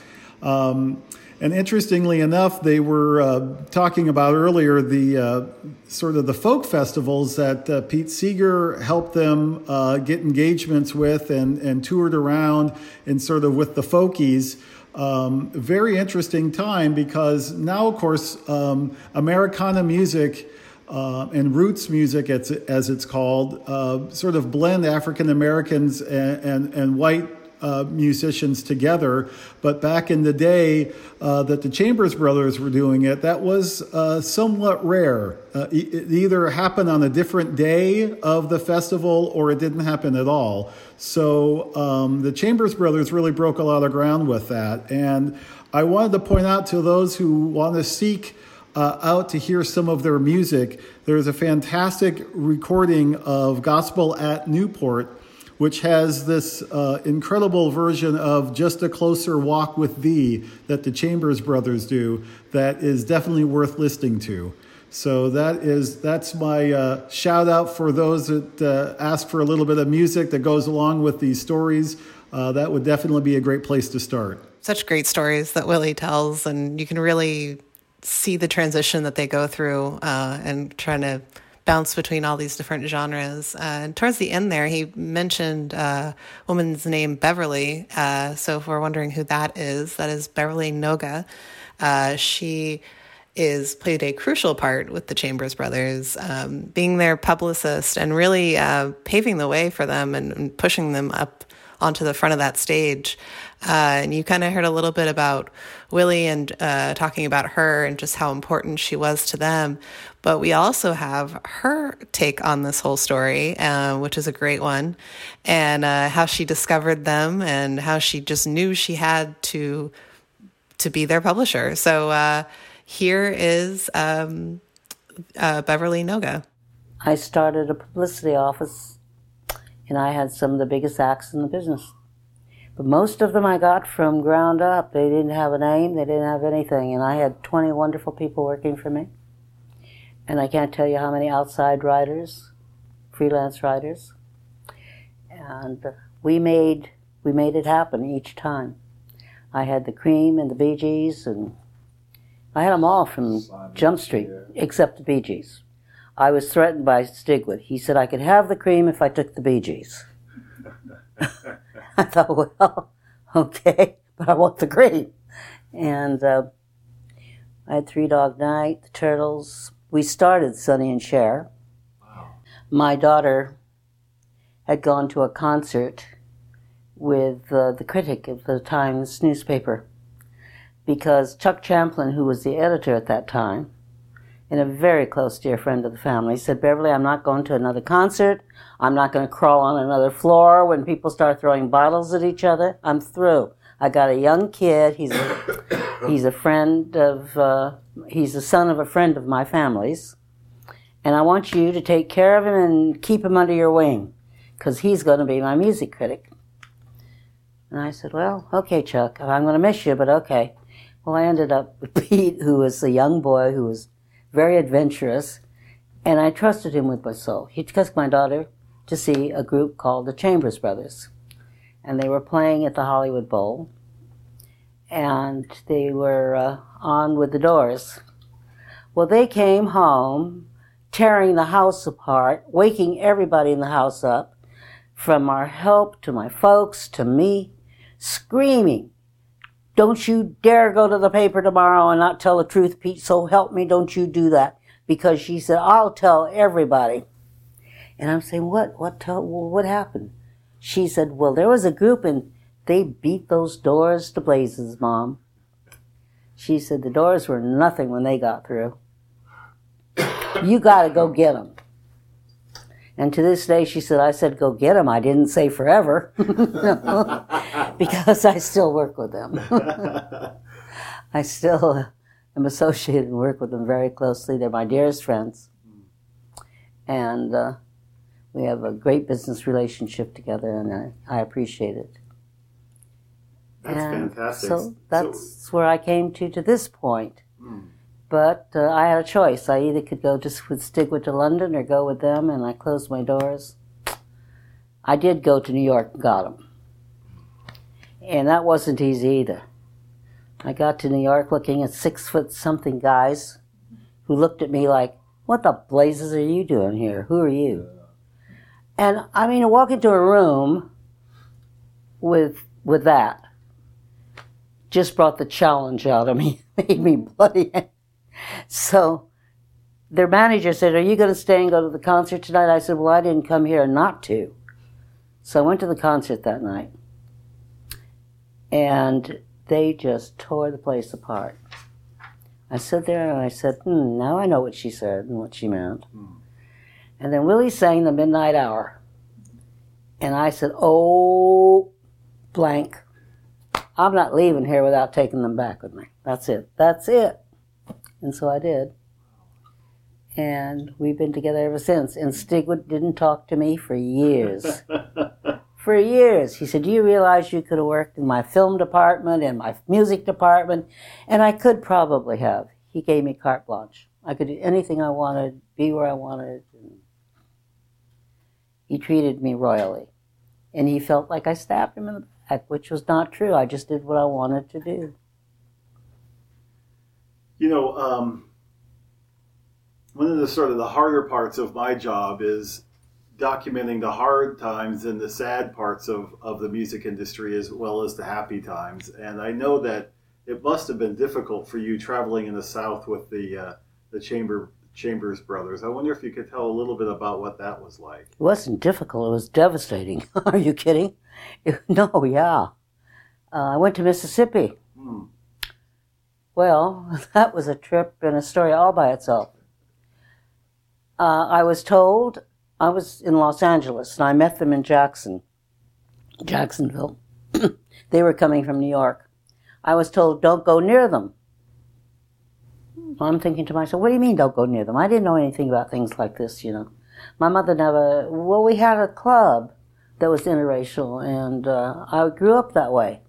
Um, 0.42 1.02
and 1.40 1.54
interestingly 1.54 2.20
enough, 2.20 2.62
they 2.62 2.80
were 2.80 3.22
uh, 3.22 3.56
talking 3.70 4.08
about 4.08 4.34
earlier 4.34 4.82
the 4.82 5.16
uh, 5.16 5.46
sort 5.86 6.16
of 6.16 6.26
the 6.26 6.34
folk 6.34 6.64
festivals 6.64 7.36
that 7.36 7.70
uh, 7.70 7.82
Pete 7.82 8.10
Seeger 8.10 8.80
helped 8.80 9.14
them 9.14 9.64
uh, 9.68 9.98
get 9.98 10.20
engagements 10.20 10.96
with 10.96 11.30
and, 11.30 11.58
and 11.58 11.84
toured 11.84 12.12
around 12.12 12.72
and 13.06 13.22
sort 13.22 13.44
of 13.44 13.54
with 13.54 13.76
the 13.76 13.82
folkies. 13.82 14.60
Um, 14.96 15.50
very 15.50 15.96
interesting 15.96 16.50
time 16.50 16.92
because 16.92 17.52
now, 17.52 17.86
of 17.86 17.96
course, 17.96 18.36
um, 18.48 18.96
Americana 19.14 19.84
music 19.84 20.50
uh, 20.88 21.28
and 21.32 21.54
roots 21.54 21.88
music, 21.88 22.30
as, 22.30 22.50
as 22.50 22.90
it's 22.90 23.04
called, 23.04 23.62
uh, 23.68 24.10
sort 24.10 24.34
of 24.34 24.50
blend 24.50 24.84
African 24.84 25.30
Americans 25.30 26.00
and, 26.00 26.44
and, 26.44 26.74
and 26.74 26.96
white 26.96 27.37
uh, 27.60 27.84
musicians 27.88 28.62
together. 28.62 29.28
But 29.62 29.80
back 29.80 30.10
in 30.10 30.22
the 30.22 30.32
day 30.32 30.92
uh, 31.20 31.42
that 31.44 31.62
the 31.62 31.68
Chambers 31.68 32.14
Brothers 32.14 32.58
were 32.58 32.70
doing 32.70 33.02
it, 33.02 33.22
that 33.22 33.40
was 33.40 33.82
uh, 33.94 34.20
somewhat 34.20 34.84
rare. 34.84 35.36
Uh, 35.54 35.66
e- 35.72 35.80
it 35.80 36.12
either 36.12 36.50
happened 36.50 36.88
on 36.88 37.02
a 37.02 37.08
different 37.08 37.56
day 37.56 38.18
of 38.20 38.48
the 38.48 38.58
festival 38.58 39.30
or 39.34 39.50
it 39.50 39.58
didn't 39.58 39.80
happen 39.80 40.16
at 40.16 40.28
all. 40.28 40.72
So 40.96 41.74
um, 41.74 42.22
the 42.22 42.32
Chambers 42.32 42.74
Brothers 42.74 43.12
really 43.12 43.32
broke 43.32 43.58
a 43.58 43.64
lot 43.64 43.82
of 43.82 43.92
ground 43.92 44.28
with 44.28 44.48
that. 44.48 44.90
And 44.90 45.38
I 45.72 45.82
wanted 45.82 46.12
to 46.12 46.20
point 46.20 46.46
out 46.46 46.66
to 46.68 46.80
those 46.80 47.16
who 47.16 47.46
want 47.46 47.74
to 47.76 47.84
seek 47.84 48.34
uh, 48.78 48.98
out 49.02 49.28
to 49.30 49.38
hear 49.38 49.64
some 49.64 49.88
of 49.88 50.04
their 50.04 50.20
music, 50.20 50.80
there's 51.04 51.26
a 51.26 51.32
fantastic 51.32 52.24
recording 52.32 53.16
of 53.16 53.60
Gospel 53.60 54.16
at 54.16 54.46
Newport 54.46 55.20
which 55.58 55.80
has 55.80 56.26
this 56.26 56.62
uh, 56.62 57.02
incredible 57.04 57.70
version 57.70 58.16
of 58.16 58.54
Just 58.54 58.82
a 58.82 58.88
Closer 58.88 59.38
Walk 59.38 59.76
with 59.76 60.02
Thee 60.02 60.44
that 60.68 60.84
the 60.84 60.90
Chambers 60.90 61.40
Brothers 61.40 61.86
do 61.86 62.24
that 62.52 62.78
is 62.78 63.04
definitely 63.04 63.44
worth 63.44 63.78
listening 63.78 64.18
to. 64.20 64.54
So 64.90 65.28
that 65.30 65.56
is 65.56 66.00
that's 66.00 66.34
my 66.34 66.72
uh, 66.72 67.08
shout 67.10 67.48
out 67.48 67.76
for 67.76 67.92
those 67.92 68.28
that 68.28 68.62
uh, 68.62 69.02
ask 69.02 69.28
for 69.28 69.40
a 69.40 69.44
little 69.44 69.66
bit 69.66 69.76
of 69.76 69.86
music 69.86 70.30
that 70.30 70.38
goes 70.38 70.66
along 70.66 71.02
with 71.02 71.20
these 71.20 71.40
stories. 71.40 71.96
Uh, 72.32 72.52
that 72.52 72.72
would 72.72 72.84
definitely 72.84 73.22
be 73.22 73.36
a 73.36 73.40
great 73.40 73.62
place 73.62 73.88
to 73.90 74.00
start. 74.00 74.42
Such 74.60 74.86
great 74.86 75.06
stories 75.06 75.52
that 75.52 75.66
Willie 75.66 75.94
tells, 75.94 76.46
and 76.46 76.80
you 76.80 76.86
can 76.86 76.98
really 76.98 77.60
see 78.02 78.36
the 78.36 78.48
transition 78.48 79.02
that 79.02 79.14
they 79.14 79.26
go 79.26 79.46
through 79.46 79.98
uh, 80.02 80.40
and 80.42 80.76
trying 80.78 81.00
to 81.02 81.20
bounce 81.68 81.94
between 81.94 82.24
all 82.24 82.38
these 82.38 82.56
different 82.56 82.88
genres. 82.88 83.54
Uh, 83.54 83.58
and 83.60 83.94
towards 83.94 84.16
the 84.16 84.30
end 84.30 84.50
there, 84.50 84.66
he 84.66 84.90
mentioned 84.96 85.74
uh, 85.74 86.14
a 86.14 86.14
woman's 86.46 86.86
name 86.86 87.14
Beverly. 87.14 87.86
Uh, 87.94 88.34
so 88.36 88.56
if 88.56 88.66
we're 88.66 88.80
wondering 88.80 89.10
who 89.10 89.22
that 89.24 89.58
is, 89.58 89.96
that 89.96 90.08
is 90.08 90.28
Beverly 90.28 90.72
Noga. 90.72 91.26
Uh, 91.78 92.16
she 92.16 92.80
is 93.36 93.74
played 93.74 94.02
a 94.02 94.14
crucial 94.14 94.54
part 94.54 94.88
with 94.88 95.08
the 95.08 95.14
Chambers 95.14 95.54
Brothers, 95.54 96.16
um, 96.16 96.62
being 96.62 96.96
their 96.96 97.18
publicist 97.18 97.98
and 97.98 98.16
really 98.16 98.56
uh, 98.56 98.92
paving 99.04 99.36
the 99.36 99.46
way 99.46 99.68
for 99.68 99.84
them 99.84 100.14
and, 100.14 100.32
and 100.32 100.56
pushing 100.56 100.94
them 100.94 101.10
up 101.10 101.44
onto 101.82 102.02
the 102.02 102.14
front 102.14 102.32
of 102.32 102.38
that 102.38 102.56
stage. 102.56 103.18
Uh, 103.62 104.02
and 104.02 104.14
you 104.14 104.22
kind 104.22 104.44
of 104.44 104.52
heard 104.52 104.64
a 104.64 104.70
little 104.70 104.92
bit 104.92 105.08
about 105.08 105.50
Willie 105.90 106.26
and 106.26 106.52
uh, 106.60 106.94
talking 106.94 107.26
about 107.26 107.50
her 107.50 107.84
and 107.84 107.98
just 107.98 108.14
how 108.16 108.30
important 108.30 108.78
she 108.78 108.94
was 108.94 109.26
to 109.26 109.36
them. 109.36 109.78
But 110.22 110.38
we 110.38 110.52
also 110.52 110.92
have 110.92 111.40
her 111.44 111.94
take 112.12 112.44
on 112.44 112.62
this 112.62 112.80
whole 112.80 112.96
story, 112.96 113.58
uh, 113.58 113.98
which 113.98 114.16
is 114.16 114.28
a 114.28 114.32
great 114.32 114.62
one, 114.62 114.96
and 115.44 115.84
uh, 115.84 116.08
how 116.08 116.26
she 116.26 116.44
discovered 116.44 117.04
them 117.04 117.42
and 117.42 117.80
how 117.80 117.98
she 117.98 118.20
just 118.20 118.46
knew 118.46 118.74
she 118.74 118.94
had 118.94 119.40
to 119.44 119.90
to 120.78 120.90
be 120.90 121.04
their 121.04 121.20
publisher. 121.20 121.74
So 121.74 122.10
uh, 122.10 122.44
here 122.84 123.34
is 123.36 123.90
um, 123.94 124.60
uh, 125.36 125.62
Beverly 125.62 126.04
Noga. 126.04 126.44
I 127.00 127.16
started 127.16 127.68
a 127.68 127.74
publicity 127.74 128.34
office 128.34 128.98
and 129.88 129.98
I 129.98 130.12
had 130.12 130.30
some 130.30 130.52
of 130.52 130.58
the 130.58 130.66
biggest 130.66 131.00
acts 131.00 131.32
in 131.32 131.42
the 131.42 131.48
business. 131.48 131.92
But 132.78 132.86
most 132.86 133.20
of 133.22 133.32
them 133.32 133.44
I 133.44 133.58
got 133.58 133.88
from 133.88 134.20
ground 134.20 134.62
up. 134.62 134.92
They 134.92 135.08
didn't 135.08 135.30
have 135.30 135.52
a 135.52 135.58
name, 135.58 135.96
they 135.96 136.04
didn't 136.04 136.22
have 136.22 136.44
anything, 136.44 136.94
and 136.94 137.02
I 137.02 137.16
had 137.16 137.42
20 137.42 137.72
wonderful 137.72 138.12
people 138.12 138.44
working 138.44 138.76
for 138.76 138.88
me. 138.88 139.08
And 140.28 140.40
I 140.40 140.46
can't 140.46 140.72
tell 140.72 140.86
you 140.86 140.98
how 140.98 141.10
many 141.10 141.28
outside 141.28 141.82
writers, 141.82 142.52
freelance 143.10 143.64
writers. 143.64 144.12
And 145.28 145.86
we 146.22 146.38
made 146.38 146.90
we 147.24 147.32
made 147.32 147.56
it 147.56 147.66
happen 147.66 148.04
each 148.04 148.36
time. 148.36 148.76
I 149.52 149.64
had 149.64 149.84
the 149.84 149.90
Cream 149.90 150.38
and 150.38 150.48
the 150.48 150.54
Bee 150.54 150.76
Gees, 150.76 151.26
and 151.26 151.56
I 152.54 152.62
had 152.62 152.72
them 152.72 152.84
all 152.84 153.06
from 153.06 153.42
Jump 153.74 153.98
Street, 153.98 154.28
except 154.54 154.98
the 154.98 155.02
Bee 155.02 155.20
Gees. 155.20 155.64
I 156.16 156.30
was 156.30 156.52
threatened 156.52 156.84
by 156.84 157.02
Stigwood. 157.02 157.62
He 157.62 157.76
said 157.76 157.96
I 157.96 158.06
could 158.06 158.20
have 158.20 158.48
the 158.48 158.54
cream 158.54 158.86
if 158.86 159.02
I 159.02 159.08
took 159.08 159.34
the 159.34 159.40
Bee 159.40 159.60
Gees. 159.60 160.04
I 162.00 162.04
thought, 162.04 162.56
well, 162.60 162.92
okay, 163.34 163.96
but 164.16 164.28
I 164.28 164.34
want 164.34 164.58
the 164.58 164.68
cream. 164.68 165.12
And 165.72 166.22
uh, 166.22 166.44
I 167.66 167.74
had 167.74 167.88
Three 167.88 168.06
Dog 168.06 168.38
Night, 168.38 168.82
the 168.82 168.88
Turtles. 168.90 169.72
We 169.90 170.04
started 170.04 170.54
Sonny 170.54 170.92
and 170.92 171.02
Cher. 171.02 171.50
Wow. 172.00 172.36
My 172.70 172.94
daughter 172.94 173.58
had 174.68 174.80
gone 174.80 175.08
to 175.08 175.22
a 175.22 175.28
concert 175.28 176.06
with 176.94 177.52
uh, 177.52 177.72
the 177.72 177.84
critic 177.84 178.28
of 178.28 178.44
the 178.44 178.60
Times 178.60 179.20
newspaper 179.20 179.84
because 180.86 181.34
Chuck 181.34 181.62
Champlin, 181.62 182.12
who 182.12 182.24
was 182.24 182.44
the 182.44 182.58
editor 182.58 182.94
at 182.94 183.06
that 183.06 183.26
time, 183.26 183.72
and 184.50 184.60
a 184.60 184.64
very 184.64 185.06
close 185.06 185.38
dear 185.38 185.58
friend 185.58 185.84
of 185.84 185.92
the 185.92 185.98
family, 185.98 186.36
said, 186.36 186.60
Beverly, 186.60 186.90
I'm 186.90 187.02
not 187.02 187.22
going 187.22 187.44
to 187.44 187.54
another 187.54 187.80
concert. 187.80 188.42
I'm 188.80 188.94
not 188.94 189.12
going 189.12 189.26
to 189.26 189.32
crawl 189.32 189.60
on 189.60 189.82
another 189.82 190.10
floor 190.10 190.64
when 190.64 190.84
people 190.84 191.10
start 191.10 191.40
throwing 191.40 191.68
bottles 191.68 192.14
at 192.14 192.22
each 192.24 192.44
other. 192.44 192.78
I'm 192.82 193.00
through. 193.00 193.52
I 193.80 193.88
got 193.88 194.10
a 194.10 194.18
young 194.18 194.50
kid. 194.50 194.96
He's 194.96 195.12
a, 195.12 195.98
he's 196.08 196.24
a 196.24 196.32
friend 196.32 196.96
of, 196.96 197.36
uh, 197.36 197.76
he's 198.08 198.32
the 198.32 198.40
son 198.40 198.70
of 198.70 198.78
a 198.78 198.86
friend 198.86 199.16
of 199.16 199.26
my 199.26 199.44
family's. 199.44 200.16
And 201.04 201.14
I 201.14 201.22
want 201.22 201.54
you 201.54 201.72
to 201.72 201.80
take 201.80 202.08
care 202.08 202.36
of 202.36 202.46
him 202.46 202.54
and 202.54 203.02
keep 203.02 203.24
him 203.24 203.36
under 203.36 203.54
your 203.54 203.70
wing 203.70 204.14
because 204.58 204.80
he's 204.80 205.02
going 205.02 205.20
to 205.20 205.24
be 205.24 205.40
my 205.40 205.54
music 205.54 205.92
critic. 205.92 206.30
And 207.70 207.80
I 207.80 207.90
said, 207.90 208.12
Well, 208.12 208.48
okay, 208.52 208.82
Chuck, 208.82 209.20
I'm 209.20 209.42
going 209.42 209.54
to 209.54 209.58
miss 209.58 209.84
you, 209.86 209.94
but 209.94 210.08
okay. 210.08 210.54
Well, 211.04 211.16
I 211.16 211.24
ended 211.24 211.52
up 211.52 211.76
with 211.80 211.94
Pete, 211.94 212.42
who 212.42 212.58
was 212.58 212.82
a 212.82 212.90
young 212.90 213.20
boy 213.20 213.52
who 213.52 213.66
was 213.66 213.88
very 214.32 214.56
adventurous, 214.56 215.40
and 216.04 216.20
I 216.20 216.30
trusted 216.30 216.74
him 216.74 216.88
with 216.88 217.04
my 217.04 217.12
soul. 217.12 217.46
He 217.50 217.64
took 217.64 217.96
my 217.96 218.08
daughter 218.08 218.48
to 218.86 218.96
see 218.96 219.30
a 219.30 219.42
group 219.42 219.76
called 219.76 220.06
the 220.06 220.12
Chambers 220.12 220.58
Brothers, 220.58 221.08
and 221.84 222.00
they 222.00 222.08
were 222.08 222.20
playing 222.20 222.64
at 222.64 222.74
the 222.74 222.84
Hollywood 222.84 223.28
Bowl, 223.28 223.70
and 224.90 225.46
they 225.66 225.92
were 225.92 226.34
uh, 226.34 226.58
on 226.80 227.16
with 227.16 227.32
the 227.32 227.38
Doors. 227.38 228.00
Well, 228.94 229.06
they 229.06 229.26
came 229.26 229.66
home, 229.66 230.48
tearing 230.92 231.34
the 231.34 231.44
house 231.44 231.86
apart, 231.86 232.44
waking 232.48 233.00
everybody 233.00 233.52
in 233.52 233.60
the 233.60 233.66
house 233.66 234.02
up, 234.02 234.34
from 234.94 235.30
our 235.30 235.46
help 235.46 236.00
to 236.02 236.10
my 236.10 236.28
folks 236.28 236.88
to 236.88 237.04
me, 237.04 237.52
screaming, 237.98 238.90
Don't 239.78 240.08
you 240.08 240.34
dare 240.42 240.72
go 240.72 240.88
to 240.88 240.98
the 240.98 241.08
paper 241.08 241.40
tomorrow 241.40 241.90
and 241.90 242.00
not 242.00 242.18
tell 242.18 242.38
the 242.38 242.44
truth, 242.44 242.80
Pete. 242.80 243.00
So 243.00 243.26
help 243.26 243.52
me, 243.52 243.64
don't 243.64 243.94
you 243.94 244.08
do 244.08 244.28
that. 244.30 244.58
Because 244.88 245.20
she 245.20 245.38
said, 245.38 245.58
I'll 245.58 245.92
tell 245.92 246.28
everybody. 246.34 247.04
And 247.96 248.10
I'm 248.10 248.20
saying, 248.20 248.44
What? 248.46 248.80
What, 248.80 248.98
tell, 248.98 249.22
what 249.22 249.64
happened? 249.64 250.10
She 250.58 250.88
said, 250.88 251.12
Well, 251.12 251.32
there 251.32 251.48
was 251.48 251.64
a 251.64 251.70
group 251.70 252.04
and 252.04 252.32
they 252.66 252.82
beat 252.82 253.28
those 253.28 253.56
doors 253.56 254.10
to 254.10 254.20
blazes, 254.20 254.80
Mom. 254.80 255.20
She 256.34 256.58
said, 256.58 256.82
The 256.82 256.90
doors 256.90 257.28
were 257.28 257.40
nothing 257.40 257.88
when 257.88 258.02
they 258.02 258.18
got 258.18 258.44
through. 258.48 258.78
You 260.42 260.58
got 260.58 260.88
to 260.88 260.90
go 260.90 261.06
get 261.06 261.34
them. 261.34 261.54
And 262.96 263.12
to 263.14 263.22
this 263.22 263.46
day, 263.46 263.64
she 263.64 263.80
said, 263.80 264.00
I 264.00 264.10
said, 264.10 264.40
go 264.40 264.50
get 264.50 264.74
them. 264.74 264.88
I 264.88 264.98
didn't 264.98 265.28
say 265.28 265.48
forever 265.48 266.12
because 267.78 268.24
I 268.24 268.38
still 268.38 268.72
work 268.72 268.98
with 268.98 269.12
them. 269.12 269.40
I 271.14 271.22
still 271.22 271.86
am 272.36 272.46
associated 272.46 273.04
and 273.04 273.16
work 273.16 273.40
with 273.40 273.50
them 273.50 273.66
very 273.66 273.90
closely. 273.90 274.38
They're 274.38 274.50
my 274.50 274.64
dearest 274.64 275.04
friends. 275.04 275.48
And 276.86 277.34
uh, 277.34 277.54
we 278.32 278.44
have 278.44 278.64
a 278.64 278.72
great 278.72 279.06
business 279.06 279.46
relationship 279.46 280.14
together, 280.14 280.50
and 280.58 280.94
I, 281.08 281.16
I 281.16 281.20
appreciate 281.20 281.76
it. 281.76 281.98
That's 283.62 283.76
And 283.76 284.14
fantastic. 284.14 284.48
So 284.48 284.74
that's 284.88 285.52
where 285.52 285.66
I 285.66 285.76
came 285.76 286.12
to 286.12 286.30
to 286.30 286.40
this 286.40 286.68
point. 286.68 287.22
But 288.08 288.48
uh, 288.54 288.70
I 288.70 288.86
had 288.86 288.98
a 288.98 289.04
choice. 289.04 289.48
I 289.50 289.60
either 289.60 289.82
could 289.82 290.00
go 290.00 290.16
just 290.16 290.48
with 290.48 290.62
Stigwood 290.62 291.04
to 291.04 291.12
London 291.12 291.54
or 291.54 291.62
go 291.62 291.84
with 291.84 292.00
them, 292.00 292.30
and 292.30 292.44
I 292.44 292.54
closed 292.54 292.90
my 292.90 293.02
doors. 293.02 293.56
I 294.82 294.96
did 294.96 295.22
go 295.22 295.40
to 295.40 295.52
New 295.52 295.60
York 295.60 295.90
and 295.92 296.02
got 296.02 296.22
them. 296.22 296.47
And 298.08 298.26
that 298.26 298.44
wasn't 298.44 298.80
easy 298.80 299.08
either. 299.08 299.42
I 300.40 300.52
got 300.52 300.78
to 300.80 300.88
New 300.88 301.02
York 301.02 301.30
looking 301.30 301.62
at 301.62 301.74
six 301.74 302.08
foot 302.08 302.32
something 302.32 302.78
guys 302.78 303.38
who 304.04 304.14
looked 304.14 304.40
at 304.40 304.50
me 304.50 304.66
like, 304.66 304.96
What 305.26 305.42
the 305.42 305.52
blazes 305.52 306.14
are 306.14 306.20
you 306.20 306.42
doing 306.42 306.76
here? 306.76 307.02
Who 307.08 307.20
are 307.20 307.28
you? 307.28 307.68
And 308.78 309.04
I 309.12 309.26
mean, 309.26 309.42
to 309.42 309.48
walk 309.48 309.70
into 309.70 309.90
a 309.90 310.00
room 310.00 310.70
with 312.00 312.44
with 312.64 312.84
that 312.84 313.22
just 314.70 314.96
brought 314.96 315.18
the 315.18 315.24
challenge 315.24 315.86
out 315.86 316.08
of 316.08 316.16
me, 316.16 316.42
made 316.56 316.80
me 316.80 316.96
bloody. 316.96 317.52
So 318.46 319.08
their 319.90 320.08
manager 320.08 320.52
said, 320.52 320.74
Are 320.74 320.80
you 320.80 320.96
going 320.96 321.08
to 321.08 321.14
stay 321.14 321.42
and 321.42 321.50
go 321.50 321.62
to 321.62 321.70
the 321.70 321.78
concert 321.78 322.22
tonight? 322.22 322.54
I 322.54 322.58
said, 322.58 322.76
Well, 322.78 322.92
I 322.92 323.00
didn't 323.00 323.28
come 323.28 323.44
here 323.44 323.66
not 323.66 324.02
to. 324.04 324.34
So 325.22 325.42
I 325.42 325.46
went 325.46 325.60
to 325.60 325.66
the 325.66 325.76
concert 325.76 326.22
that 326.22 326.42
night. 326.42 326.70
And 328.50 329.20
they 329.48 329.72
just 329.72 330.18
tore 330.18 330.50
the 330.50 330.58
place 330.58 330.92
apart. 330.92 331.38
I 332.50 332.56
stood 332.56 332.86
there 332.86 333.10
and 333.10 333.20
I 333.20 333.28
said, 333.28 333.56
hmm, 333.64 333.98
now 333.98 334.18
I 334.18 334.26
know 334.26 334.40
what 334.40 334.54
she 334.54 334.70
said 334.70 335.04
and 335.04 335.18
what 335.18 335.34
she 335.34 335.48
meant. 335.48 335.84
And 337.00 337.12
then 337.12 337.24
Willie 337.24 337.50
sang 337.50 337.84
the 337.84 337.92
Midnight 337.92 338.34
Hour. 338.34 338.80
And 340.00 340.14
I 340.14 340.30
said, 340.30 340.52
oh, 340.58 341.72
blank. 342.32 342.78
I'm 343.76 343.94
not 343.94 344.14
leaving 344.14 344.46
here 344.46 344.64
without 344.64 344.92
taking 344.92 345.22
them 345.22 345.36
back 345.36 345.62
with 345.62 345.74
me. 345.74 345.84
That's 346.04 346.28
it. 346.28 346.50
That's 346.56 346.88
it. 346.88 347.20
And 348.00 348.14
so 348.14 348.28
I 348.28 348.38
did. 348.38 348.72
And 350.16 350.74
we've 350.78 350.98
been 350.98 351.12
together 351.12 351.44
ever 351.44 351.58
since. 351.58 351.94
And 351.94 352.12
Stigwood 352.12 352.68
didn't 352.68 352.94
talk 352.94 353.28
to 353.28 353.36
me 353.36 353.56
for 353.56 353.76
years. 353.76 354.62
for 355.58 355.76
years. 355.76 356.36
He 356.36 356.46
said, 356.46 356.62
Do 356.62 356.70
you 356.70 356.82
realize 356.82 357.32
you 357.32 357.42
could 357.42 357.58
have 357.58 357.66
worked 357.66 357.98
in 357.98 358.06
my 358.06 358.22
film 358.22 358.56
department, 358.56 359.22
and 359.24 359.36
my 359.36 359.56
music 359.66 360.06
department? 360.06 360.66
And 361.06 361.20
I 361.20 361.32
could 361.32 361.60
probably 361.60 362.18
have. 362.18 362.46
He 362.70 362.80
gave 362.80 363.04
me 363.04 363.12
carte 363.12 363.46
blanche. 363.46 363.88
I 364.04 364.14
could 364.14 364.28
do 364.28 364.38
anything 364.40 364.80
I 364.80 364.90
wanted, 364.90 365.40
be 365.56 365.72
where 365.72 365.86
I 365.86 365.92
wanted. 365.92 366.44
He 368.68 368.78
treated 368.78 369.20
me 369.20 369.34
royally. 369.34 369.88
And 370.54 370.68
he 370.68 370.78
felt 370.78 371.10
like 371.10 371.26
I 371.26 371.34
stabbed 371.34 371.76
him 371.76 371.88
in 371.88 371.94
the 371.94 372.06
back, 372.30 372.44
which 372.48 372.70
was 372.70 372.86
not 372.86 373.12
true. 373.12 373.34
I 373.34 373.44
just 373.44 373.68
did 373.68 373.84
what 373.84 373.98
I 373.98 374.04
wanted 374.04 374.48
to 374.50 374.60
do. 374.60 374.94
You 377.38 377.48
know, 377.48 377.76
um, 377.76 378.30
one 379.92 380.10
of 380.10 380.18
the 380.18 380.28
sort 380.28 380.50
of 380.50 380.56
the 380.56 380.68
harder 380.68 381.02
parts 381.02 381.38
of 381.38 381.54
my 381.54 381.74
job 381.74 382.22
is 382.22 382.62
documenting 383.18 383.80
the 383.80 383.90
hard 383.90 384.38
times 384.38 384.84
and 384.84 385.00
the 385.00 385.08
sad 385.08 385.52
parts 385.52 385.88
of, 385.88 386.14
of 386.22 386.40
the 386.40 386.48
music 386.48 386.86
industry 386.86 387.36
as 387.36 387.52
well 387.52 387.82
as 387.82 387.96
the 387.96 388.04
happy 388.04 388.40
times. 388.40 388.90
And 388.90 389.20
I 389.20 389.32
know 389.32 389.58
that 389.58 389.92
it 390.26 390.42
must 390.42 390.68
have 390.68 390.78
been 390.78 390.94
difficult 390.94 391.48
for 391.48 391.58
you 391.58 391.78
traveling 391.78 392.26
in 392.26 392.34
the 392.34 392.42
South 392.42 392.86
with 392.86 393.10
the 393.10 393.36
uh, 393.36 393.52
the 393.90 394.00
Chamber 394.00 394.52
Chambers 394.74 395.20
brothers. 395.20 395.64
I 395.64 395.68
wonder 395.68 395.90
if 395.90 396.02
you 396.02 396.12
could 396.12 396.30
tell 396.30 396.46
a 396.46 396.52
little 396.52 396.76
bit 396.76 396.86
about 396.86 397.20
what 397.20 397.38
that 397.38 397.60
was 397.60 397.80
like. 397.80 398.02
It 398.02 398.20
wasn't 398.20 398.60
difficult, 398.60 399.08
it 399.08 399.12
was 399.12 399.28
devastating. 399.28 400.06
Are 400.26 400.38
you 400.38 400.54
kidding? 400.54 400.94
no, 401.68 402.04
yeah. 402.04 402.48
Uh, 403.32 403.54
I 403.54 403.56
went 403.56 403.74
to 403.76 403.82
Mississippi. 403.82 404.52
Hmm. 404.78 405.04
Well, 406.34 407.00
that 407.14 407.34
was 407.34 407.48
a 407.48 407.56
trip 407.56 407.96
and 408.02 408.14
a 408.14 408.22
story 408.22 408.52
all 408.52 408.72
by 408.72 408.92
itself. 408.92 409.30
Uh, 410.98 411.26
I 411.28 411.42
was 411.42 411.64
told 411.64 412.22
I 412.60 412.70
was 412.70 413.00
in 413.00 413.14
Los 413.14 413.42
Angeles 413.42 413.96
and 413.96 414.04
I 414.04 414.12
met 414.12 414.38
them 414.38 414.52
in 414.52 414.62
Jackson, 414.62 415.22
Jacksonville. 416.24 416.98
they 417.90 418.02
were 418.02 418.12
coming 418.12 418.44
from 418.44 418.58
New 418.58 418.68
York. 418.68 419.08
I 419.62 419.74
was 419.74 419.90
told, 419.90 420.22
don't 420.22 420.44
go 420.44 420.58
near 420.58 420.88
them. 420.88 421.14
I'm 423.00 423.20
thinking 423.20 423.46
to 423.46 423.54
myself, 423.54 423.80
what 423.80 423.88
do 423.88 423.94
you 423.94 424.00
mean 424.00 424.16
don't 424.16 424.34
go 424.34 424.44
near 424.44 424.64
them? 424.64 424.76
I 424.76 424.88
didn't 424.88 425.04
know 425.04 425.16
anything 425.16 425.48
about 425.48 425.70
things 425.70 425.98
like 425.98 426.16
this, 426.16 426.42
you 426.42 426.52
know. 426.52 426.70
My 427.18 427.28
mother 427.28 427.54
never, 427.54 428.08
well, 428.10 428.42
we 428.42 428.56
had 428.56 428.78
a 428.78 428.88
club 428.88 429.52
that 430.00 430.10
was 430.10 430.22
interracial 430.22 431.04
and 431.04 431.46
uh, 431.46 431.86
I 431.92 432.08
grew 432.08 432.34
up 432.34 432.54
that 432.54 432.72
way. 432.72 433.02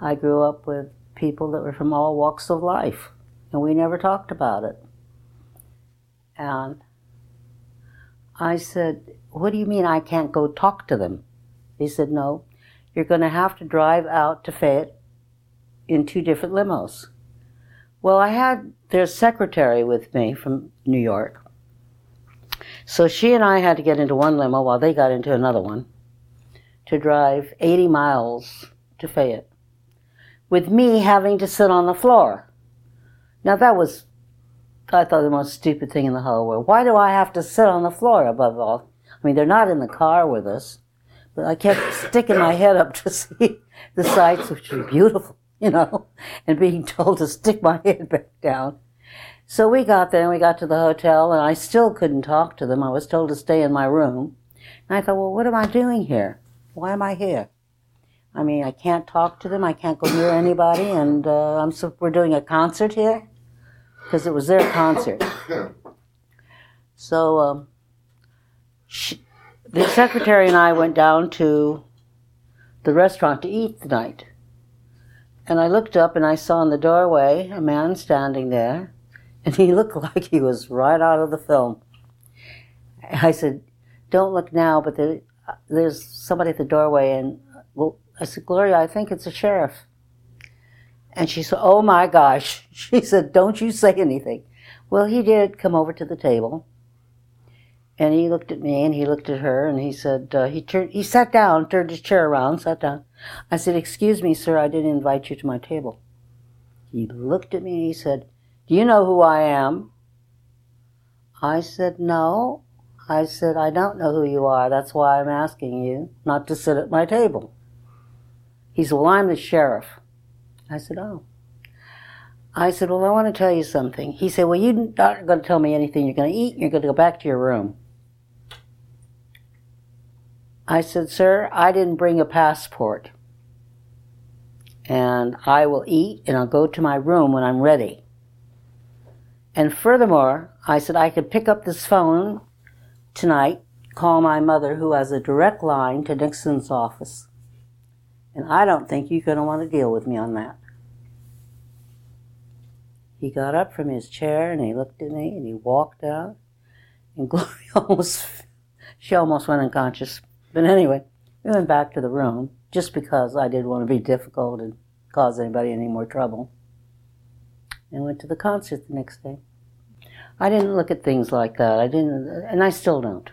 I 0.00 0.16
grew 0.16 0.42
up 0.42 0.66
with 0.66 0.88
people 1.14 1.50
that 1.52 1.62
were 1.62 1.72
from 1.72 1.92
all 1.92 2.16
walks 2.16 2.50
of 2.50 2.62
life 2.62 3.10
and 3.52 3.60
we 3.60 3.72
never 3.72 3.98
talked 3.98 4.32
about 4.32 4.64
it. 4.64 4.76
And 6.36 6.80
I 8.38 8.56
said, 8.56 9.14
What 9.30 9.52
do 9.52 9.58
you 9.58 9.66
mean 9.66 9.84
I 9.84 10.00
can't 10.00 10.32
go 10.32 10.48
talk 10.48 10.88
to 10.88 10.96
them? 10.96 11.24
He 11.78 11.88
said, 11.88 12.10
No, 12.10 12.44
you're 12.94 13.04
going 13.04 13.20
to 13.20 13.28
have 13.28 13.56
to 13.58 13.64
drive 13.64 14.06
out 14.06 14.44
to 14.44 14.52
Fayette 14.52 14.96
in 15.88 16.06
two 16.06 16.22
different 16.22 16.54
limos. 16.54 17.08
Well, 18.02 18.18
I 18.18 18.28
had 18.28 18.72
their 18.90 19.06
secretary 19.06 19.82
with 19.82 20.12
me 20.14 20.34
from 20.34 20.72
New 20.84 20.98
York. 20.98 21.40
So 22.84 23.08
she 23.08 23.32
and 23.32 23.42
I 23.42 23.58
had 23.60 23.76
to 23.78 23.82
get 23.82 23.98
into 23.98 24.14
one 24.14 24.36
limo 24.36 24.62
while 24.62 24.78
they 24.78 24.92
got 24.92 25.10
into 25.10 25.32
another 25.32 25.60
one 25.60 25.86
to 26.86 26.98
drive 26.98 27.54
80 27.60 27.88
miles 27.88 28.66
to 28.98 29.08
Fayette, 29.08 29.48
with 30.50 30.68
me 30.68 31.00
having 31.00 31.38
to 31.38 31.46
sit 31.46 31.70
on 31.70 31.86
the 31.86 31.94
floor. 31.94 32.50
Now 33.42 33.56
that 33.56 33.76
was, 33.76 34.04
I 34.92 35.04
thought, 35.04 35.22
the 35.22 35.30
most 35.30 35.54
stupid 35.54 35.90
thing 35.90 36.04
in 36.04 36.12
the 36.12 36.20
whole 36.20 36.46
world. 36.46 36.66
Why 36.66 36.84
do 36.84 36.94
I 36.94 37.10
have 37.10 37.32
to 37.34 37.42
sit 37.42 37.66
on 37.66 37.82
the 37.82 37.90
floor 37.90 38.26
above 38.26 38.58
all? 38.58 38.90
I 39.08 39.26
mean, 39.26 39.34
they're 39.34 39.46
not 39.46 39.70
in 39.70 39.80
the 39.80 39.88
car 39.88 40.28
with 40.28 40.46
us, 40.46 40.78
but 41.34 41.46
I 41.46 41.54
kept 41.54 41.94
sticking 42.08 42.38
my 42.38 42.54
head 42.54 42.76
up 42.76 42.92
to 42.94 43.10
see 43.10 43.60
the 43.94 44.04
sights, 44.04 44.50
which 44.50 44.70
were 44.70 44.84
beautiful, 44.84 45.36
you 45.58 45.70
know, 45.70 46.06
and 46.46 46.58
being 46.58 46.84
told 46.84 47.18
to 47.18 47.26
stick 47.26 47.62
my 47.62 47.80
head 47.84 48.08
back 48.08 48.28
down. 48.40 48.78
So 49.46 49.68
we 49.68 49.84
got 49.84 50.10
there 50.10 50.22
and 50.22 50.30
we 50.30 50.38
got 50.38 50.58
to 50.58 50.66
the 50.66 50.78
hotel 50.78 51.32
and 51.32 51.40
I 51.40 51.54
still 51.54 51.92
couldn't 51.92 52.22
talk 52.22 52.56
to 52.58 52.66
them. 52.66 52.82
I 52.82 52.90
was 52.90 53.06
told 53.06 53.28
to 53.30 53.36
stay 53.36 53.62
in 53.62 53.72
my 53.72 53.84
room. 53.84 54.36
And 54.88 54.98
I 54.98 55.00
thought, 55.00 55.16
well, 55.16 55.32
what 55.32 55.46
am 55.46 55.54
I 55.54 55.66
doing 55.66 56.06
here? 56.06 56.40
Why 56.72 56.92
am 56.92 57.02
I 57.02 57.14
here? 57.14 57.48
I 58.34 58.42
mean, 58.42 58.64
I 58.64 58.70
can't 58.70 59.06
talk 59.06 59.40
to 59.40 59.48
them. 59.48 59.62
I 59.62 59.72
can't 59.72 59.98
go 59.98 60.12
near 60.12 60.30
anybody. 60.30 60.90
And 60.90 61.26
uh, 61.26 61.58
I'm 61.58 61.72
so, 61.72 61.94
we're 62.00 62.10
doing 62.10 62.34
a 62.34 62.40
concert 62.40 62.94
here 62.94 63.28
because 64.04 64.26
it 64.26 64.34
was 64.34 64.46
their 64.46 64.70
concert. 64.70 65.22
So 66.94 67.38
um, 67.38 67.68
she, 68.86 69.24
the 69.68 69.88
secretary 69.88 70.46
and 70.46 70.56
I 70.56 70.72
went 70.72 70.94
down 70.94 71.30
to 71.30 71.84
the 72.84 72.92
restaurant 72.92 73.42
to 73.42 73.48
eat 73.48 73.80
the 73.80 73.88
night. 73.88 74.26
And 75.46 75.60
I 75.60 75.66
looked 75.66 75.96
up 75.96 76.16
and 76.16 76.24
I 76.24 76.36
saw 76.36 76.62
in 76.62 76.70
the 76.70 76.78
doorway 76.78 77.50
a 77.50 77.60
man 77.60 77.96
standing 77.96 78.50
there 78.50 78.94
and 79.44 79.56
he 79.56 79.72
looked 79.74 79.96
like 79.96 80.24
he 80.24 80.40
was 80.40 80.70
right 80.70 81.00
out 81.00 81.18
of 81.18 81.30
the 81.30 81.38
film. 81.38 81.82
I 83.10 83.32
said, 83.32 83.62
"Don't 84.10 84.32
look 84.32 84.52
now, 84.52 84.80
but 84.80 84.96
there, 84.96 85.20
there's 85.68 86.02
somebody 86.02 86.50
at 86.50 86.58
the 86.58 86.64
doorway." 86.64 87.12
And 87.12 87.40
well, 87.74 87.98
I 88.18 88.24
said, 88.24 88.46
"Gloria, 88.46 88.78
I 88.78 88.86
think 88.86 89.10
it's 89.10 89.26
a 89.26 89.30
sheriff." 89.30 89.86
And 91.16 91.30
she 91.30 91.42
said, 91.42 91.58
"Oh 91.60 91.82
my 91.82 92.06
gosh!" 92.06 92.66
She 92.72 93.00
said, 93.00 93.32
"Don't 93.32 93.60
you 93.60 93.70
say 93.70 93.92
anything." 93.94 94.44
Well, 94.90 95.06
he 95.06 95.22
did 95.22 95.58
come 95.58 95.74
over 95.74 95.92
to 95.92 96.04
the 96.04 96.16
table, 96.16 96.66
and 97.98 98.12
he 98.14 98.28
looked 98.28 98.52
at 98.52 98.60
me, 98.60 98.84
and 98.84 98.94
he 98.94 99.06
looked 99.06 99.28
at 99.28 99.40
her, 99.40 99.66
and 99.66 99.80
he 99.80 99.92
said, 99.92 100.34
uh, 100.34 100.46
he 100.46 100.60
turned, 100.62 100.90
he 100.90 101.02
sat 101.02 101.32
down, 101.32 101.68
turned 101.68 101.90
his 101.90 102.00
chair 102.00 102.26
around, 102.28 102.58
sat 102.58 102.80
down. 102.80 103.04
I 103.50 103.56
said, 103.56 103.76
"Excuse 103.76 104.22
me, 104.22 104.34
sir, 104.34 104.58
I 104.58 104.68
didn't 104.68 104.90
invite 104.90 105.30
you 105.30 105.36
to 105.36 105.46
my 105.46 105.58
table." 105.58 106.00
He 106.92 107.06
looked 107.06 107.54
at 107.54 107.62
me, 107.62 107.74
and 107.74 107.86
he 107.86 107.92
said. 107.92 108.26
Do 108.66 108.74
you 108.74 108.86
know 108.86 109.04
who 109.04 109.20
I 109.20 109.42
am? 109.42 109.90
I 111.42 111.60
said, 111.60 111.98
No. 111.98 112.62
I 113.06 113.26
said, 113.26 113.58
I 113.58 113.68
don't 113.68 113.98
know 113.98 114.14
who 114.14 114.24
you 114.24 114.46
are. 114.46 114.70
That's 114.70 114.94
why 114.94 115.20
I'm 115.20 115.28
asking 115.28 115.84
you 115.84 116.08
not 116.24 116.46
to 116.48 116.56
sit 116.56 116.78
at 116.78 116.90
my 116.90 117.04
table. 117.04 117.52
He 118.72 118.84
said, 118.84 118.94
Well, 118.94 119.06
I'm 119.06 119.28
the 119.28 119.36
sheriff. 119.36 120.00
I 120.70 120.78
said, 120.78 120.98
Oh. 120.98 121.24
I 122.54 122.70
said, 122.70 122.90
Well, 122.90 123.04
I 123.04 123.10
want 123.10 123.32
to 123.32 123.36
tell 123.36 123.52
you 123.52 123.64
something. 123.64 124.12
He 124.12 124.28
said, 124.28 124.44
Well, 124.44 124.60
you're 124.60 124.72
not 124.72 125.26
going 125.26 125.40
to 125.40 125.46
tell 125.46 125.58
me 125.58 125.74
anything. 125.74 126.06
You're 126.06 126.14
going 126.14 126.32
to 126.32 126.38
eat 126.38 126.56
you're 126.56 126.70
going 126.70 126.82
to 126.82 126.88
go 126.88 126.94
back 126.94 127.20
to 127.20 127.28
your 127.28 127.38
room. 127.38 127.76
I 130.66 130.80
said, 130.80 131.10
Sir, 131.10 131.48
I 131.52 131.72
didn't 131.72 131.96
bring 131.96 132.20
a 132.20 132.24
passport. 132.24 133.10
And 134.86 135.36
I 135.46 135.66
will 135.66 135.84
eat 135.86 136.22
and 136.26 136.36
I'll 136.36 136.46
go 136.46 136.66
to 136.66 136.80
my 136.80 136.94
room 136.94 137.32
when 137.32 137.42
I'm 137.42 137.60
ready. 137.60 138.04
And 139.54 139.72
furthermore, 139.72 140.52
I 140.66 140.78
said 140.78 140.96
I 140.96 141.10
could 141.10 141.30
pick 141.30 141.48
up 141.48 141.64
this 141.64 141.86
phone 141.86 142.40
tonight, 143.14 143.60
call 143.94 144.20
my 144.20 144.40
mother, 144.40 144.76
who 144.76 144.92
has 144.92 145.12
a 145.12 145.20
direct 145.20 145.62
line 145.62 146.04
to 146.04 146.14
Nixon's 146.14 146.70
office. 146.70 147.28
And 148.34 148.52
I 148.52 148.64
don't 148.64 148.88
think 148.88 149.10
you're 149.10 149.20
going 149.20 149.36
to 149.36 149.44
want 149.44 149.62
to 149.62 149.68
deal 149.68 149.92
with 149.92 150.06
me 150.06 150.16
on 150.16 150.34
that. 150.34 150.56
He 153.20 153.30
got 153.30 153.54
up 153.54 153.72
from 153.72 153.88
his 153.88 154.08
chair 154.08 154.52
and 154.52 154.60
he 154.60 154.74
looked 154.74 155.00
at 155.00 155.10
me 155.10 155.28
and 155.28 155.46
he 155.46 155.54
walked 155.54 156.02
out. 156.04 156.36
And 157.16 157.30
Gloria 157.30 157.48
almost, 157.74 158.26
she 158.98 159.14
almost 159.14 159.48
went 159.48 159.62
unconscious. 159.62 160.20
But 160.52 160.64
anyway, 160.64 161.02
we 161.42 161.52
went 161.52 161.68
back 161.68 161.94
to 161.94 162.00
the 162.00 162.08
room 162.08 162.50
just 162.72 162.92
because 162.92 163.36
I 163.36 163.48
didn't 163.48 163.68
want 163.68 163.86
to 163.86 163.94
be 163.94 164.00
difficult 164.00 164.60
and 164.60 164.76
cause 165.12 165.38
anybody 165.38 165.72
any 165.72 165.86
more 165.86 166.04
trouble 166.04 166.50
and 167.92 168.04
went 168.04 168.18
to 168.20 168.26
the 168.26 168.36
concert 168.36 168.88
the 168.88 168.94
next 168.94 169.22
day. 169.22 169.38
I 170.40 170.50
didn't 170.50 170.74
look 170.74 170.90
at 170.90 171.04
things 171.04 171.30
like 171.30 171.56
that. 171.58 171.78
I 171.78 171.86
didn't, 171.86 172.26
and 172.50 172.62
I 172.64 172.70
still 172.70 173.00
don't. 173.00 173.30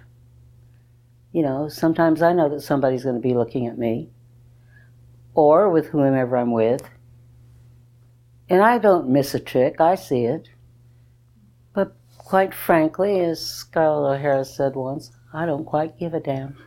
You 1.32 1.42
know, 1.42 1.68
sometimes 1.68 2.22
I 2.22 2.34
know 2.34 2.50
that 2.50 2.62
somebody's 2.62 3.04
going 3.04 3.16
to 3.16 3.22
be 3.22 3.34
looking 3.34 3.66
at 3.66 3.78
me 3.78 4.11
or 5.34 5.70
with 5.70 5.88
whomever 5.88 6.38
I'm 6.38 6.52
with. 6.52 6.84
And 8.50 8.62
I 8.62 8.78
don't 8.78 9.10
miss 9.10 9.34
a 9.34 9.40
trick, 9.40 9.80
I 9.80 9.96
see 9.96 10.26
it. 10.26 10.50
But 11.74 11.96
quite 12.18 12.54
frankly, 12.54 13.20
as 13.22 13.40
Scarlett 13.40 14.20
O'Hara 14.20 14.44
said 14.44 14.76
once, 14.76 15.12
I 15.34 15.46
don't 15.46 15.64
quite 15.64 15.98
give 15.98 16.14
a 16.14 16.20
damn. 16.20 16.58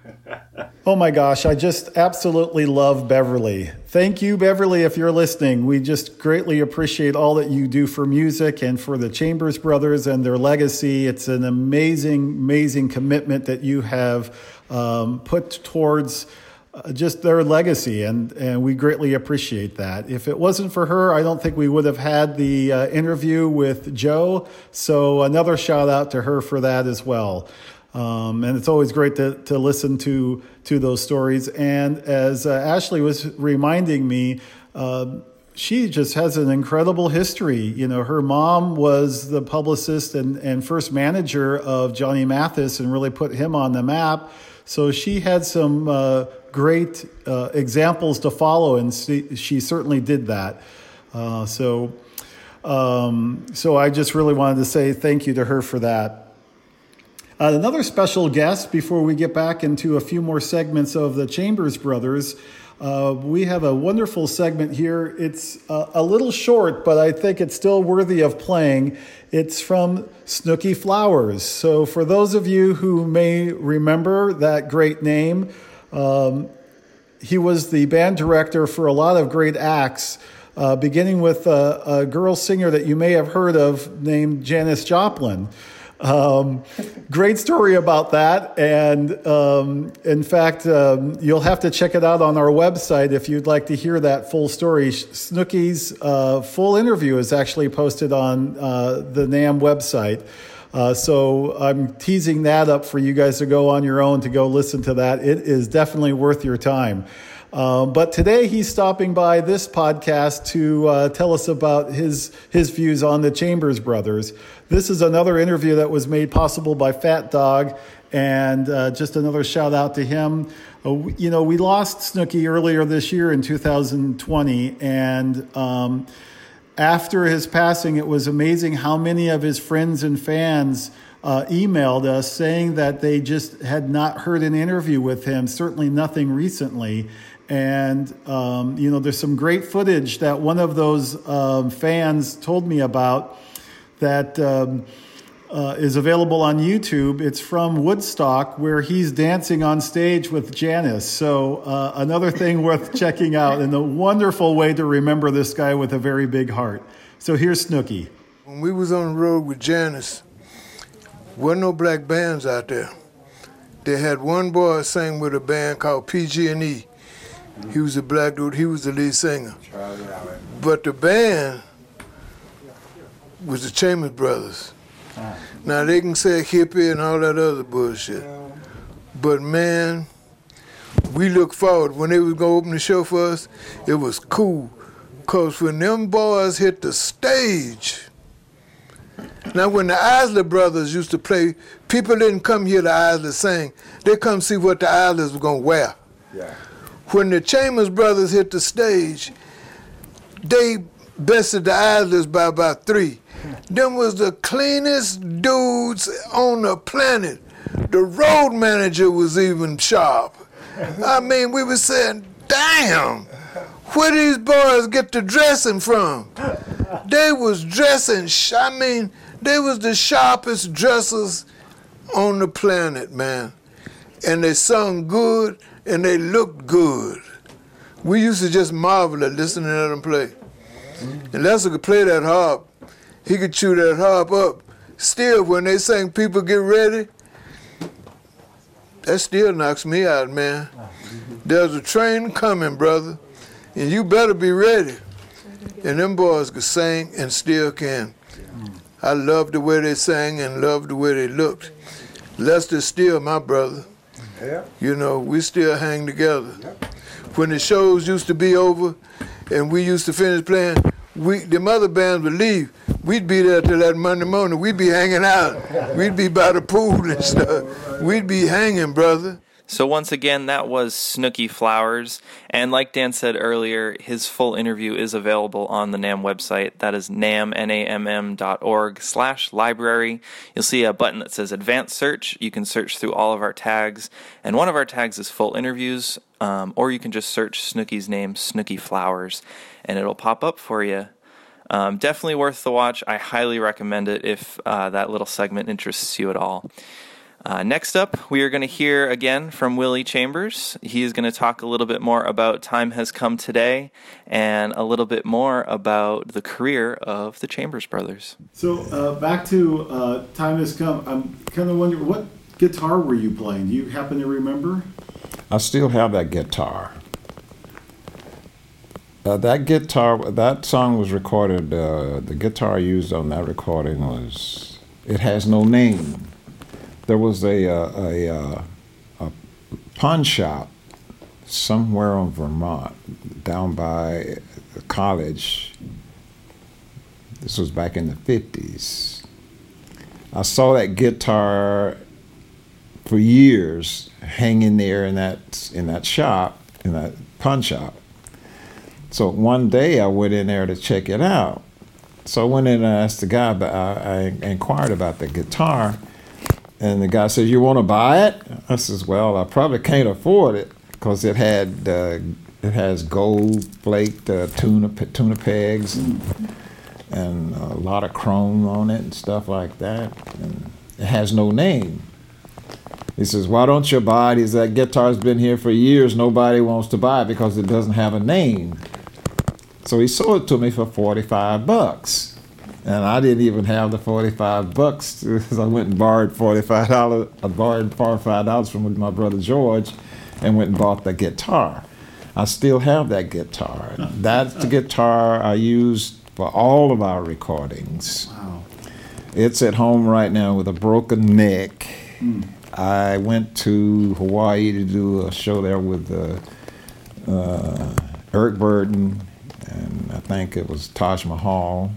oh 0.87 0.97
my 0.97 1.11
gosh, 1.11 1.45
I 1.45 1.55
just 1.55 1.99
absolutely 1.99 2.65
love 2.65 3.07
Beverly. 3.07 3.71
Thank 3.89 4.23
you, 4.23 4.39
Beverly, 4.39 4.83
if 4.83 4.97
you're 4.97 5.12
listening. 5.12 5.67
We 5.67 5.81
just 5.81 6.19
greatly 6.19 6.61
appreciate 6.61 7.15
all 7.15 7.35
that 7.35 7.51
you 7.51 7.69
do 7.69 7.87
for 7.87 8.07
music 8.07 8.62
and 8.62 8.81
for 8.81 8.97
the 8.97 9.11
Chambers 9.11 9.59
Brothers 9.59 10.07
and 10.07 10.25
their 10.25 10.39
legacy. 10.39 11.07
It's 11.07 11.29
an 11.29 11.45
amazing, 11.45 12.23
amazing 12.23 12.89
commitment 12.89 13.45
that 13.45 13.62
you 13.62 13.83
have 13.83 14.35
um, 14.71 15.21
put 15.21 15.62
towards. 15.62 16.27
Uh, 16.75 16.93
just 16.93 17.22
their 17.22 17.45
legacy, 17.45 18.03
and, 18.03 18.33
and 18.33 18.61
we 18.61 18.75
greatly 18.75 19.14
appreciate 19.14 19.77
that. 19.77 20.11
If 20.11 20.27
it 20.27 20.37
wasn't 20.37 20.72
for 20.72 20.87
her, 20.87 21.14
I 21.14 21.22
don't 21.22 21.41
think 21.41 21.57
we 21.57 21.68
would 21.68 21.85
have 21.85 21.99
had 21.99 22.37
the 22.37 22.72
uh, 22.72 22.87
interview 22.89 23.49
with 23.49 23.95
Joe. 23.95 24.49
So, 24.72 25.22
another 25.22 25.57
shout 25.57 25.89
out 25.89 26.11
to 26.11 26.22
her 26.22 26.41
for 26.41 26.61
that 26.62 26.89
as 26.89 27.07
well. 27.07 27.49
Um, 27.95 28.43
and 28.43 28.59
it's 28.59 28.66
always 28.66 28.91
great 28.91 29.14
to, 29.16 29.35
to 29.45 29.57
listen 29.57 29.99
to, 29.99 30.43
to 30.64 30.81
those 30.81 31.01
stories. 31.01 31.47
And 31.47 31.99
as 31.99 32.45
uh, 32.45 32.55
Ashley 32.55 33.01
was 33.01 33.27
reminding 33.39 34.09
me, 34.09 34.41
uh, 34.75 35.18
she 35.55 35.89
just 35.89 36.14
has 36.14 36.37
an 36.37 36.51
incredible 36.51 37.09
history. 37.09 37.61
You 37.61 37.87
know, 37.87 38.03
her 38.03 38.20
mom 38.20 38.75
was 38.75 39.31
the 39.31 39.43
publicist 39.43 40.16
and, 40.16 40.39
and 40.39 40.66
first 40.66 40.91
manager 40.91 41.57
of 41.57 41.95
Johnny 41.95 42.25
Mathis 42.25 42.81
and 42.81 42.93
really 42.93 43.11
put 43.11 43.33
him 43.33 43.55
on 43.55 43.70
the 43.70 43.83
map. 43.85 44.29
So 44.64 44.91
she 44.91 45.20
had 45.20 45.45
some 45.45 45.87
uh, 45.89 46.25
great 46.55 47.05
uh, 47.27 47.51
examples 47.53 48.21
to 48.21 48.31
follow, 48.31 48.77
and 48.77 48.95
she, 48.95 49.35
she 49.35 49.59
certainly 49.59 50.01
did 50.01 50.29
that. 50.29 50.63
Uh, 51.13 51.45
so, 51.45 51.93
um, 52.65 53.45
so 53.53 53.77
I 53.77 53.91
just 53.91 54.15
really 54.15 54.35
wanted 54.35 54.61
to 54.61 54.65
say 54.65 54.93
thank 54.93 55.27
you 55.27 55.35
to 55.35 55.45
her 55.47 55.63
for 55.63 55.81
that. 55.81 56.33
Uh, 57.41 57.51
another 57.55 57.83
special 57.83 58.29
guest 58.29 58.71
before 58.71 59.03
we 59.03 59.17
get 59.17 59.35
back 59.35 59.65
into 59.65 59.97
a 59.97 60.01
few 60.01 60.23
more 60.23 60.39
segments 60.41 60.95
of 60.95 61.17
the 61.17 61.27
Chambers 61.27 61.77
Brothers. 61.77 62.37
Uh, 62.81 63.17
we 63.21 63.47
have 63.47 63.65
a 63.65 63.75
wonderful 63.75 64.29
segment 64.29 64.75
here. 64.77 65.13
It's 65.19 65.59
uh, 65.69 65.91
a 65.93 66.03
little 66.05 66.31
short, 66.31 66.85
but 66.85 66.99
I 66.99 67.11
think 67.11 67.41
it's 67.41 67.57
still 67.57 67.83
worthy 67.83 68.21
of 68.21 68.39
playing. 68.39 68.97
It's 69.33 69.61
from 69.61 70.09
Snooky 70.25 70.75
Flowers. 70.75 71.43
So, 71.43 71.85
for 71.85 72.05
those 72.05 72.35
of 72.35 72.47
you 72.47 72.75
who 72.75 73.05
may 73.07 73.51
remember 73.51 74.33
that 74.35 74.69
great 74.69 75.03
name, 75.03 75.53
um, 75.95 76.51
he 77.20 77.38
was 77.38 77.70
the 77.70 77.86
band 77.86 78.16
director 78.16 78.66
for 78.66 78.86
a 78.86 78.92
lot 78.92 79.16
of 79.16 79.30
great 79.30 79.57
acts, 79.57 80.18
uh, 80.57 80.76
beginning 80.76 81.20
with 81.20 81.47
a, 81.47 81.82
a 81.86 82.07
girl 82.07 82.36
singer 82.36 82.70
that 82.70 82.86
you 82.86 82.97
may 82.97 83.12
have 83.12 83.28
heard 83.28 83.57
of 83.57 84.03
named 84.03 84.45
Janis 84.45 84.84
Joplin. 84.84 85.49
Um, 86.01 86.64
great 87.11 87.38
story 87.38 87.76
about 87.76 88.11
that. 88.11 88.59
And 88.59 89.26
um, 89.26 89.92
in 90.05 90.22
fact, 90.22 90.66
um, 90.66 91.16
you'll 91.20 91.40
have 91.40 91.61
to 91.61 91.70
check 91.70 91.95
it 91.95 92.05
out 92.05 92.20
on 92.20 92.36
our 92.36 92.49
website 92.49 93.12
if 93.12 93.28
you'd 93.28 93.47
like 93.47 93.66
to 93.66 93.76
hear 93.76 93.99
that 94.01 94.30
full 94.30 94.49
story. 94.49 94.90
Snooky's 94.90 95.97
uh, 96.03 96.42
full 96.42 96.76
interview 96.76 97.16
is 97.16 97.32
actually 97.32 97.70
posted 97.70 98.12
on 98.12 98.59
uh, 98.59 99.03
the 99.12 99.26
NAMM 99.26 99.61
website. 99.61 100.26
Uh, 100.75 100.93
so 100.93 101.57
I'm 101.57 101.95
teasing 101.95 102.43
that 102.43 102.68
up 102.68 102.85
for 102.85 102.99
you 102.99 103.12
guys 103.12 103.39
to 103.39 103.47
go 103.47 103.68
on 103.68 103.85
your 103.85 104.03
own 104.03 104.22
to 104.22 104.29
go 104.29 104.49
listen 104.49 104.83
to 104.83 104.95
that. 104.95 105.20
It 105.20 105.39
is 105.39 105.68
definitely 105.68 106.12
worth 106.12 106.45
your 106.45 106.57
time. 106.57 107.07
Um, 107.53 107.93
but 107.93 108.11
today 108.11 108.49
he's 108.49 108.68
stopping 108.68 109.14
by 109.14 109.41
this 109.41 109.68
podcast 109.68 110.47
to 110.47 110.89
uh, 110.89 111.09
tell 111.11 111.33
us 111.33 111.47
about 111.47 111.93
his 111.93 112.35
his 112.51 112.70
views 112.70 113.05
on 113.05 113.22
the 113.22 113.31
Chambers 113.31 113.79
Brothers. 113.79 114.33
This 114.68 114.91
is 114.91 115.01
another 115.01 115.39
interview 115.39 115.77
that 115.77 115.91
was 115.91 116.09
made 116.09 116.33
possible 116.33 116.75
by 116.75 116.91
Fat 116.91 117.31
Dog, 117.31 117.79
and 118.12 118.68
uh, 118.68 118.91
just 118.91 119.14
another 119.14 119.45
shout 119.45 119.72
out 119.72 119.95
to 119.95 120.05
him. 120.05 120.51
Uh, 120.85 121.07
you 121.16 121.31
know, 121.31 121.45
we 121.45 121.57
lost 121.57 122.03
Snooky 122.03 122.49
earlier 122.49 122.85
this 122.85 123.12
year 123.12 123.31
in 123.31 123.43
2020, 123.43 124.77
and 124.81 125.57
um, 125.57 126.09
after 126.77 127.25
his 127.25 127.47
passing, 127.47 127.97
it 127.97 128.07
was 128.07 128.27
amazing 128.27 128.75
how 128.75 128.97
many 128.97 129.29
of 129.29 129.43
his 129.43 129.59
friends 129.59 130.03
and 130.03 130.18
fans. 130.18 130.91
Uh, 131.22 131.47
emailed 131.47 132.05
us 132.05 132.31
saying 132.31 132.75
that 132.75 133.01
they 133.01 133.18
just 133.18 133.62
had 133.62 133.89
not 133.89 134.18
heard 134.18 134.43
an 134.43 134.55
interview 134.55 135.01
with 135.01 135.25
him, 135.25 135.47
certainly 135.47 135.89
nothing 135.89 136.31
recently. 136.31 137.09
And, 137.49 138.12
um, 138.29 138.77
you 138.77 138.91
know, 138.91 138.99
there's 138.99 139.18
some 139.18 139.35
great 139.35 139.64
footage 139.64 140.18
that 140.18 140.41
one 140.41 140.59
of 140.59 140.75
those 140.77 141.27
um, 141.27 141.70
fans 141.70 142.37
told 142.37 142.66
me 142.66 142.81
about 142.81 143.39
that 144.01 144.39
um, 144.39 144.85
uh, 145.55 145.77
is 145.79 145.95
available 145.95 146.43
on 146.43 146.59
YouTube. 146.59 147.21
It's 147.21 147.39
from 147.39 147.85
Woodstock, 147.85 148.59
where 148.59 148.81
he's 148.81 149.13
dancing 149.13 149.63
on 149.63 149.81
stage 149.81 150.29
with 150.29 150.53
Janis. 150.53 151.09
So, 151.09 151.59
uh, 151.59 151.93
another 151.95 152.33
thing 152.33 152.63
worth 152.65 152.93
checking 152.93 153.37
out, 153.37 153.61
and 153.63 153.73
a 153.73 153.81
wonderful 153.81 154.57
way 154.57 154.75
to 154.75 154.85
remember 154.85 155.31
this 155.31 155.55
guy 155.55 155.73
with 155.75 155.93
a 155.93 155.99
very 155.99 156.27
big 156.27 156.51
heart. 156.51 156.83
So, 157.21 157.37
here's 157.37 157.61
Snooky. 157.61 158.09
When 158.45 158.61
we 158.61 158.73
was 158.73 158.91
on 158.91 159.15
the 159.15 159.21
road 159.21 159.47
with 159.47 159.61
Janis, 159.61 160.25
wasn't 161.37 161.61
no 161.61 161.73
black 161.73 162.09
bands 162.09 162.45
out 162.47 162.67
there. 162.67 162.91
They 163.85 164.01
had 164.01 164.21
one 164.21 164.51
boy 164.51 164.83
sing 164.83 165.21
with 165.21 165.37
a 165.37 165.41
band 165.41 165.79
called 165.79 166.09
PG&E. 166.09 166.87
He 167.73 167.79
was 167.79 167.97
a 167.97 168.03
black 168.03 168.35
dude. 168.35 168.55
He 168.55 168.67
was 168.67 168.85
the 168.85 168.93
lead 168.93 169.15
singer. 169.15 169.55
But 170.61 170.83
the 170.83 170.93
band 170.93 171.63
was 173.47 173.63
the 173.63 173.71
Chambers 173.71 174.11
Brothers. 174.11 174.74
Now 175.65 175.85
they 175.85 176.01
can 176.01 176.15
say 176.15 176.43
hippie 176.43 176.91
and 176.91 177.01
all 177.01 177.19
that 177.21 177.39
other 177.39 177.62
bullshit. 177.62 178.25
But 179.21 179.41
man, 179.41 180.07
we 181.15 181.29
look 181.29 181.55
forward. 181.55 181.97
When 181.97 182.11
they 182.11 182.19
was 182.19 182.35
gonna 182.35 182.55
open 182.57 182.71
the 182.71 182.79
show 182.79 183.05
for 183.05 183.27
us, 183.29 183.49
it 183.87 183.95
was 183.95 184.19
cool. 184.19 184.71
Cause 185.27 185.61
when 185.61 185.79
them 185.79 186.09
boys 186.09 186.59
hit 186.59 186.83
the 186.83 186.93
stage, 186.93 188.01
now 189.55 189.69
when 189.69 189.87
the 189.87 189.95
Isley 190.03 190.43
brothers 190.43 190.93
used 190.95 191.11
to 191.12 191.19
play, 191.19 191.55
people 191.89 192.17
didn't 192.19 192.41
come 192.41 192.67
here 192.67 192.83
to 192.83 192.91
Isley 192.91 193.31
sing. 193.33 193.73
They 194.05 194.17
come 194.17 194.41
see 194.41 194.57
what 194.57 194.81
the 194.81 194.87
Isleys 194.87 195.33
were 195.33 195.39
gonna 195.39 195.59
wear. 195.59 195.95
Yeah. 196.35 196.55
When 197.09 197.31
the 197.31 197.41
Chambers 197.41 197.89
brothers 197.89 198.33
hit 198.33 198.51
the 198.51 198.61
stage, 198.61 199.33
they 200.43 200.79
bested 201.17 201.65
the 201.65 201.73
Islanders 201.73 202.27
by 202.27 202.45
about 202.47 202.85
three. 202.85 203.21
Them 203.70 203.95
was 203.95 204.14
the 204.14 204.32
cleanest 204.32 205.20
dudes 205.42 206.09
on 206.32 206.62
the 206.62 206.76
planet. 206.76 207.40
The 207.90 208.03
road 208.03 208.51
manager 208.51 209.11
was 209.11 209.38
even 209.38 209.78
sharp. 209.78 210.36
I 211.05 211.20
mean, 211.20 211.53
we 211.53 211.62
were 211.62 211.76
saying, 211.76 212.24
damn, 212.49 213.26
where 213.95 214.12
these 214.12 214.38
boys 214.38 214.88
get 214.88 215.12
the 215.12 215.22
dressing 215.22 215.80
from? 215.80 216.30
They 217.07 217.32
was 217.32 217.64
dressing, 217.64 218.28
I 218.57 218.70
mean, 218.78 219.11
they 219.40 219.59
was 219.59 219.78
the 219.78 219.95
sharpest 219.95 220.72
dressers 220.72 221.45
on 222.14 222.38
the 222.38 222.49
planet, 222.49 223.12
man. 223.12 223.53
And 224.26 224.42
they 224.42 224.55
sung 224.55 225.07
good 225.07 225.59
and 225.86 226.05
they 226.05 226.18
looked 226.18 226.66
good. 226.66 227.20
We 228.03 228.22
used 228.22 228.42
to 228.42 228.51
just 228.51 228.72
marvel 228.72 229.24
at 229.24 229.32
listening 229.32 229.68
to 229.68 229.88
them 229.88 230.03
play. 230.03 230.32
And 231.32 231.42
Lester 231.42 231.70
could 231.70 231.82
play 231.82 232.05
that 232.05 232.22
harp. 232.22 232.68
He 233.27 233.39
could 233.39 233.53
chew 233.53 233.75
that 233.77 233.97
harp 233.97 234.31
up. 234.33 234.62
Still, 234.97 235.43
when 235.43 235.64
they 235.64 235.79
sang 235.79 236.11
People 236.12 236.43
Get 236.43 236.55
Ready, 236.57 237.09
that 239.03 239.18
still 239.18 239.53
knocks 239.53 239.85
me 239.85 240.07
out, 240.07 240.31
man. 240.31 240.68
There's 241.45 241.75
a 241.75 241.81
train 241.81 242.33
coming, 242.33 242.77
brother, 242.77 243.18
and 243.75 243.91
you 243.91 244.05
better 244.05 244.35
be 244.35 244.51
ready. 244.51 244.97
And 245.83 245.99
them 245.99 246.16
boys 246.16 246.51
could 246.51 246.62
sing 246.62 247.12
and 247.18 247.33
still 247.33 247.72
can. 247.72 248.14
I 249.03 249.12
love 249.12 249.53
the 249.53 249.61
way 249.61 249.81
they 249.81 249.95
sang 249.95 250.41
and 250.41 250.62
love 250.62 250.89
the 250.89 250.97
way 250.97 251.12
they 251.12 251.29
looked. 251.29 251.70
Lester's 252.39 252.87
still 252.87 253.20
my 253.20 253.39
brother. 253.39 253.85
Yeah. 254.41 254.64
You 254.81 254.97
know, 254.97 255.18
we 255.18 255.41
still 255.43 255.77
hang 255.77 256.07
together. 256.07 256.53
When 257.35 257.51
the 257.51 257.59
shows 257.59 258.09
used 258.09 258.27
to 258.29 258.35
be 258.35 258.57
over 258.57 258.95
and 259.51 259.70
we 259.70 259.83
used 259.85 260.07
to 260.07 260.12
finish 260.12 260.45
playing, 260.45 260.79
we 261.17 261.41
the 261.41 261.61
mother 261.61 261.89
bands 261.89 262.25
would 262.25 262.35
leave. 262.35 262.73
We'd 263.03 263.27
be 263.27 263.43
there 263.43 263.61
till 263.61 263.79
that 263.79 263.97
Monday 263.97 264.25
morning. 264.25 264.59
We'd 264.59 264.77
be 264.77 264.89
hanging 264.89 265.25
out. 265.25 265.97
We'd 265.97 266.17
be 266.17 266.29
by 266.29 266.53
the 266.53 266.62
pool 266.62 267.11
and 267.11 267.23
stuff. 267.23 268.01
We'd 268.01 268.27
be 268.27 268.47
hanging, 268.47 268.93
brother. 268.93 269.41
So 269.67 269.87
once 269.87 270.12
again, 270.12 270.45
that 270.47 270.69
was 270.69 270.95
Snooky 270.95 271.49
Flowers, 271.49 272.21
and 272.51 272.71
like 272.71 272.93
Dan 272.93 273.15
said 273.15 273.35
earlier, 273.39 273.97
his 273.99 274.29
full 274.29 274.55
interview 274.55 274.95
is 274.95 275.15
available 275.15 275.67
on 275.69 275.91
the 275.91 275.97
NAMM 275.97 276.21
website. 276.21 276.73
That 276.81 276.95
is 276.95 277.09
namm, 277.09 277.55
N-A-M-M 277.57 278.37
dot 278.37 278.62
org 278.62 279.01
slash 279.01 279.55
library. 279.55 280.21
You'll 280.55 280.65
see 280.65 280.85
a 280.85 280.93
button 280.93 281.21
that 281.21 281.33
says 281.33 281.51
Advanced 281.51 281.97
Search. 281.97 282.37
You 282.41 282.51
can 282.51 282.67
search 282.67 282.99
through 282.99 283.15
all 283.15 283.33
of 283.33 283.41
our 283.41 283.55
tags, 283.55 284.11
and 284.45 284.55
one 284.55 284.69
of 284.69 284.77
our 284.77 284.85
tags 284.85 285.19
is 285.19 285.31
full 285.31 285.55
interviews, 285.55 286.19
um, 286.45 286.74
or 286.76 286.90
you 286.90 286.99
can 286.99 287.11
just 287.11 287.30
search 287.30 287.62
Snooky's 287.62 288.07
name, 288.07 288.36
Snooky 288.36 288.76
Flowers, 288.76 289.40
and 289.84 289.99
it'll 289.99 290.14
pop 290.14 290.45
up 290.45 290.59
for 290.59 290.84
you. 290.84 291.09
Um, 291.70 291.97
definitely 291.97 292.34
worth 292.34 292.62
the 292.62 292.70
watch. 292.70 293.03
I 293.07 293.16
highly 293.16 293.59
recommend 293.59 294.09
it 294.09 294.26
if 294.26 294.61
uh, 294.66 294.90
that 294.90 295.09
little 295.09 295.26
segment 295.26 295.70
interests 295.70 296.18
you 296.18 296.28
at 296.28 296.36
all. 296.36 296.70
Uh, 297.47 297.62
next 297.62 297.97
up, 297.97 298.30
we 298.30 298.42
are 298.42 298.51
going 298.51 298.61
to 298.61 298.66
hear 298.66 299.11
again 299.11 299.51
from 299.51 299.76
Willie 299.76 300.05
Chambers. 300.05 300.76
He 300.82 301.03
is 301.03 301.14
going 301.14 301.30
to 301.30 301.32
talk 301.32 301.62
a 301.62 301.66
little 301.66 301.86
bit 301.86 302.03
more 302.03 302.22
about 302.24 302.62
Time 302.62 302.90
Has 302.92 303.11
Come 303.11 303.36
Today 303.38 303.90
and 304.26 304.72
a 304.76 304.82
little 304.82 305.07
bit 305.07 305.24
more 305.24 305.64
about 305.66 306.28
the 306.28 306.42
career 306.42 306.95
of 306.95 307.40
the 307.40 307.47
Chambers 307.47 307.86
brothers. 307.86 308.36
So 308.53 308.82
uh, 308.84 309.18
back 309.18 309.47
to 309.47 309.88
uh, 309.88 310.26
time 310.34 310.59
has 310.59 310.76
come. 310.76 311.05
I'm 311.07 311.36
kind 311.47 311.70
of 311.70 311.76
wondering 311.76 312.07
what 312.07 312.26
guitar 312.59 312.99
were 312.99 313.15
you 313.15 313.31
playing? 313.31 313.69
Do 313.69 313.75
you 313.75 313.89
happen 313.91 314.21
to 314.21 314.27
remember? 314.27 314.83
I 315.51 315.59
still 315.59 315.91
have 315.91 316.13
that 316.13 316.31
guitar. 316.31 316.93
Uh, 319.25 319.39
that 319.39 319.65
guitar, 319.65 320.31
that 320.31 320.65
song 320.65 320.99
was 320.99 321.11
recorded. 321.11 321.73
Uh, 321.73 322.21
the 322.21 322.35
guitar 322.35 322.79
used 322.79 323.13
on 323.13 323.31
that 323.31 323.47
recording 323.47 324.01
was. 324.01 324.79
It 325.07 325.21
has 325.21 325.47
no 325.47 325.65
name. 325.65 326.29
There 327.07 327.19
was 327.19 327.45
a 327.45 327.67
uh, 327.67 327.93
a, 327.97 328.29
uh, 328.29 328.63
a 329.21 329.33
pawn 329.95 330.25
shop 330.25 330.71
somewhere 331.47 332.19
in 332.19 332.31
Vermont, 332.31 333.45
down 333.45 333.75
by 333.75 334.37
the 334.75 334.83
college. 334.89 335.73
This 337.41 337.59
was 337.59 337.71
back 337.71 337.97
in 337.97 338.09
the 338.09 338.17
fifties. 338.17 339.23
I 340.33 340.43
saw 340.43 340.75
that 340.75 340.97
guitar 340.97 341.97
for 343.05 343.19
years 343.19 344.11
hanging 344.21 344.77
there 344.77 345.05
in 345.05 345.15
that 345.15 345.71
in 345.75 345.87
that 345.87 346.05
shop 346.07 346.59
in 346.85 346.93
that 346.93 347.13
pawn 347.39 347.63
shop. 347.63 347.95
So 349.11 349.29
one 349.29 349.69
day 349.69 350.01
I 350.01 350.07
went 350.07 350.35
in 350.35 350.47
there 350.47 350.67
to 350.67 350.75
check 350.75 351.09
it 351.09 351.21
out. 351.21 351.63
So 352.25 352.43
I 352.43 352.45
went 352.47 352.67
in 352.67 352.77
and 352.77 352.85
asked 352.85 353.21
the 353.21 353.27
guy, 353.27 353.55
but 353.55 353.73
I, 353.73 354.35
I 354.43 354.47
inquired 354.47 354.91
about 354.91 355.19
the 355.19 355.29
guitar, 355.29 355.99
and 356.81 357.03
the 357.03 357.09
guy 357.09 357.27
said, 357.27 357.49
"You 357.49 357.61
want 357.61 357.79
to 357.79 357.83
buy 357.83 358.27
it?" 358.27 358.43
I 358.69 358.77
says, 358.77 359.07
"Well, 359.07 359.37
I 359.37 359.45
probably 359.45 359.79
can't 359.79 360.09
afford 360.09 360.55
it 360.57 360.73
because 360.93 361.25
it 361.25 361.37
had 361.37 361.87
uh, 361.87 362.19
it 362.63 362.73
has 362.73 363.03
gold 363.03 363.65
flaked 363.83 364.31
uh, 364.31 364.47
tuna 364.49 364.89
tuna 364.89 365.37
pegs 365.37 365.97
and, 365.97 366.21
and 367.11 367.55
a 367.57 367.75
lot 367.75 368.05
of 368.05 368.15
chrome 368.15 368.67
on 368.67 368.89
it 368.89 369.01
and 369.01 369.15
stuff 369.15 369.47
like 369.47 369.77
that, 369.79 370.13
and 370.39 370.71
it 370.99 371.05
has 371.05 371.33
no 371.33 371.51
name." 371.51 372.03
He 373.17 373.25
says, 373.25 373.47
"Why 373.47 373.67
don't 373.67 373.91
you 373.91 374.01
buy 374.01 374.33
it?" 374.33 374.39
He 374.39 374.43
says, 374.45 374.53
"That 374.53 374.75
guitar's 374.75 375.19
been 375.19 375.39
here 375.39 375.57
for 375.57 375.71
years. 375.71 376.17
Nobody 376.17 376.61
wants 376.61 376.89
to 376.89 376.97
buy 376.99 377.23
it 377.23 377.29
because 377.29 377.57
it 377.57 377.67
doesn't 377.67 377.93
have 377.93 378.12
a 378.15 378.21
name." 378.21 378.75
So 379.85 380.01
he 380.01 380.09
sold 380.09 380.43
it 380.43 380.49
to 380.49 380.59
me 380.59 380.71
for 380.71 380.87
forty-five 380.87 381.67
bucks, 381.67 382.37
and 382.85 383.05
I 383.05 383.21
didn't 383.21 383.43
even 383.45 383.67
have 383.67 383.91
the 383.91 383.99
forty-five 383.99 384.75
bucks. 384.75 385.07
So 385.07 385.41
I 385.62 385.67
went 385.67 385.89
and 385.91 385.99
borrowed 385.99 386.35
forty-five 386.37 386.89
dollars. 386.89 387.29
I 387.43 387.49
borrowed 387.49 387.95
forty-five 387.95 388.47
dollars 388.47 388.71
from 388.71 388.99
my 388.99 389.11
brother 389.11 389.39
George, 389.39 389.93
and 390.43 390.57
went 390.57 390.71
and 390.71 390.79
bought 390.79 391.05
the 391.05 391.12
guitar. 391.12 391.85
I 392.37 392.47
still 392.47 392.81
have 392.81 393.11
that 393.11 393.31
guitar. 393.31 393.95
That's 393.99 394.55
the 394.62 394.67
guitar 394.67 395.41
I 395.41 395.55
used 395.55 396.15
for 396.35 396.49
all 396.49 396.91
of 396.91 397.01
our 397.01 397.23
recordings. 397.23 398.27
Wow. 398.31 398.65
It's 399.37 399.62
at 399.62 399.75
home 399.75 400.07
right 400.07 400.33
now 400.33 400.55
with 400.55 400.67
a 400.67 400.73
broken 400.73 401.37
neck. 401.37 401.87
Hmm. 402.19 402.43
I 402.77 403.18
went 403.18 403.57
to 403.59 404.14
Hawaii 404.14 404.72
to 404.72 404.85
do 404.85 405.27
a 405.27 405.33
show 405.33 405.62
there 405.62 405.79
with 405.79 406.11
uh, 406.11 407.31
uh, 407.31 407.95
Eric 408.33 408.57
Burdon, 408.57 409.20
and 409.68 410.11
I 410.12 410.18
think 410.18 410.57
it 410.57 410.68
was 410.68 410.89
Taj 410.89 411.25
Mahal. 411.25 411.93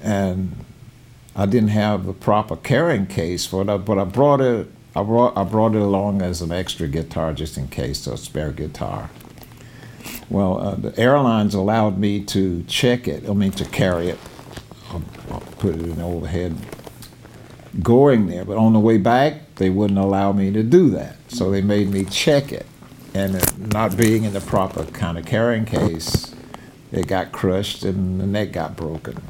And 0.00 0.64
I 1.34 1.46
didn't 1.46 1.70
have 1.70 2.06
the 2.06 2.12
proper 2.12 2.54
carrying 2.54 3.06
case 3.06 3.44
for 3.44 3.62
it, 3.62 3.78
but 3.78 3.98
I 3.98 4.04
brought 4.04 4.40
it. 4.40 4.68
I 4.94 5.02
brought 5.02 5.36
I 5.36 5.42
brought 5.42 5.74
it 5.74 5.82
along 5.82 6.22
as 6.22 6.40
an 6.40 6.52
extra 6.52 6.86
guitar 6.86 7.32
just 7.32 7.58
in 7.58 7.66
case, 7.66 8.06
a 8.06 8.16
spare 8.16 8.52
guitar. 8.52 9.10
Well, 10.30 10.60
uh, 10.60 10.74
the 10.76 10.96
airlines 10.98 11.54
allowed 11.54 11.98
me 11.98 12.22
to 12.26 12.62
check 12.64 13.08
it. 13.08 13.28
I 13.28 13.32
mean, 13.32 13.50
to 13.52 13.64
carry 13.64 14.10
it. 14.10 14.18
I'll, 14.90 15.02
I'll 15.32 15.40
put 15.40 15.74
it 15.74 15.82
in 15.82 16.00
overhead 16.00 16.56
going 17.82 18.26
there, 18.26 18.44
but 18.44 18.56
on 18.56 18.72
the 18.72 18.80
way 18.80 18.98
back, 18.98 19.56
they 19.56 19.70
wouldn't 19.70 19.98
allow 19.98 20.32
me 20.32 20.52
to 20.52 20.62
do 20.62 20.90
that. 20.90 21.16
So 21.28 21.50
they 21.50 21.62
made 21.62 21.90
me 21.90 22.04
check 22.04 22.52
it. 22.52 22.66
and 23.14 23.36
it 23.36 23.58
not 23.72 23.96
being 23.96 24.24
in 24.24 24.32
the 24.32 24.40
proper 24.40 24.84
kind 24.86 25.18
of 25.18 25.24
carrying 25.26 25.64
case, 25.64 26.34
it 26.92 27.06
got 27.06 27.32
crushed 27.32 27.84
and 27.84 28.20
the 28.20 28.26
neck 28.26 28.52
got 28.52 28.76
broken. 28.76 29.22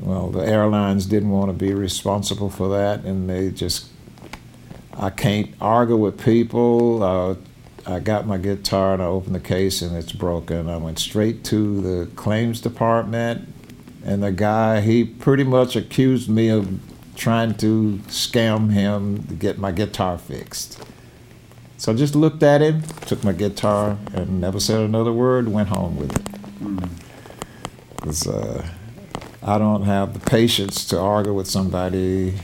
Well, 0.00 0.30
the 0.30 0.40
airlines 0.46 1.06
didn't 1.06 1.30
want 1.30 1.48
to 1.50 1.52
be 1.52 1.72
responsible 1.72 2.50
for 2.50 2.68
that, 2.70 3.04
and 3.04 3.28
they 3.30 3.50
just. 3.50 3.88
I 4.96 5.10
can't 5.10 5.54
argue 5.60 5.96
with 5.96 6.24
people. 6.24 7.02
Uh, 7.02 7.34
I 7.86 8.00
got 8.00 8.26
my 8.26 8.38
guitar 8.38 8.94
and 8.94 9.02
I 9.02 9.06
opened 9.06 9.34
the 9.34 9.40
case 9.40 9.82
and 9.82 9.96
it's 9.96 10.12
broken. 10.12 10.68
I 10.70 10.76
went 10.76 10.98
straight 10.98 11.44
to 11.46 11.80
the 11.80 12.06
claims 12.16 12.60
department, 12.60 13.53
and 14.04 14.22
the 14.22 14.32
guy 14.32 14.80
he 14.80 15.04
pretty 15.04 15.44
much 15.44 15.76
accused 15.76 16.28
me 16.28 16.48
of 16.48 16.78
trying 17.16 17.54
to 17.54 18.00
scam 18.06 18.70
him 18.72 19.24
to 19.24 19.34
get 19.34 19.58
my 19.58 19.72
guitar 19.72 20.18
fixed. 20.18 20.82
So 21.76 21.92
I 21.92 21.94
just 21.94 22.14
looked 22.14 22.42
at 22.42 22.60
him, 22.60 22.82
took 23.06 23.24
my 23.24 23.32
guitar, 23.32 23.98
and 24.12 24.40
never 24.40 24.60
said 24.60 24.80
another 24.80 25.12
word. 25.12 25.48
Went 25.48 25.68
home 25.68 25.96
with 25.96 26.14
it. 26.16 26.24
Because 27.96 28.26
uh, 28.28 28.66
I 29.42 29.58
don't 29.58 29.82
have 29.82 30.14
the 30.14 30.20
patience 30.20 30.84
to 30.86 30.98
argue 30.98 31.34
with 31.34 31.48
somebody 31.48 32.34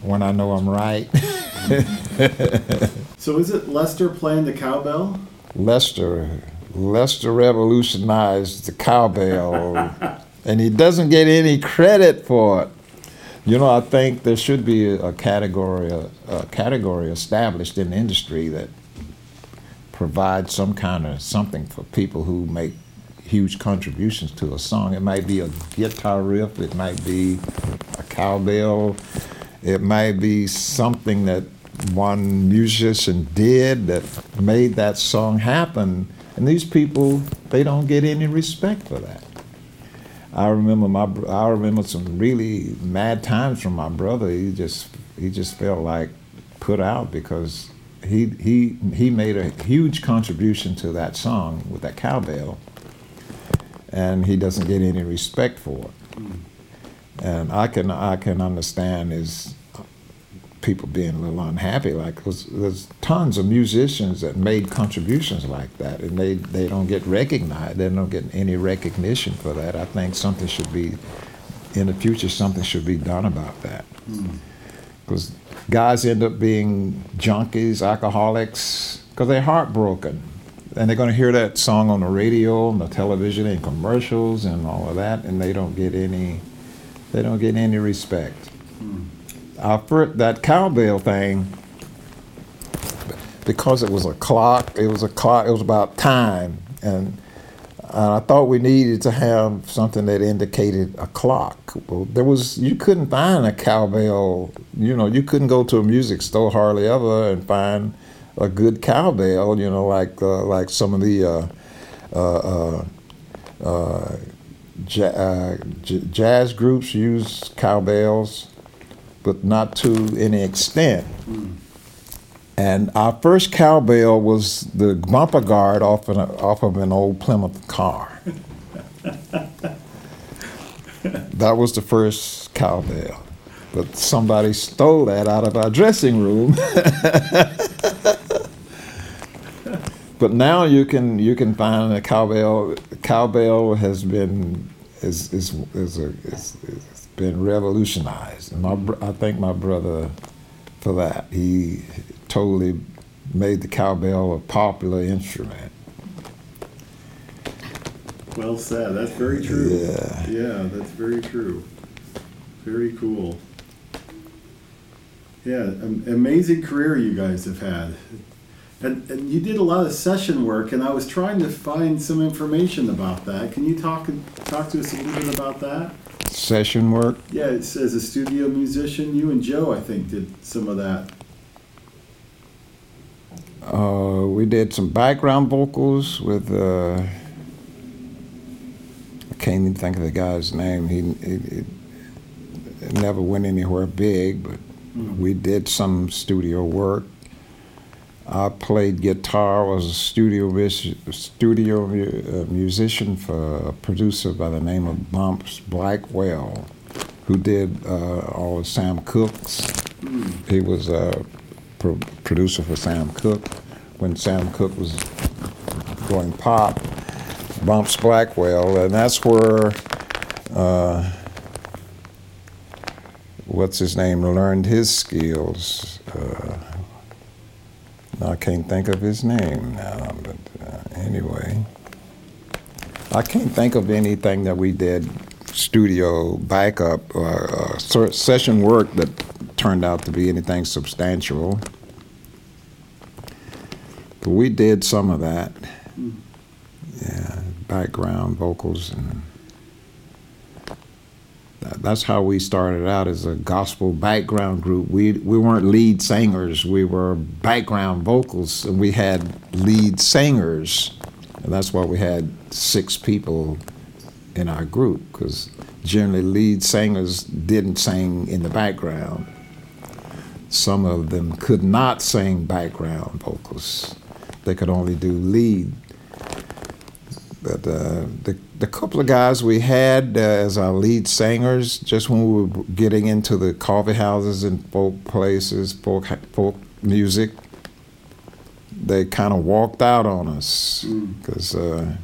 when 0.00 0.22
I 0.22 0.32
know 0.32 0.52
I'm 0.52 0.68
right. 0.68 1.08
So 3.20 3.38
is 3.38 3.50
it 3.50 3.68
Lester 3.68 4.08
playing 4.08 4.46
the 4.46 4.54
cowbell? 4.54 5.20
Lester, 5.54 6.40
Lester 6.74 7.30
revolutionized 7.34 8.64
the 8.64 8.72
cowbell, 8.72 9.74
and 10.44 10.60
he 10.60 10.70
doesn't 10.70 11.10
get 11.10 11.26
any 11.26 11.58
credit 11.58 12.26
for 12.26 12.62
it. 12.62 12.68
You 13.46 13.58
know, 13.58 13.70
I 13.70 13.80
think 13.80 14.22
there 14.22 14.36
should 14.36 14.64
be 14.64 14.90
a 14.90 15.12
category, 15.12 15.90
a, 15.90 16.10
a 16.28 16.46
category 16.46 17.10
established 17.10 17.78
in 17.78 17.90
the 17.90 17.96
industry 17.96 18.48
that 18.48 18.68
provides 19.92 20.54
some 20.54 20.74
kind 20.74 21.06
of 21.06 21.20
something 21.20 21.66
for 21.66 21.84
people 21.84 22.24
who 22.24 22.46
make 22.46 22.72
huge 23.22 23.58
contributions 23.58 24.32
to 24.32 24.54
a 24.54 24.58
song. 24.58 24.94
It 24.94 25.00
might 25.00 25.26
be 25.26 25.40
a 25.40 25.48
guitar 25.76 26.22
riff, 26.22 26.58
it 26.58 26.74
might 26.74 27.02
be 27.04 27.38
a 27.98 28.02
cowbell, 28.04 28.96
it 29.62 29.80
might 29.80 30.18
be 30.18 30.46
something 30.46 31.26
that 31.26 31.44
one 31.92 32.48
musician 32.48 33.28
did 33.34 33.86
that 33.86 34.40
made 34.40 34.74
that 34.74 34.98
song 34.98 35.38
happen. 35.38 36.08
And 36.36 36.46
these 36.46 36.64
people, 36.64 37.18
they 37.50 37.62
don't 37.62 37.86
get 37.86 38.04
any 38.04 38.26
respect 38.26 38.88
for 38.88 38.98
that. 38.98 39.22
I 40.32 40.48
remember 40.48 40.88
my 40.88 41.08
I 41.28 41.48
remember 41.48 41.82
some 41.82 42.18
really 42.18 42.76
mad 42.82 43.22
times 43.22 43.62
from 43.62 43.74
my 43.74 43.88
brother. 43.88 44.28
He 44.30 44.52
just 44.52 44.88
he 45.18 45.30
just 45.30 45.56
felt 45.56 45.80
like 45.80 46.10
put 46.60 46.80
out 46.80 47.10
because 47.10 47.70
he 48.04 48.26
he 48.26 48.76
he 48.94 49.10
made 49.10 49.36
a 49.36 49.50
huge 49.64 50.02
contribution 50.02 50.74
to 50.76 50.92
that 50.92 51.16
song 51.16 51.64
with 51.68 51.82
that 51.82 51.96
cowbell, 51.96 52.58
and 53.88 54.26
he 54.26 54.36
doesn't 54.36 54.66
get 54.66 54.82
any 54.82 55.02
respect 55.02 55.58
for 55.58 55.78
it. 55.86 56.22
And 57.22 57.52
I 57.52 57.66
can 57.66 57.90
I 57.90 58.16
can 58.16 58.40
understand 58.40 59.12
his 59.12 59.54
people 60.62 60.88
being 60.88 61.14
a 61.14 61.18
little 61.18 61.40
unhappy. 61.40 61.92
Like 61.92 62.22
'cause 62.22 62.46
there's 62.50 62.86
tons 63.00 63.38
of 63.38 63.46
musicians 63.46 64.20
that 64.20 64.36
made 64.36 64.70
contributions 64.70 65.46
like 65.46 65.76
that, 65.78 66.00
and 66.00 66.18
they 66.18 66.34
they 66.34 66.68
don't 66.68 66.86
get 66.86 67.06
recognized. 67.06 67.78
They 67.78 67.88
don't 67.88 68.10
get 68.10 68.24
any 68.32 68.56
recognition 68.56 69.32
for 69.34 69.52
that. 69.54 69.74
I 69.74 69.84
think 69.86 70.14
something 70.14 70.46
should 70.46 70.72
be 70.72 70.96
in 71.74 71.86
the 71.86 71.94
future. 71.94 72.28
Something 72.28 72.62
should 72.62 72.84
be 72.84 72.96
done 72.96 73.24
about 73.24 73.60
that. 73.62 73.84
Hmm. 74.06 74.26
Because 75.06 75.32
guys 75.70 76.04
end 76.04 76.22
up 76.22 76.38
being 76.38 77.02
junkies, 77.16 77.82
alcoholics, 77.82 79.02
because 79.10 79.28
they're 79.28 79.42
heartbroken. 79.42 80.22
And 80.76 80.88
they're 80.88 80.96
going 80.96 81.08
to 81.08 81.14
hear 81.14 81.32
that 81.32 81.58
song 81.58 81.90
on 81.90 81.98
the 82.00 82.06
radio, 82.06 82.68
on 82.68 82.78
the 82.78 82.86
television, 82.86 83.44
and 83.46 83.60
commercials, 83.60 84.44
and 84.44 84.64
all 84.66 84.88
of 84.88 84.94
that, 84.94 85.24
and 85.24 85.40
they 85.40 85.52
don't 85.52 85.74
get 85.74 85.94
any, 85.96 86.40
they 87.10 87.22
don't 87.22 87.40
get 87.40 87.56
any 87.56 87.78
respect. 87.78 88.46
Hmm. 88.78 89.02
Our 89.60 89.78
fir- 89.80 90.06
that 90.06 90.42
cowbell 90.42 90.98
thing, 90.98 91.46
because 93.44 93.82
it 93.82 93.90
was 93.90 94.06
a 94.06 94.14
clock, 94.14 94.72
it 94.76 94.86
was 94.86 95.02
a 95.02 95.08
clock, 95.08 95.46
it 95.46 95.50
was 95.50 95.60
about 95.60 95.96
time, 95.98 96.62
and 96.82 97.16
I 97.92 98.20
thought 98.20 98.44
we 98.44 98.58
needed 98.58 99.02
to 99.02 99.10
have 99.10 99.68
something 99.68 100.06
that 100.06 100.22
indicated 100.22 100.94
a 100.98 101.08
clock. 101.08 101.58
Well, 101.88 102.04
there 102.06 102.24
was 102.24 102.56
you 102.58 102.76
couldn't 102.76 103.08
find 103.08 103.44
a 103.44 103.52
cowbell. 103.52 104.52
You 104.76 104.96
know, 104.96 105.06
you 105.06 105.22
couldn't 105.22 105.48
go 105.48 105.64
to 105.64 105.78
a 105.78 105.82
music 105.82 106.22
store 106.22 106.50
hardly 106.52 106.86
ever 106.86 107.30
and 107.30 107.44
find 107.46 107.94
a 108.38 108.48
good 108.48 108.80
cowbell. 108.80 109.58
You 109.58 109.68
know, 109.70 109.86
like 109.86 110.22
uh, 110.22 110.44
like 110.44 110.70
some 110.70 110.94
of 110.94 111.00
the 111.00 111.24
uh, 111.24 111.48
uh, 112.14 112.36
uh, 112.38 112.84
uh, 113.64 114.16
ja- 114.86 115.06
uh, 115.06 115.56
j- 115.82 116.04
jazz 116.10 116.52
groups 116.52 116.94
use 116.94 117.50
cowbells, 117.56 118.46
but 119.22 119.44
not 119.44 119.76
to 119.76 120.16
any 120.18 120.42
extent. 120.42 121.06
And 122.56 122.90
our 122.94 123.18
first 123.22 123.52
cowbell 123.52 124.20
was 124.20 124.62
the 124.74 124.94
bumper 124.94 125.40
guard 125.40 125.82
off, 125.82 126.08
an, 126.08 126.18
off 126.18 126.62
of 126.62 126.76
an 126.76 126.92
old 126.92 127.20
Plymouth 127.20 127.66
car. 127.68 128.20
that 131.02 131.56
was 131.56 131.72
the 131.72 131.80
first 131.80 132.52
cowbell. 132.54 133.24
But 133.72 133.96
somebody 133.96 134.52
stole 134.52 135.06
that 135.06 135.28
out 135.28 135.46
of 135.46 135.56
our 135.56 135.70
dressing 135.70 136.20
room. 136.20 136.52
but 140.18 140.32
now 140.32 140.64
you 140.64 140.84
can 140.84 141.18
you 141.18 141.36
can 141.36 141.54
find 141.54 141.92
a 141.92 142.00
cowbell. 142.00 142.74
Cowbell 143.02 143.76
has 143.76 144.04
been 144.04 144.68
is 145.02 145.32
is 145.32 145.54
is, 145.72 145.98
a, 145.98 146.06
is, 146.24 146.56
is 146.64 146.84
been 147.20 147.44
revolutionized, 147.44 148.50
and 148.50 148.62
my 148.62 148.72
I 149.06 149.12
thank 149.12 149.38
my 149.38 149.52
brother 149.52 150.10
for 150.80 150.94
that. 150.94 151.26
He 151.30 151.82
totally 152.28 152.80
made 153.34 153.60
the 153.60 153.68
cowbell 153.68 154.34
a 154.34 154.38
popular 154.38 155.02
instrument. 155.02 155.70
Well 158.36 158.56
said. 158.56 158.94
That's 158.94 159.10
very 159.12 159.44
true. 159.44 159.68
Yeah. 159.68 160.26
Yeah, 160.28 160.62
that's 160.72 160.90
very 160.92 161.20
true. 161.20 161.62
Very 162.64 162.94
cool. 162.94 163.38
Yeah, 165.44 165.64
amazing 165.64 166.62
career 166.62 166.96
you 166.96 167.14
guys 167.14 167.44
have 167.44 167.60
had. 167.60 167.96
And, 168.82 169.10
and 169.10 169.28
you 169.28 169.40
did 169.40 169.56
a 169.56 169.62
lot 169.62 169.84
of 169.84 169.92
session 169.92 170.46
work, 170.46 170.72
and 170.72 170.82
I 170.82 170.90
was 170.90 171.06
trying 171.06 171.38
to 171.40 171.48
find 171.48 172.00
some 172.00 172.22
information 172.22 172.88
about 172.88 173.26
that. 173.26 173.52
Can 173.52 173.66
you 173.66 173.78
talk 173.78 174.08
talk 174.46 174.70
to 174.70 174.80
us 174.80 174.94
a 174.94 174.96
little 174.96 175.12
bit 175.12 175.34
about 175.34 175.60
that? 175.60 175.92
Session 176.30 176.90
work. 176.90 177.18
Yeah, 177.30 177.48
it 177.48 177.62
says 177.62 177.92
a 177.92 178.00
studio 178.00 178.48
musician. 178.48 179.14
You 179.14 179.30
and 179.30 179.42
Joe, 179.42 179.74
I 179.74 179.80
think, 179.80 180.08
did 180.08 180.42
some 180.42 180.66
of 180.66 180.78
that. 180.78 181.12
Uh, 183.62 184.26
we 184.26 184.46
did 184.46 184.72
some 184.72 184.88
background 184.88 185.48
vocals 185.48 186.18
with. 186.22 186.50
Uh, 186.50 187.02
I 189.30 189.34
can't 189.38 189.60
even 189.60 189.74
think 189.74 189.98
of 189.98 190.02
the 190.02 190.10
guy's 190.10 190.54
name. 190.54 190.88
He, 190.88 191.02
he 191.26 191.64
it 192.80 192.92
never 192.94 193.20
went 193.20 193.44
anywhere 193.44 193.86
big, 193.86 194.42
but 194.42 194.58
we 195.18 195.34
did 195.34 195.68
some 195.68 196.08
studio 196.10 196.64
work. 196.64 197.04
I 198.32 198.48
played 198.48 199.00
guitar. 199.00 199.64
Was 199.66 199.86
a 199.86 199.92
studio 199.92 200.68
studio 200.68 201.84
uh, 201.84 202.44
musician 202.48 203.16
for 203.16 203.56
a 203.56 203.72
producer 203.72 204.32
by 204.32 204.50
the 204.50 204.60
name 204.60 204.86
of 204.86 205.10
Bumps 205.10 205.58
Blackwell, 205.58 206.64
who 207.26 207.36
did 207.36 207.84
uh, 207.84 208.20
all 208.20 208.60
of 208.60 208.68
Sam 208.68 209.00
Cooke's. 209.00 209.72
He 210.48 210.60
was 210.60 210.88
a 210.88 211.24
pro- 211.80 211.98
producer 212.22 212.62
for 212.62 212.76
Sam 212.76 213.10
Cooke 213.14 213.48
when 213.98 214.14
Sam 214.14 214.52
Cooke 214.52 214.76
was 214.78 214.92
going 216.08 216.32
pop. 216.32 216.80
Bumps 217.64 217.96
Blackwell, 217.96 218.84
and 218.84 218.94
that's 218.94 219.24
where 219.24 219.72
uh, 220.54 221.10
what's 223.46 223.80
his 223.80 223.96
name 223.96 224.24
learned 224.24 224.66
his 224.66 224.88
skills. 224.88 225.98
Uh, 226.14 226.69
I 228.22 228.36
can't 228.36 228.68
think 228.68 228.88
of 228.88 229.00
his 229.00 229.24
name 229.24 229.74
now, 229.74 230.12
but 230.22 230.36
uh, 230.66 231.00
anyway, 231.00 231.64
I 233.12 233.22
can't 233.22 233.50
think 233.50 233.74
of 233.74 233.90
anything 233.90 234.44
that 234.44 234.56
we 234.56 234.72
did 234.72 235.08
studio 235.54 236.36
backup 236.36 237.14
or 237.14 237.50
uh, 237.50 237.78
session 237.78 238.62
work 238.62 238.92
that 238.92 239.08
turned 239.56 239.84
out 239.84 240.04
to 240.04 240.10
be 240.10 240.28
anything 240.28 240.64
substantial. 240.64 241.60
But 244.20 244.30
we 244.30 244.48
did 244.48 244.84
some 244.84 245.10
of 245.10 245.20
that. 245.20 245.52
Yeah, 247.02 247.42
background 247.68 248.36
vocals 248.36 248.92
and 248.92 249.22
that's 251.60 252.02
how 252.02 252.22
we 252.22 252.38
started 252.38 252.88
out 252.88 253.06
as 253.06 253.26
a 253.26 253.34
gospel 253.34 253.92
background 253.92 254.62
group. 254.62 254.90
We 254.90 255.12
we 255.12 255.38
weren't 255.38 255.66
lead 255.66 256.00
singers. 256.00 256.64
We 256.64 256.84
were 256.84 257.14
background 257.14 258.02
vocals, 258.02 258.64
and 258.64 258.80
we 258.80 258.92
had 258.92 259.54
lead 259.54 260.00
singers, 260.00 260.98
and 261.42 261.52
that's 261.52 261.72
why 261.72 261.84
we 261.84 261.98
had 261.98 262.30
six 262.52 262.96
people 262.96 263.58
in 264.34 264.48
our 264.48 264.64
group 264.64 265.02
because 265.12 265.50
generally 265.84 266.22
lead 266.22 266.62
singers 266.62 267.24
didn't 267.24 267.76
sing 267.76 268.28
in 268.28 268.42
the 268.42 268.48
background. 268.48 269.26
Some 270.48 270.84
of 270.84 271.10
them 271.10 271.36
could 271.36 271.62
not 271.62 272.02
sing 272.02 272.44
background 272.44 273.20
vocals. 273.22 273.94
They 274.44 274.54
could 274.54 274.68
only 274.68 274.94
do 274.94 275.12
lead. 275.12 275.72
But 277.42 277.66
uh, 277.66 278.06
the 278.24 278.36
the 278.60 278.66
couple 278.66 279.00
of 279.00 279.06
guys 279.06 279.42
we 279.42 279.60
had 279.60 280.16
uh, 280.16 280.20
as 280.20 280.58
our 280.58 280.72
lead 280.72 281.08
singers, 281.08 281.78
just 281.78 282.10
when 282.10 282.20
we 282.20 282.42
were 282.42 282.64
getting 282.64 283.06
into 283.06 283.38
the 283.38 283.54
coffee 283.54 283.94
houses 283.94 284.44
and 284.44 284.64
folk 284.70 285.02
places, 285.04 285.72
folk 285.72 286.06
folk 286.32 286.56
music, 286.82 287.30
they 288.70 289.06
kind 289.06 289.32
of 289.32 289.46
walked 289.46 289.80
out 289.80 290.04
on 290.04 290.28
us 290.28 290.84
because 290.84 291.54
uh, 291.54 291.96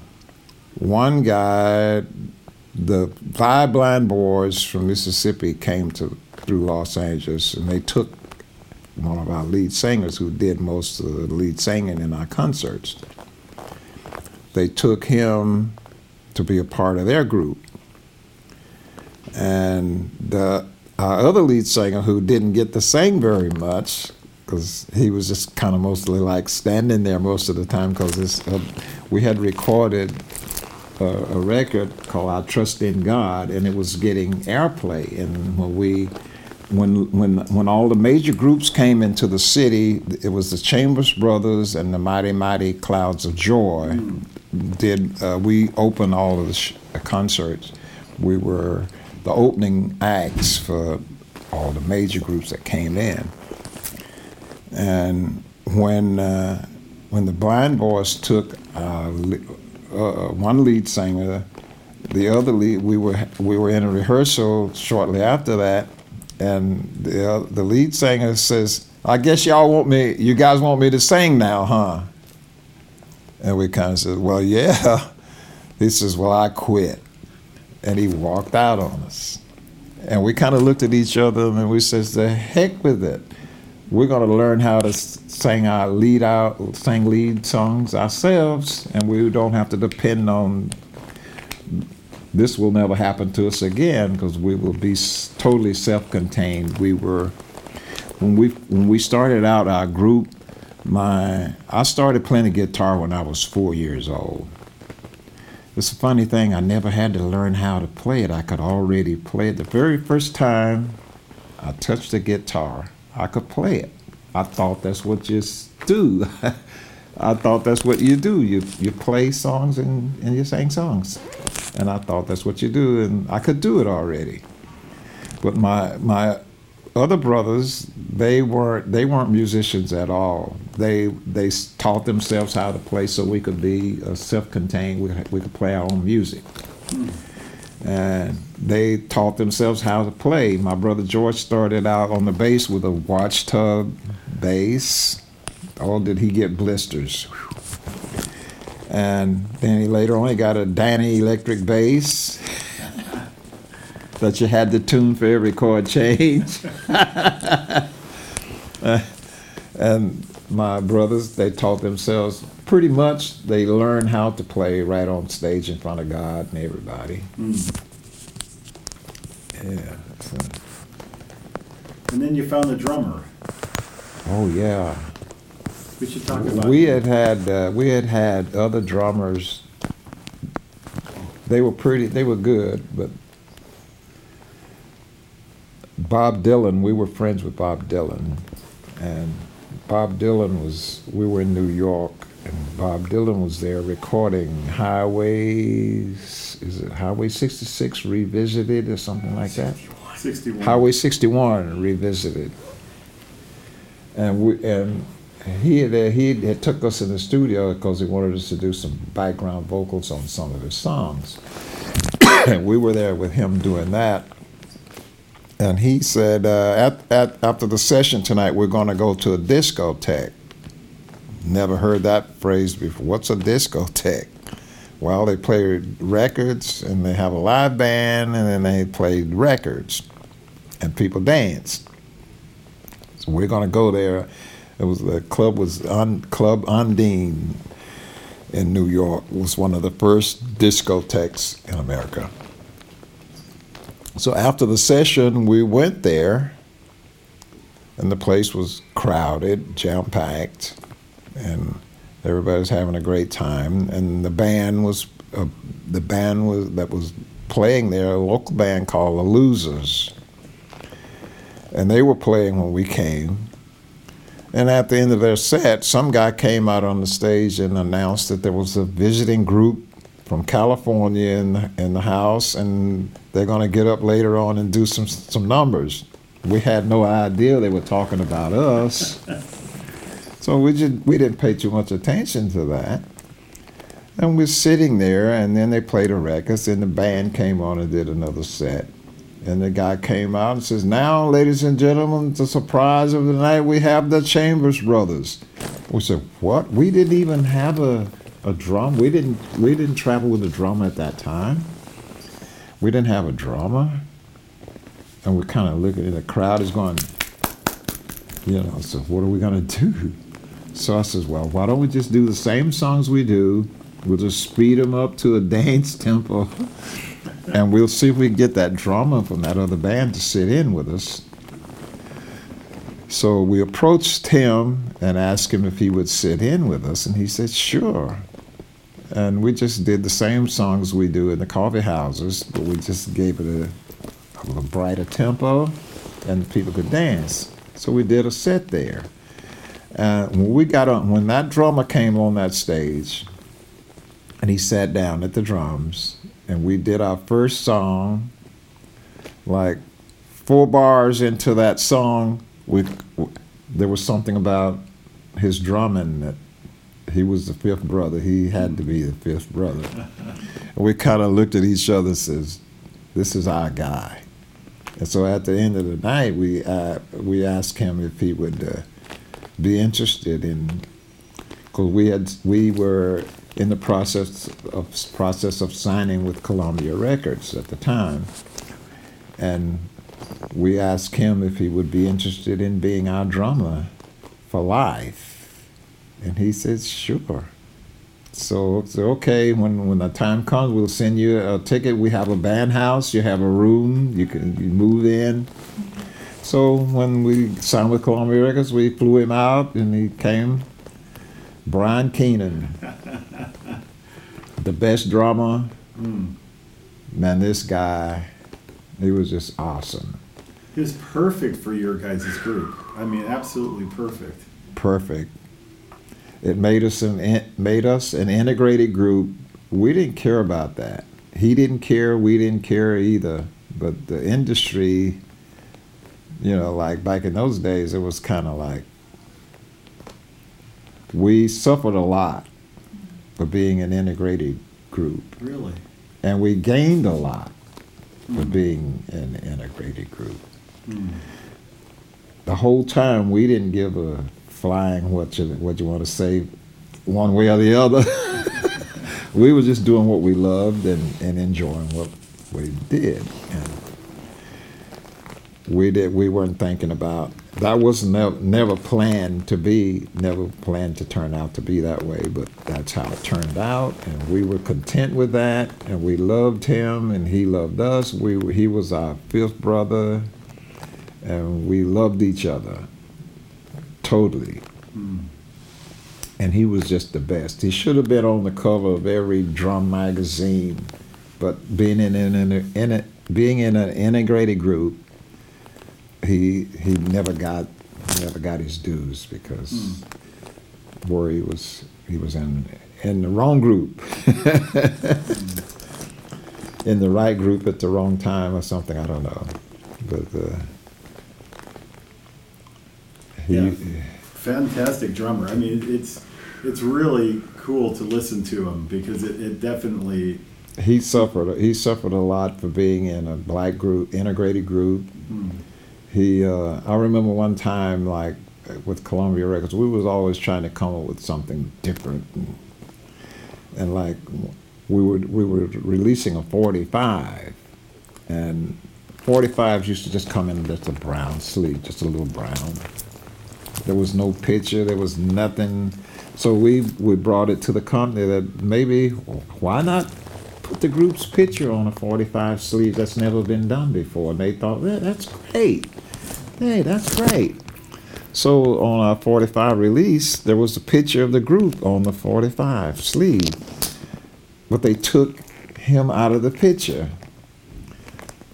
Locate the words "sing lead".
86.74-87.46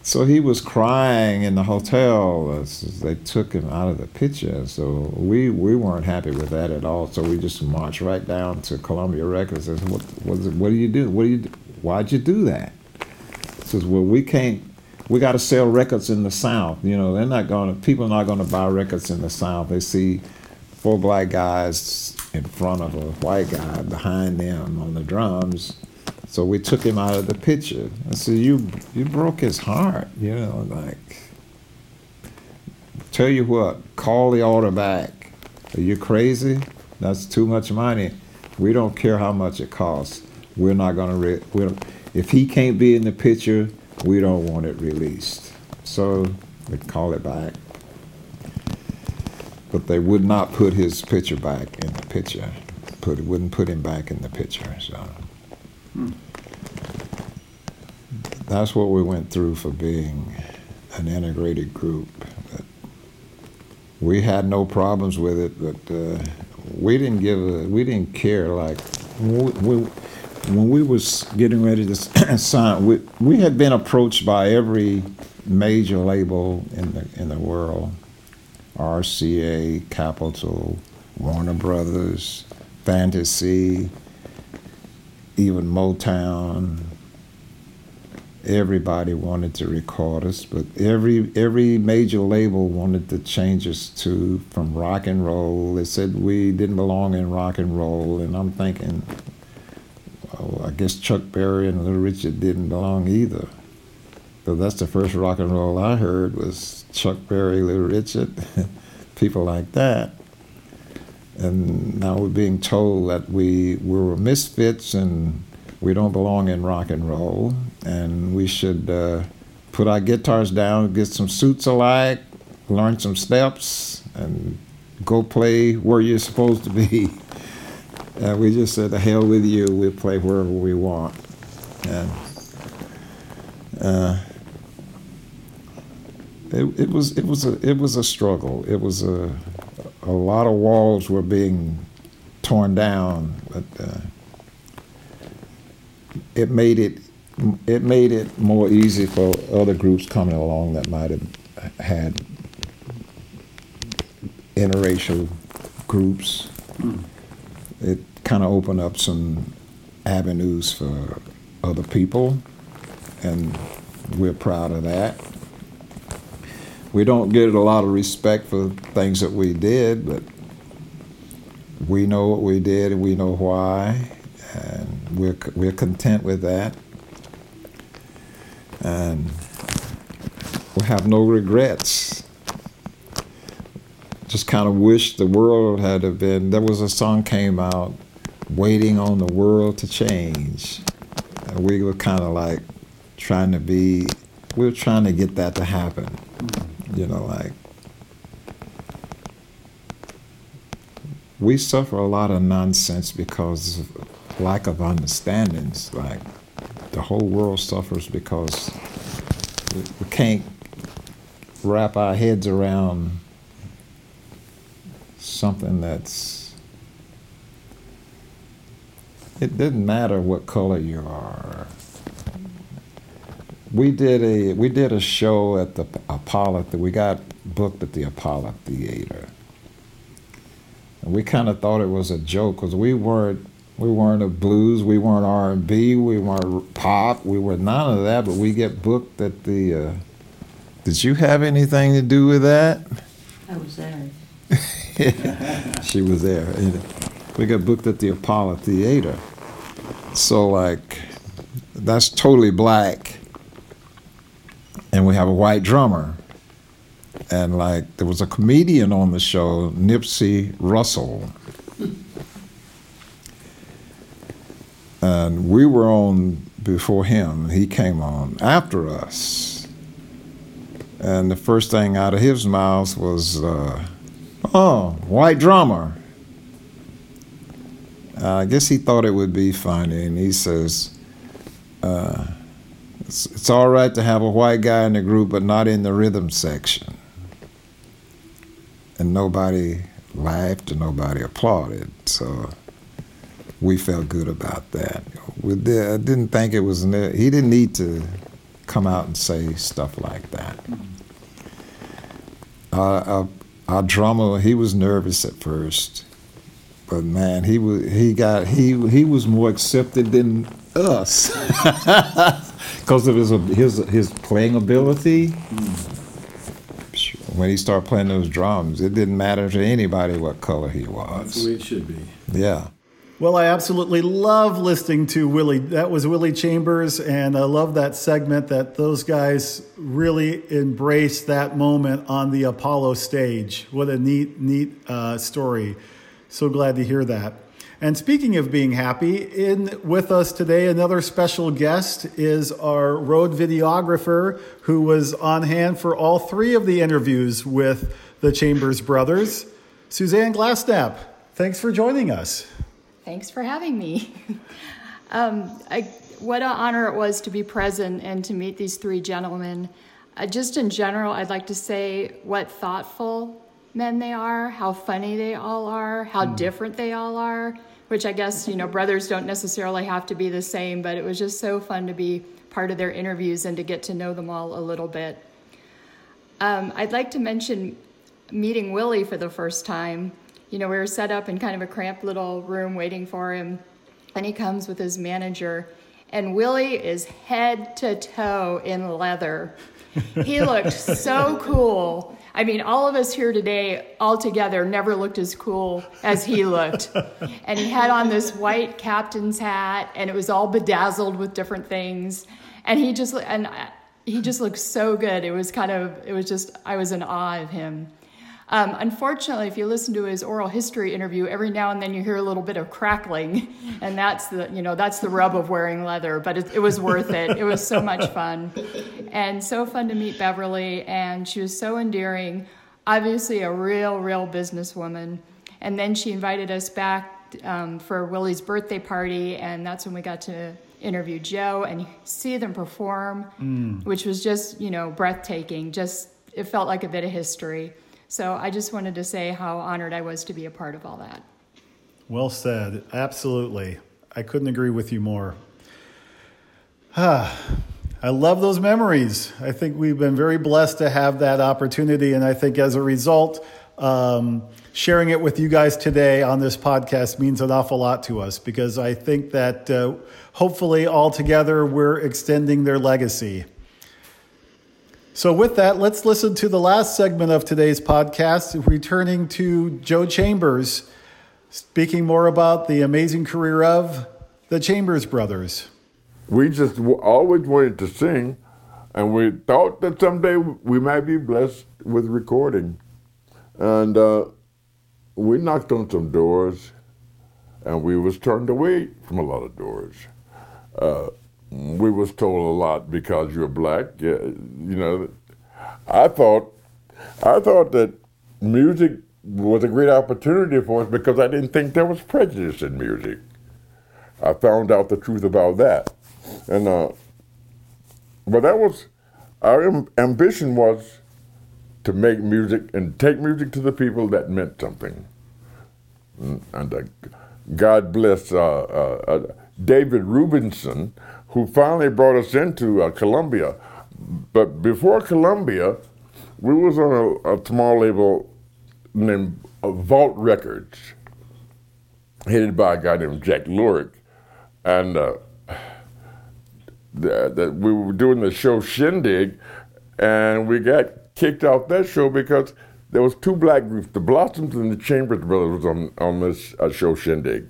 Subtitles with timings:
[0.04, 4.66] So he was crying in the hotel as they took him out of the picture.
[4.66, 7.06] So we, we weren't happy with that at all.
[7.06, 10.74] So we just marched right down to Columbia Records and said, what, what, what do
[10.74, 11.08] you do?
[11.08, 11.50] What do you?
[11.82, 12.72] Why'd you do that?
[13.64, 14.62] Says, well, we can't,
[15.08, 16.84] we got to sell records in the South.
[16.84, 19.30] You know, they're not going to, people are not going to buy records in the
[19.30, 19.68] South.
[19.68, 20.20] They see
[20.72, 25.76] four black guys in front of a white guy behind them on the drums
[26.28, 27.90] so we took him out of the picture.
[28.11, 31.23] I said, "You you broke his heart, you know, like."
[33.12, 35.32] Tell you what, call the order back.
[35.77, 36.61] Are you crazy?
[36.99, 38.12] That's too much money.
[38.59, 40.23] We don't care how much it costs.
[40.57, 41.16] We're not gonna.
[41.16, 41.69] Re- we
[42.15, 43.69] if he can't be in the picture,
[44.05, 45.53] we don't want it released.
[45.85, 46.27] So
[46.69, 47.55] they call it back.
[49.70, 52.51] But they would not put his picture back in the picture.
[53.01, 54.77] Put wouldn't put him back in the picture.
[54.81, 55.07] So.
[58.47, 60.35] That's what we went through for being
[60.94, 62.09] an integrated group.
[64.01, 66.19] We had no problems with it, but uh,
[66.78, 68.48] we didn't give a, we didn't care.
[68.48, 68.81] Like
[69.20, 69.77] when we,
[70.48, 71.94] when we was getting ready to
[72.39, 75.02] sign, we, we had been approached by every
[75.47, 77.93] major label in the in the world,
[78.77, 80.78] RCA, Capitol,
[81.19, 82.44] Warner Brothers,
[82.85, 83.89] Fantasy,
[85.36, 86.80] even Motown.
[88.44, 94.40] Everybody wanted to record us, but every every major label wanted to change us to
[94.50, 95.74] from rock and roll.
[95.74, 99.02] They said we didn't belong in rock and roll, and I'm thinking,
[100.40, 103.46] oh, I guess Chuck Berry and Little Richard didn't belong either.
[104.44, 108.34] So that's the first rock and roll I heard was Chuck Berry, Little Richard,
[109.14, 110.14] people like that
[111.38, 115.42] and now we're being told that we, we were misfits and
[115.80, 117.54] we don't belong in rock and roll,
[117.84, 119.24] and we should uh,
[119.72, 122.20] put our guitars down, get some suits alike,
[122.68, 124.56] learn some steps, and
[125.04, 127.09] go play where you're supposed to be.
[128.14, 129.66] And we just said, "The hell with you!
[129.70, 131.14] We'll play wherever we want."
[131.88, 132.10] And
[133.80, 134.18] uh,
[136.50, 138.64] it, it was it was a it was a struggle.
[138.68, 139.34] It was a
[140.02, 141.84] a lot of walls were being
[142.42, 144.00] torn down, but uh,
[146.34, 146.98] it made it
[147.66, 151.26] it made it more easy for other groups coming along that might have
[151.80, 152.20] had
[154.54, 155.28] interracial
[155.88, 156.48] groups.
[156.78, 157.04] Mm.
[157.80, 159.52] It kind of opened up some
[160.04, 161.20] avenues for
[161.64, 162.38] other people,
[163.22, 163.56] and
[164.18, 165.31] we're proud of that
[166.93, 170.23] we don't get a lot of respect for things that we did, but
[171.89, 174.10] we know what we did and we know why,
[174.55, 176.77] and we're we're content with that,
[178.82, 179.31] and
[180.77, 182.24] we have no regrets.
[184.28, 186.51] Just kind of wish the world had have been.
[186.51, 187.94] There was a song came out,
[188.51, 190.81] "Waiting on the World to Change,"
[191.48, 192.60] and we were kind of like
[193.16, 194.06] trying to be.
[194.56, 196.06] We were trying to get that to happen
[196.94, 197.52] you know, like
[201.40, 205.93] we suffer a lot of nonsense because of lack of understandings.
[205.93, 206.20] Like
[206.93, 208.70] the whole world suffers because
[209.74, 210.43] we can't
[211.64, 213.19] wrap our heads around
[215.19, 216.55] something that's
[219.40, 221.66] it doesn't matter what color you are
[223.73, 226.66] we did a we did a show at the Apollo.
[226.73, 229.28] We got booked at the Apollo Theater.
[231.03, 233.47] And we kind of thought it was a joke because we weren't
[233.78, 237.99] we weren't a blues, we weren't R and B, we weren't pop, we were none
[237.99, 238.27] of that.
[238.27, 239.74] But we get booked at the.
[239.74, 239.94] Uh,
[240.85, 242.81] did you have anything to do with that?
[243.49, 244.11] I was there.
[245.82, 246.53] she was there.
[247.39, 249.16] We got booked at the Apollo Theater.
[250.15, 251.01] So like,
[251.74, 253.22] that's totally black
[254.93, 256.14] and we have a white drummer.
[257.31, 261.31] And like there was a comedian on the show, Nipsey Russell.
[265.01, 267.48] And we were on before him.
[267.48, 269.66] He came on after us.
[271.01, 273.85] And the first thing out of his mouth was, uh,
[274.55, 275.97] oh, white drummer.
[278.20, 280.06] Uh, I guess he thought it would be funny.
[280.06, 280.97] And he says,
[281.82, 282.28] uh,
[283.12, 285.82] it's, it's all right to have a white guy in the group, but not in
[285.82, 286.97] the rhythm section.
[288.98, 289.82] And nobody
[290.14, 291.90] laughed and nobody applauded.
[292.06, 292.48] So
[293.60, 295.02] we felt good about that.
[295.43, 298.02] We did, I didn't think it was, he didn't need to
[298.66, 300.59] come out and say stuff like that.
[302.72, 303.26] Uh,
[303.68, 306.06] our drummer, he was nervous at first,
[306.89, 311.30] but man, he was he got he he was more accepted than us
[312.80, 315.28] because of his his his playing ability.
[317.34, 321.24] When he started playing those drums, it didn't matter to anybody what color he was.
[321.24, 321.97] That's the way it should be.
[322.30, 322.68] Yeah.
[323.22, 325.60] Well, I absolutely love listening to Willie.
[325.60, 331.56] That was Willie Chambers, and I love that segment that those guys really embraced that
[331.56, 333.68] moment on the Apollo stage.
[333.70, 335.76] What a neat, neat uh, story.
[336.28, 337.34] So glad to hear that.
[337.82, 343.32] And speaking of being happy, in with us today, another special guest is our road
[343.32, 349.46] videographer who was on hand for all three of the interviews with the Chambers brothers,
[349.88, 350.96] Suzanne Glassnap.
[351.34, 352.46] Thanks for joining us.
[353.04, 354.14] Thanks for having me.
[355.10, 355.80] um, I,
[356.20, 359.68] what an honor it was to be present and to meet these three gentlemen.
[360.16, 363.44] Uh, just in general, I'd like to say what thoughtful
[363.74, 366.36] men they are, how funny they all are, how mm.
[366.36, 367.59] different they all are,
[367.93, 371.05] which I guess, you know, brothers don't necessarily have to be the same, but it
[371.05, 374.12] was just so fun to be part of their interviews and to get to know
[374.12, 375.24] them all a little bit.
[376.40, 377.77] Um, I'd like to mention
[378.31, 380.10] meeting Willie for the first time
[380.52, 383.32] you know, we were set up in kind of a cramped little room waiting for
[383.32, 383.59] him.
[384.14, 385.66] And he comes with his manager,
[386.10, 389.55] and Willie is head to toe in leather.
[390.23, 392.19] He looked so cool.
[392.34, 396.44] I mean, all of us here today, all together, never looked as cool as he
[396.44, 396.90] looked.
[397.44, 401.66] And he had on this white captain's hat, and it was all bedazzled with different
[401.66, 402.26] things.
[402.64, 403.48] And he just and
[404.06, 405.24] he just looked so good.
[405.24, 407.88] It was kind of, it was just, I was in awe of him.
[408.52, 412.02] Um, unfortunately, if you listen to his oral history interview, every now and then you
[412.02, 415.48] hear a little bit of crackling, and that's the you know that's the rub of
[415.48, 416.20] wearing leather.
[416.20, 417.38] But it, it was worth it.
[417.38, 418.52] It was so much fun,
[419.10, 422.46] and so fun to meet Beverly, and she was so endearing.
[422.86, 425.18] Obviously, a real, real businesswoman.
[425.62, 430.02] And then she invited us back um, for Willie's birthday party, and that's when we
[430.02, 433.82] got to interview Joe and see them perform, mm.
[433.86, 435.72] which was just you know breathtaking.
[435.72, 437.72] Just it felt like a bit of history.
[438.12, 440.84] So I just wanted to say how honored I was to be a part of
[440.84, 441.22] all that.
[442.10, 442.84] Well said.
[442.93, 443.78] Absolutely.
[444.14, 445.34] I couldn't agree with you more.
[446.94, 447.34] Ah,
[448.02, 449.32] I love those memories.
[449.40, 452.12] I think we've been very blessed to have that opportunity.
[452.12, 453.47] And I think as a result,
[453.78, 454.43] um,
[454.74, 458.39] sharing it with you guys today on this podcast means an awful lot to us
[458.39, 459.94] because I think that uh,
[460.34, 463.47] hopefully all together we're extending their legacy.
[465.14, 470.06] So, with that, let's listen to the last segment of today's podcast, returning to Joe
[470.06, 470.90] Chambers,
[471.51, 474.06] speaking more about the amazing career of
[474.48, 475.68] the Chambers brothers.
[476.30, 478.39] We just always wanted to sing,
[478.94, 482.80] and we thought that someday we might be blessed with recording.
[483.59, 484.24] And uh,
[485.14, 486.72] we knocked on some doors,
[487.66, 489.94] and we was turned away from a lot of doors.
[490.78, 491.09] Uh,
[491.52, 494.00] we was told a lot because you're black.
[494.00, 495.10] You know,
[495.86, 496.56] I thought,
[497.22, 497.92] I thought that
[498.40, 498.92] music
[499.22, 503.18] was a great opportunity for us because I didn't think there was prejudice in music.
[504.22, 505.92] I found out the truth about that,
[506.46, 506.90] and uh,
[508.26, 508.86] but that was
[509.42, 510.98] our Im- ambition was
[511.84, 515.04] to make music and take music to the people that meant something.
[516.20, 516.82] And, and uh,
[517.56, 520.92] God bless uh, uh, uh David Rubinson,
[521.32, 523.56] who finally brought us into uh, Columbia.
[524.32, 525.76] But before Columbia,
[526.38, 526.92] we was on
[527.24, 528.30] a, a small label
[528.94, 530.78] named uh, Vault Records,
[532.26, 533.94] headed by a guy named Jack Lewerke.
[534.64, 535.14] And uh,
[536.94, 539.38] that we were doing the show Shindig,
[539.98, 542.52] and we got kicked off that show because
[542.90, 546.70] there was two black groups, the Blossoms and the Chambers Brothers, on on this uh,
[546.70, 547.46] show Shindig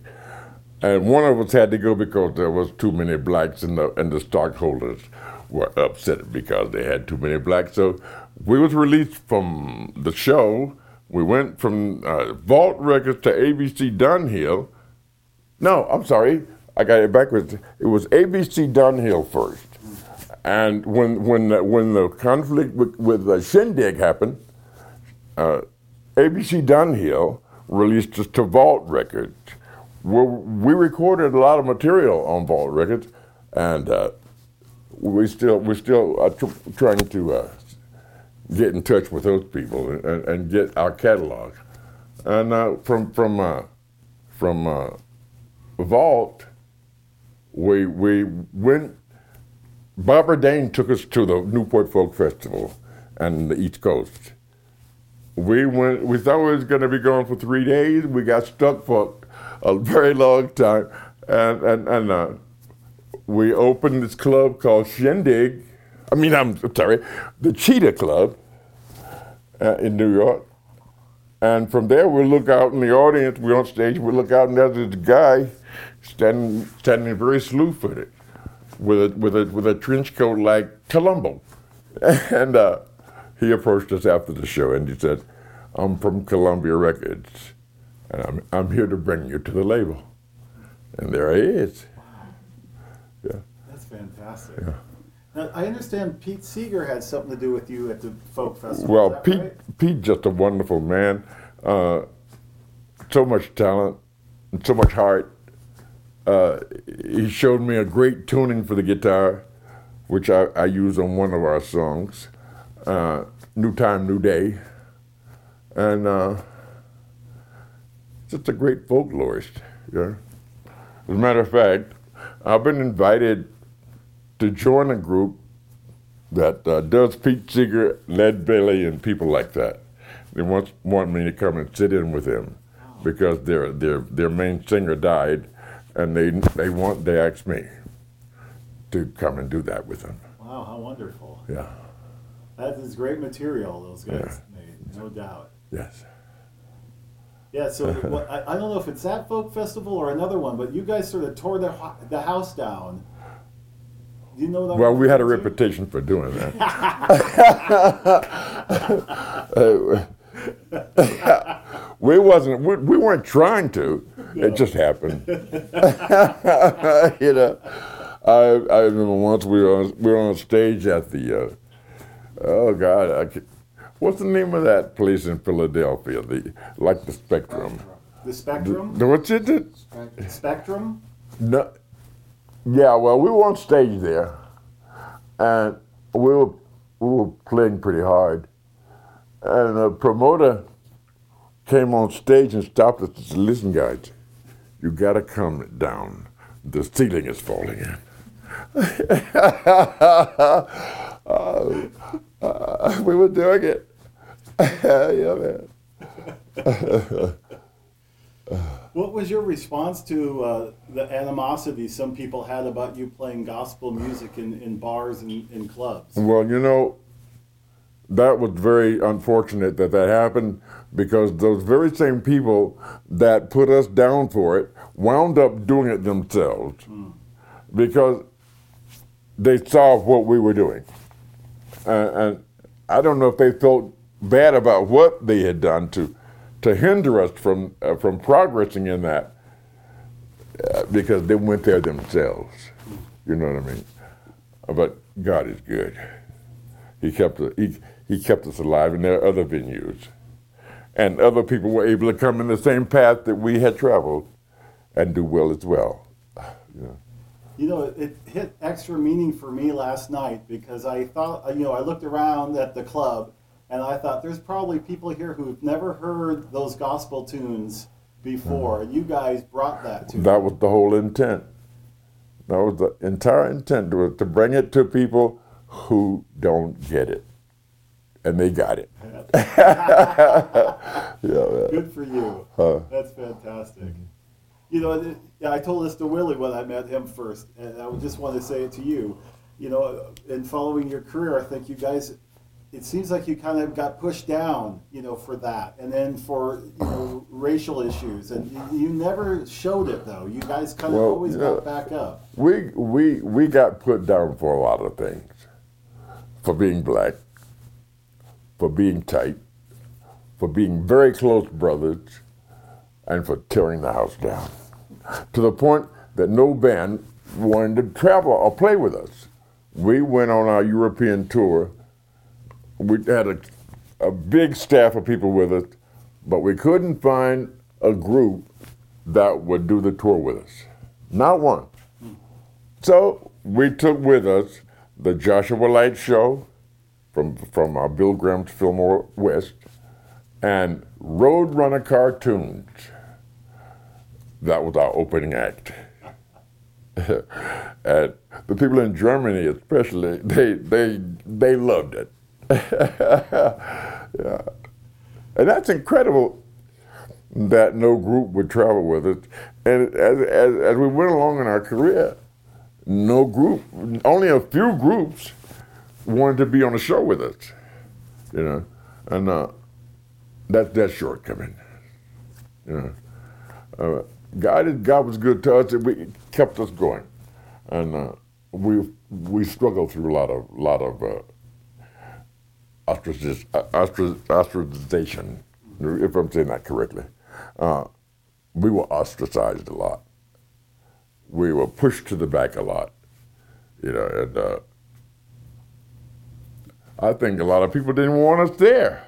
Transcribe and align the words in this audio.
and 0.82 1.06
one 1.06 1.24
of 1.24 1.38
us 1.38 1.52
had 1.52 1.70
to 1.70 1.78
go 1.78 1.94
because 1.94 2.34
there 2.34 2.50
was 2.50 2.72
too 2.72 2.90
many 2.90 3.16
blacks 3.16 3.62
and 3.62 3.78
the 3.78 3.92
and 3.98 4.10
the 4.10 4.20
stockholders 4.20 5.00
were 5.48 5.72
upset 5.78 6.32
because 6.32 6.72
they 6.72 6.84
had 6.84 7.06
too 7.06 7.16
many 7.16 7.38
blacks. 7.38 7.74
So 7.74 8.00
we 8.44 8.58
was 8.58 8.74
released 8.74 9.16
from 9.28 9.92
the 9.96 10.12
show. 10.12 10.76
We 11.08 11.22
went 11.22 11.60
from 11.60 12.02
uh, 12.04 12.32
Vault 12.32 12.76
Records 12.78 13.22
to 13.22 13.32
ABC 13.32 13.96
Dunhill. 13.96 14.68
No, 15.60 15.84
I'm 15.84 16.04
sorry, 16.04 16.42
I 16.76 16.84
got 16.84 17.00
it 17.00 17.12
backwards. 17.12 17.54
It 17.78 17.86
was 17.86 18.06
ABC 18.08 18.72
Dunhill 18.72 19.28
first, 19.30 19.66
and 20.42 20.84
when 20.84 21.22
when 21.24 21.48
the, 21.48 21.62
when 21.62 21.92
the 21.92 22.08
conflict 22.08 22.74
with, 22.74 22.96
with 22.96 23.26
the 23.26 23.40
Shindig 23.40 23.98
happened, 23.98 24.44
uh, 25.36 25.60
ABC 26.16 26.66
Dunhill 26.66 27.40
released 27.68 28.18
us 28.18 28.26
to 28.28 28.42
Vault 28.42 28.82
Records 28.86 29.36
well, 30.02 30.26
we 30.26 30.74
recorded 30.74 31.34
a 31.34 31.38
lot 31.38 31.58
of 31.58 31.66
material 31.66 32.26
on 32.26 32.46
Vault 32.46 32.70
Records, 32.72 33.08
and 33.52 33.88
uh, 33.88 34.10
we 34.90 35.26
still 35.26 35.58
we're 35.58 35.74
still 35.74 36.20
uh, 36.22 36.30
tr- 36.30 36.70
trying 36.76 36.98
to 36.98 37.34
uh, 37.34 37.50
get 38.54 38.74
in 38.74 38.82
touch 38.82 39.12
with 39.12 39.24
those 39.24 39.44
people 39.44 39.90
and, 39.90 40.04
and 40.24 40.50
get 40.50 40.76
our 40.76 40.92
catalog. 40.92 41.54
And 42.24 42.52
uh, 42.52 42.76
from 42.82 43.12
from 43.12 43.40
uh, 43.40 43.62
from 44.30 44.66
uh, 44.66 44.90
Vault, 45.78 46.46
we 47.52 47.86
we 47.86 48.24
went 48.52 48.96
Barbara 49.96 50.40
Dane 50.40 50.70
took 50.70 50.90
us 50.90 51.04
to 51.04 51.26
the 51.26 51.42
Newport 51.42 51.92
Folk 51.92 52.14
Festival 52.14 52.74
and 53.16 53.50
the 53.50 53.56
East 53.56 53.80
Coast. 53.80 54.32
We 55.36 55.66
went. 55.66 56.04
We 56.04 56.18
thought 56.18 56.44
we 56.44 56.52
was 56.52 56.64
going 56.64 56.80
to 56.82 56.88
be 56.88 56.98
gone 56.98 57.26
for 57.26 57.36
three 57.36 57.64
days. 57.64 58.06
We 58.06 58.22
got 58.22 58.46
stuck 58.46 58.84
for 58.84 59.14
a 59.62 59.78
very 59.78 60.14
long 60.14 60.48
time, 60.50 60.88
and 61.28 61.62
and 61.62 61.88
and 61.88 62.10
uh, 62.10 62.28
we 63.26 63.52
opened 63.52 64.02
this 64.02 64.14
club 64.14 64.60
called 64.60 64.88
Shindig. 64.88 65.62
I 66.10 66.14
mean, 66.14 66.34
I'm 66.34 66.58
sorry, 66.74 67.02
the 67.40 67.52
Cheetah 67.52 67.94
Club 67.94 68.36
uh, 69.60 69.76
in 69.76 69.96
New 69.96 70.12
York. 70.12 70.46
And 71.40 71.70
from 71.70 71.88
there, 71.88 72.08
we 72.08 72.24
look 72.24 72.48
out 72.48 72.72
in 72.72 72.80
the 72.80 72.92
audience. 72.92 73.38
We're 73.38 73.58
on 73.58 73.66
stage. 73.66 73.98
We 73.98 74.12
look 74.12 74.30
out, 74.30 74.48
and 74.48 74.58
there's 74.58 74.76
this 74.76 74.94
guy 74.96 75.48
standing, 76.02 76.66
standing 76.78 77.16
very 77.16 77.40
slew-footed, 77.40 78.12
with 78.78 79.02
a 79.02 79.08
with 79.16 79.36
a 79.36 79.46
with 79.46 79.66
a 79.66 79.74
trench 79.74 80.14
coat 80.14 80.38
like 80.38 80.88
Columbo. 80.88 81.40
And 82.30 82.56
uh, 82.56 82.80
he 83.40 83.50
approached 83.50 83.92
us 83.92 84.06
after 84.06 84.32
the 84.32 84.46
show, 84.46 84.72
and 84.72 84.88
he 84.88 84.96
said, 84.98 85.24
"I'm 85.74 85.98
from 85.98 86.24
Columbia 86.24 86.76
Records, 86.76 87.52
and 88.12 88.22
I'm 88.22 88.46
I'm 88.52 88.72
here 88.72 88.86
to 88.86 88.96
bring 88.96 89.26
you 89.26 89.38
to 89.38 89.50
the 89.50 89.64
label." 89.64 90.02
And 90.98 91.12
there 91.12 91.34
he 91.34 91.40
is. 91.40 91.86
Yeah. 93.24 93.40
That's 93.68 93.84
fantastic. 93.84 94.64
Now, 95.34 95.48
I 95.54 95.66
understand 95.66 96.20
Pete 96.20 96.44
Seeger 96.44 96.84
had 96.84 97.02
something 97.02 97.30
to 97.30 97.36
do 97.36 97.52
with 97.52 97.70
you 97.70 97.90
at 97.90 98.02
the 98.02 98.12
folk 98.34 98.60
festival. 98.60 98.94
Well, 98.94 99.10
Pete, 99.22 99.40
right? 99.40 99.78
Pete, 99.78 100.02
just 100.02 100.26
a 100.26 100.30
wonderful 100.30 100.80
man. 100.80 101.24
Uh, 101.64 102.02
so 103.10 103.24
much 103.24 103.54
talent, 103.54 103.96
and 104.52 104.66
so 104.66 104.74
much 104.74 104.92
heart. 104.92 105.34
Uh, 106.26 106.60
he 107.06 107.30
showed 107.30 107.62
me 107.62 107.76
a 107.76 107.84
great 107.84 108.26
tuning 108.26 108.62
for 108.62 108.74
the 108.74 108.82
guitar, 108.82 109.44
which 110.06 110.28
I, 110.28 110.44
I 110.54 110.66
use 110.66 110.98
on 110.98 111.16
one 111.16 111.32
of 111.32 111.42
our 111.42 111.60
songs, 111.60 112.28
uh, 112.86 113.24
"New 113.56 113.74
Time, 113.74 114.06
New 114.06 114.18
Day," 114.18 114.58
and 115.74 116.06
uh, 116.06 116.42
just 118.32 118.48
a 118.48 118.52
great 118.52 118.88
folklorist. 118.88 119.50
Yeah. 119.92 120.14
As 120.66 121.14
a 121.14 121.18
matter 121.18 121.40
of 121.40 121.50
fact, 121.50 121.92
I've 122.44 122.64
been 122.64 122.80
invited 122.80 123.52
to 124.38 124.50
join 124.50 124.90
a 124.90 124.96
group 124.96 125.38
that 126.32 126.66
uh, 126.66 126.80
does 126.80 127.14
Pete 127.14 127.50
Seeger, 127.50 128.00
Led 128.08 128.44
Belly, 128.44 128.84
and 128.84 129.02
people 129.02 129.28
like 129.28 129.52
that. 129.52 129.80
They 130.32 130.42
want 130.42 130.72
want 130.82 131.10
me 131.10 131.24
to 131.24 131.32
come 131.32 131.58
and 131.58 131.76
sit 131.76 131.92
in 131.92 132.10
with 132.10 132.24
them 132.24 132.56
because 133.04 133.44
their 133.44 133.70
their 133.70 133.98
their 133.98 134.30
main 134.30 134.66
singer 134.66 134.96
died, 134.96 135.46
and 135.94 136.16
they 136.16 136.30
they 136.56 136.70
want 136.70 137.04
they 137.04 137.20
asked 137.20 137.46
me 137.46 137.64
to 138.92 139.12
come 139.18 139.38
and 139.38 139.50
do 139.50 139.60
that 139.62 139.86
with 139.86 140.00
them. 140.00 140.18
Wow, 140.40 140.64
how 140.64 140.78
wonderful. 140.78 141.44
Yeah. 141.48 141.68
That 142.56 142.74
is 142.78 142.96
great 142.96 143.18
material 143.18 143.82
those 143.82 144.04
guys 144.04 144.40
made, 144.54 144.96
no 144.96 145.10
doubt. 145.10 145.50
Yes. 145.70 146.04
Yeah, 147.52 147.68
so 147.70 147.92
what, 148.08 148.30
I, 148.30 148.42
I 148.46 148.56
don't 148.56 148.70
know 148.70 148.80
if 148.80 148.88
it's 148.88 149.02
that 149.02 149.28
folk 149.28 149.52
festival 149.54 149.92
or 149.92 150.10
another 150.10 150.38
one, 150.38 150.56
but 150.56 150.74
you 150.74 150.82
guys 150.82 151.10
sort 151.10 151.24
of 151.24 151.34
tore 151.36 151.58
the, 151.58 151.72
the 152.08 152.20
house 152.22 152.54
down. 152.54 153.04
Do 154.36 154.42
you 154.42 154.48
know 154.48 154.66
that? 154.66 154.74
Well, 154.74 154.94
we 154.94 155.08
had 155.08 155.20
a 155.20 155.26
reputation. 155.26 155.86
for 155.86 156.00
doing 156.00 156.34
that. 156.34 156.54
Uh, 159.54 160.06
we 162.00 162.18
wasn't. 162.18 162.60
We, 162.60 162.76
we 162.76 162.96
weren't 162.96 163.24
trying 163.24 163.68
to. 163.72 164.08
It 164.34 164.56
just 164.56 164.72
happened. 164.72 165.22
you 167.20 167.32
know. 167.34 167.58
I 168.24 168.74
I 168.74 168.80
remember 168.82 169.14
once 169.14 169.44
we 169.44 169.60
were 169.60 169.82
on, 169.82 169.94
we 169.98 170.10
were 170.10 170.18
on 170.18 170.34
stage 170.36 170.86
at 170.86 171.10
the. 171.10 171.42
Uh, 171.42 171.50
oh 172.40 172.72
God, 172.72 173.10
I 173.10 173.40
what's 174.02 174.18
the 174.18 174.24
name 174.24 174.52
of 174.52 174.64
that 174.64 174.96
place 174.96 175.26
in 175.26 175.38
Philadelphia? 175.38 176.20
The 176.22 176.52
like 176.76 177.04
the 177.06 177.12
Spectrum. 177.12 177.80
The 178.24 178.32
Spectrum? 178.32 178.94
The- 178.98 179.06
What's 179.06 179.30
it? 179.30 179.46
the- 179.46 179.66
Spectrum? 180.28 181.02
No. 181.38 181.70
Yeah, 182.64 182.94
well, 182.96 183.20
we 183.20 183.30
were 183.30 183.44
on 183.44 183.56
stage 183.56 184.00
there, 184.00 184.34
and 185.38 185.76
we 186.14 186.34
were 186.34 186.46
we 187.00 187.08
were 187.08 187.30
playing 187.46 187.80
pretty 187.80 188.02
hard, 188.02 188.48
and 189.42 189.76
the 189.76 189.90
promoter 189.90 190.64
came 191.66 191.94
on 191.94 192.10
stage 192.10 192.54
and 192.54 192.64
stopped 192.64 193.02
us 193.02 193.08
and 193.16 193.24
said, 193.26 193.38
"Listen, 193.38 193.72
guys, 193.72 194.12
you 194.80 194.90
got 194.90 195.12
to 195.14 195.22
come 195.22 195.74
down. 195.78 196.28
The 196.64 196.82
ceiling 196.84 197.26
is 197.26 197.40
falling 197.40 197.78
in." 197.78 197.98
Uh, 201.24 201.86
uh, 202.42 203.00
we 203.04 203.14
were 203.14 203.28
doing 203.28 203.62
it. 203.62 203.88
yeah, 204.84 205.34
man. 206.56 207.36
What 208.92 209.14
was 209.14 209.30
your 209.30 209.40
response 209.40 210.02
to 210.04 210.44
uh, 210.44 210.72
the 210.90 211.10
animosity 211.10 211.88
some 211.88 212.14
people 212.14 212.44
had 212.44 212.66
about 212.66 212.94
you 212.94 213.08
playing 213.08 213.44
gospel 213.44 213.90
music 213.90 214.36
in, 214.36 214.60
in 214.60 214.76
bars 214.76 215.22
and 215.22 215.50
in 215.50 215.66
clubs? 215.66 216.14
Well, 216.16 216.46
you 216.46 216.58
know, 216.58 216.96
that 218.10 218.38
was 218.38 218.50
very 218.50 219.00
unfortunate 219.00 219.78
that 219.78 219.92
that 219.92 220.08
happened 220.08 220.60
because 220.94 221.34
those 221.38 221.62
very 221.62 221.94
same 221.94 222.20
people 222.20 222.78
that 223.08 223.48
put 223.48 223.70
us 223.70 223.86
down 223.86 224.28
for 224.28 224.58
it 224.58 224.70
wound 224.94 225.38
up 225.38 225.66
doing 225.66 225.90
it 225.90 226.04
themselves 226.04 226.84
because 227.74 228.22
they 229.38 229.56
saw 229.56 229.96
what 229.96 230.26
we 230.26 230.38
were 230.38 230.52
doing. 230.52 230.84
And, 231.86 232.08
and 232.10 232.44
I 232.90 233.00
don't 233.00 233.18
know 233.18 233.28
if 233.28 233.38
they 233.38 233.52
felt 233.52 233.96
bad 234.22 234.54
about 234.54 234.86
what 234.86 235.26
they 235.26 235.42
had 235.42 235.60
done 235.60 235.90
to 235.90 236.14
to 236.62 236.76
hinder 236.76 237.20
us 237.20 237.32
from 237.32 237.74
uh, 237.82 237.96
from 237.96 238.18
progressing 238.18 238.86
in 238.86 239.02
that 239.02 239.34
uh, 240.72 240.84
because 240.86 241.26
they 241.26 241.34
went 241.34 241.64
there 241.64 241.80
themselves. 241.80 242.54
You 243.26 243.34
know 243.34 243.52
what 243.52 243.64
I 243.64 243.74
mean? 243.74 243.84
But 244.68 244.96
God 245.20 245.48
is 245.48 245.60
good. 245.60 245.98
He 247.00 247.10
kept 247.10 247.40
he, 247.58 247.76
he 248.06 248.22
kept 248.22 248.46
us 248.46 248.58
alive, 248.58 248.94
and 248.94 249.04
there 249.04 249.20
are 249.20 249.26
other 249.26 249.44
venues, 249.44 250.06
and 250.94 251.20
other 251.20 251.42
people 251.42 251.70
were 251.70 251.86
able 251.86 252.10
to 252.12 252.16
come 252.18 252.40
in 252.40 252.46
the 252.46 252.56
same 252.56 252.86
path 252.86 253.24
that 253.24 253.34
we 253.34 253.58
had 253.58 253.76
traveled, 253.76 254.28
and 254.94 255.14
do 255.14 255.24
well 255.24 255.50
as 255.50 255.64
well. 255.64 256.06
You 256.74 256.80
know. 256.84 256.98
You 257.58 257.68
know, 257.68 257.82
it 257.98 258.16
hit 258.24 258.56
extra 258.62 258.98
meaning 258.98 259.30
for 259.30 259.52
me 259.52 259.72
last 259.72 260.10
night 260.10 260.48
because 260.48 260.86
I 260.86 261.04
thought, 261.04 261.46
you 261.54 261.64
know, 261.64 261.72
I 261.72 261.80
looked 261.80 262.02
around 262.02 262.56
at 262.56 262.74
the 262.74 262.82
club 262.82 263.34
and 263.72 263.82
I 263.82 263.96
thought 263.96 264.22
there's 264.22 264.38
probably 264.38 264.78
people 264.78 265.08
here 265.08 265.32
who've 265.32 265.60
never 265.62 265.94
heard 265.94 266.52
those 266.52 266.76
gospel 266.76 267.24
tunes 267.24 267.88
before. 268.22 268.82
And 268.82 268.94
you 268.94 269.00
guys 269.00 269.42
brought 269.42 269.82
that 269.82 270.10
to 270.10 270.18
That 270.18 270.42
was 270.42 270.52
the 270.60 270.68
whole 270.68 270.94
intent. 270.94 271.44
That 272.48 272.58
was 272.58 272.76
the 272.76 272.94
entire 273.04 273.50
intent 273.50 273.94
was 273.94 274.14
to 274.18 274.26
bring 274.26 274.52
it 274.52 274.72
to 274.72 274.84
people 274.84 275.40
who 275.68 276.26
don't 276.38 276.78
get 276.86 277.08
it, 277.08 277.24
and 278.24 278.38
they 278.38 278.50
got 278.50 278.78
it. 278.78 278.90
yeah, 279.32 279.32
man. 281.22 281.70
Good 281.70 281.90
for 281.94 282.02
you. 282.02 282.46
Huh. 282.56 282.80
That's 282.90 283.12
fantastic. 283.12 283.84
You 284.68 284.80
know, 284.80 285.16
I 285.46 285.58
told 285.60 285.86
this 285.86 285.94
to 285.96 286.06
Willie 286.06 286.36
when 286.36 286.52
I 286.52 286.62
met 286.64 286.88
him 286.88 287.06
first, 287.06 287.46
and 287.56 287.80
I 287.80 287.90
just 288.00 288.18
want 288.18 288.36
to 288.36 288.42
say 288.42 288.64
it 288.64 288.72
to 288.72 288.82
you. 288.82 289.16
You 289.58 289.70
know, 289.70 290.12
in 290.28 290.44
following 290.44 290.88
your 290.88 291.00
career, 291.00 291.38
I 291.38 291.44
think 291.44 291.70
you 291.70 291.74
guys, 291.74 292.18
it 292.72 292.84
seems 292.84 293.10
like 293.10 293.28
you 293.28 293.36
kind 293.36 293.60
of 293.60 293.74
got 293.74 294.00
pushed 294.00 294.26
down, 294.26 294.80
you 294.90 295.02
know, 295.02 295.14
for 295.14 295.36
that, 295.36 295.74
and 295.78 295.92
then 295.92 296.16
for 296.16 296.62
you 296.80 296.84
know 296.86 297.26
racial 297.28 297.82
issues, 297.82 298.30
and 298.30 298.50
you, 298.50 298.78
you 298.80 298.88
never 298.88 299.44
showed 299.46 299.88
it 299.90 300.06
though. 300.06 300.26
You 300.26 300.40
guys 300.40 300.72
kind 300.72 300.94
of 300.94 301.00
Well, 301.00 301.10
always 301.10 301.34
yeah. 301.34 301.40
got 301.40 301.64
back 301.64 301.92
up. 301.92 302.24
We 302.34 302.68
we 302.74 303.20
we 303.20 303.46
got 303.46 303.78
put 303.80 304.06
down 304.06 304.36
for 304.38 304.54
a 304.54 304.60
lot 304.60 304.80
of 304.80 304.96
things, 304.96 305.32
for 306.42 306.54
being 306.54 306.82
black, 306.82 307.14
for 308.58 308.70
being 308.70 309.02
tight, 309.02 309.36
for 310.38 310.48
being 310.48 310.86
very 310.86 311.12
close 311.12 311.46
brothers, 311.48 312.20
and 313.06 313.26
for 313.26 313.36
tearing 313.50 313.82
the 313.82 313.92
house 313.92 314.16
down, 314.16 314.48
to 315.34 315.42
the 315.42 315.52
point 315.52 315.86
that 316.16 316.30
no 316.30 316.54
band 316.54 317.04
wanted 317.36 317.76
to 317.76 318.00
travel 318.00 318.32
or 318.32 318.54
play 318.54 318.76
with 318.76 318.94
us. 318.94 319.26
We 319.74 320.00
went 320.02 320.30
on 320.30 320.48
our 320.48 320.62
European 320.64 321.28
tour. 321.28 321.70
We 322.82 323.04
had 323.04 323.28
a, 323.28 323.38
a 324.00 324.10
big 324.10 324.56
staff 324.56 324.96
of 324.96 325.04
people 325.04 325.32
with 325.32 325.52
us, 325.52 325.64
but 326.26 326.40
we 326.40 326.54
couldn't 326.54 327.00
find 327.00 327.56
a 327.80 327.92
group 327.92 328.48
that 329.06 329.42
would 329.42 329.66
do 329.66 329.80
the 329.80 329.92
tour 329.92 330.16
with 330.16 330.38
us. 330.38 330.64
Not 331.10 331.40
one. 331.40 331.66
So 332.82 333.30
we 333.44 333.70
took 333.70 333.98
with 333.98 334.26
us 334.26 334.60
the 334.96 335.14
Joshua 335.14 335.66
Light 335.66 335.96
Show 335.96 336.46
from 337.12 337.36
from 337.36 337.76
our 337.76 337.88
Bill 337.88 338.14
Graham's 338.14 338.50
Fillmore 338.50 339.08
West 339.16 339.54
and 340.42 340.84
Roadrunner 341.00 341.84
cartoons. 341.84 342.68
That 344.40 344.64
was 344.64 344.76
our 344.76 344.94
opening 344.96 345.34
act. 345.34 345.72
and 346.96 348.14
the 348.46 348.54
people 348.56 348.80
in 348.80 348.94
Germany, 348.96 349.46
especially, 349.46 350.18
they 350.18 350.54
they 350.54 351.00
they 351.24 351.56
loved 351.56 351.94
it. 351.94 352.10
Yeah. 352.52 354.42
And 355.36 355.48
that's 355.48 355.68
incredible 355.68 356.42
that 357.34 357.74
no 357.74 357.96
group 357.96 358.28
would 358.30 358.50
travel 358.50 358.84
with 358.86 359.06
us. 359.06 359.18
And 359.64 359.94
as, 359.94 360.18
as, 360.22 360.56
as 360.56 360.76
we 360.76 360.86
went 360.86 361.10
along 361.10 361.40
in 361.40 361.46
our 361.46 361.60
career, 361.60 362.16
no 362.86 363.24
group, 363.24 363.62
only 364.04 364.28
a 364.28 364.40
few 364.40 364.74
groups 364.74 365.32
wanted 366.04 366.36
to 366.38 366.46
be 366.46 366.62
on 366.62 366.72
the 366.72 366.78
show 366.78 367.00
with 367.00 367.22
us, 367.22 367.36
you 368.32 368.42
know, 368.42 368.64
and 369.06 369.28
uh, 369.28 369.48
that's 370.48 370.72
that 370.74 370.90
shortcoming, 370.92 371.54
you 372.66 372.74
know. 372.74 372.94
Uh, 373.78 374.02
God, 374.38 374.82
God 374.82 375.06
was 375.06 375.18
good 375.18 375.42
to 375.44 375.56
us. 375.56 375.72
We 375.72 376.08
kept 376.32 376.58
us 376.60 376.70
going, 376.70 377.04
and 377.68 377.94
uh, 377.94 378.12
we 378.52 378.90
we 379.10 379.44
struggled 379.44 379.92
through 379.92 380.12
a 380.12 380.14
lot 380.14 380.30
of 380.30 380.50
lot 380.50 380.82
of 380.82 381.02
uh, 382.88 382.94
ostracization, 382.94 385.38
if 385.80 386.16
I'm 386.16 386.30
saying 386.30 386.48
that 386.48 386.64
correctly. 386.64 387.04
Uh, 387.58 387.84
we 388.54 388.70
were 388.70 388.84
ostracized 388.84 389.68
a 389.68 389.74
lot. 389.74 390.02
We 391.28 391.52
were 391.52 391.66
pushed 391.66 392.06
to 392.08 392.16
the 392.16 392.26
back 392.26 392.56
a 392.56 392.62
lot, 392.62 392.92
you 393.82 393.92
know, 393.92 394.06
and 394.06 394.36
uh, 394.36 394.58
I 396.98 397.12
think 397.14 397.40
a 397.40 397.44
lot 397.44 397.62
of 397.62 397.72
people 397.72 397.92
didn't 397.92 398.16
want 398.16 398.50
us 398.50 398.56
there, 398.58 399.06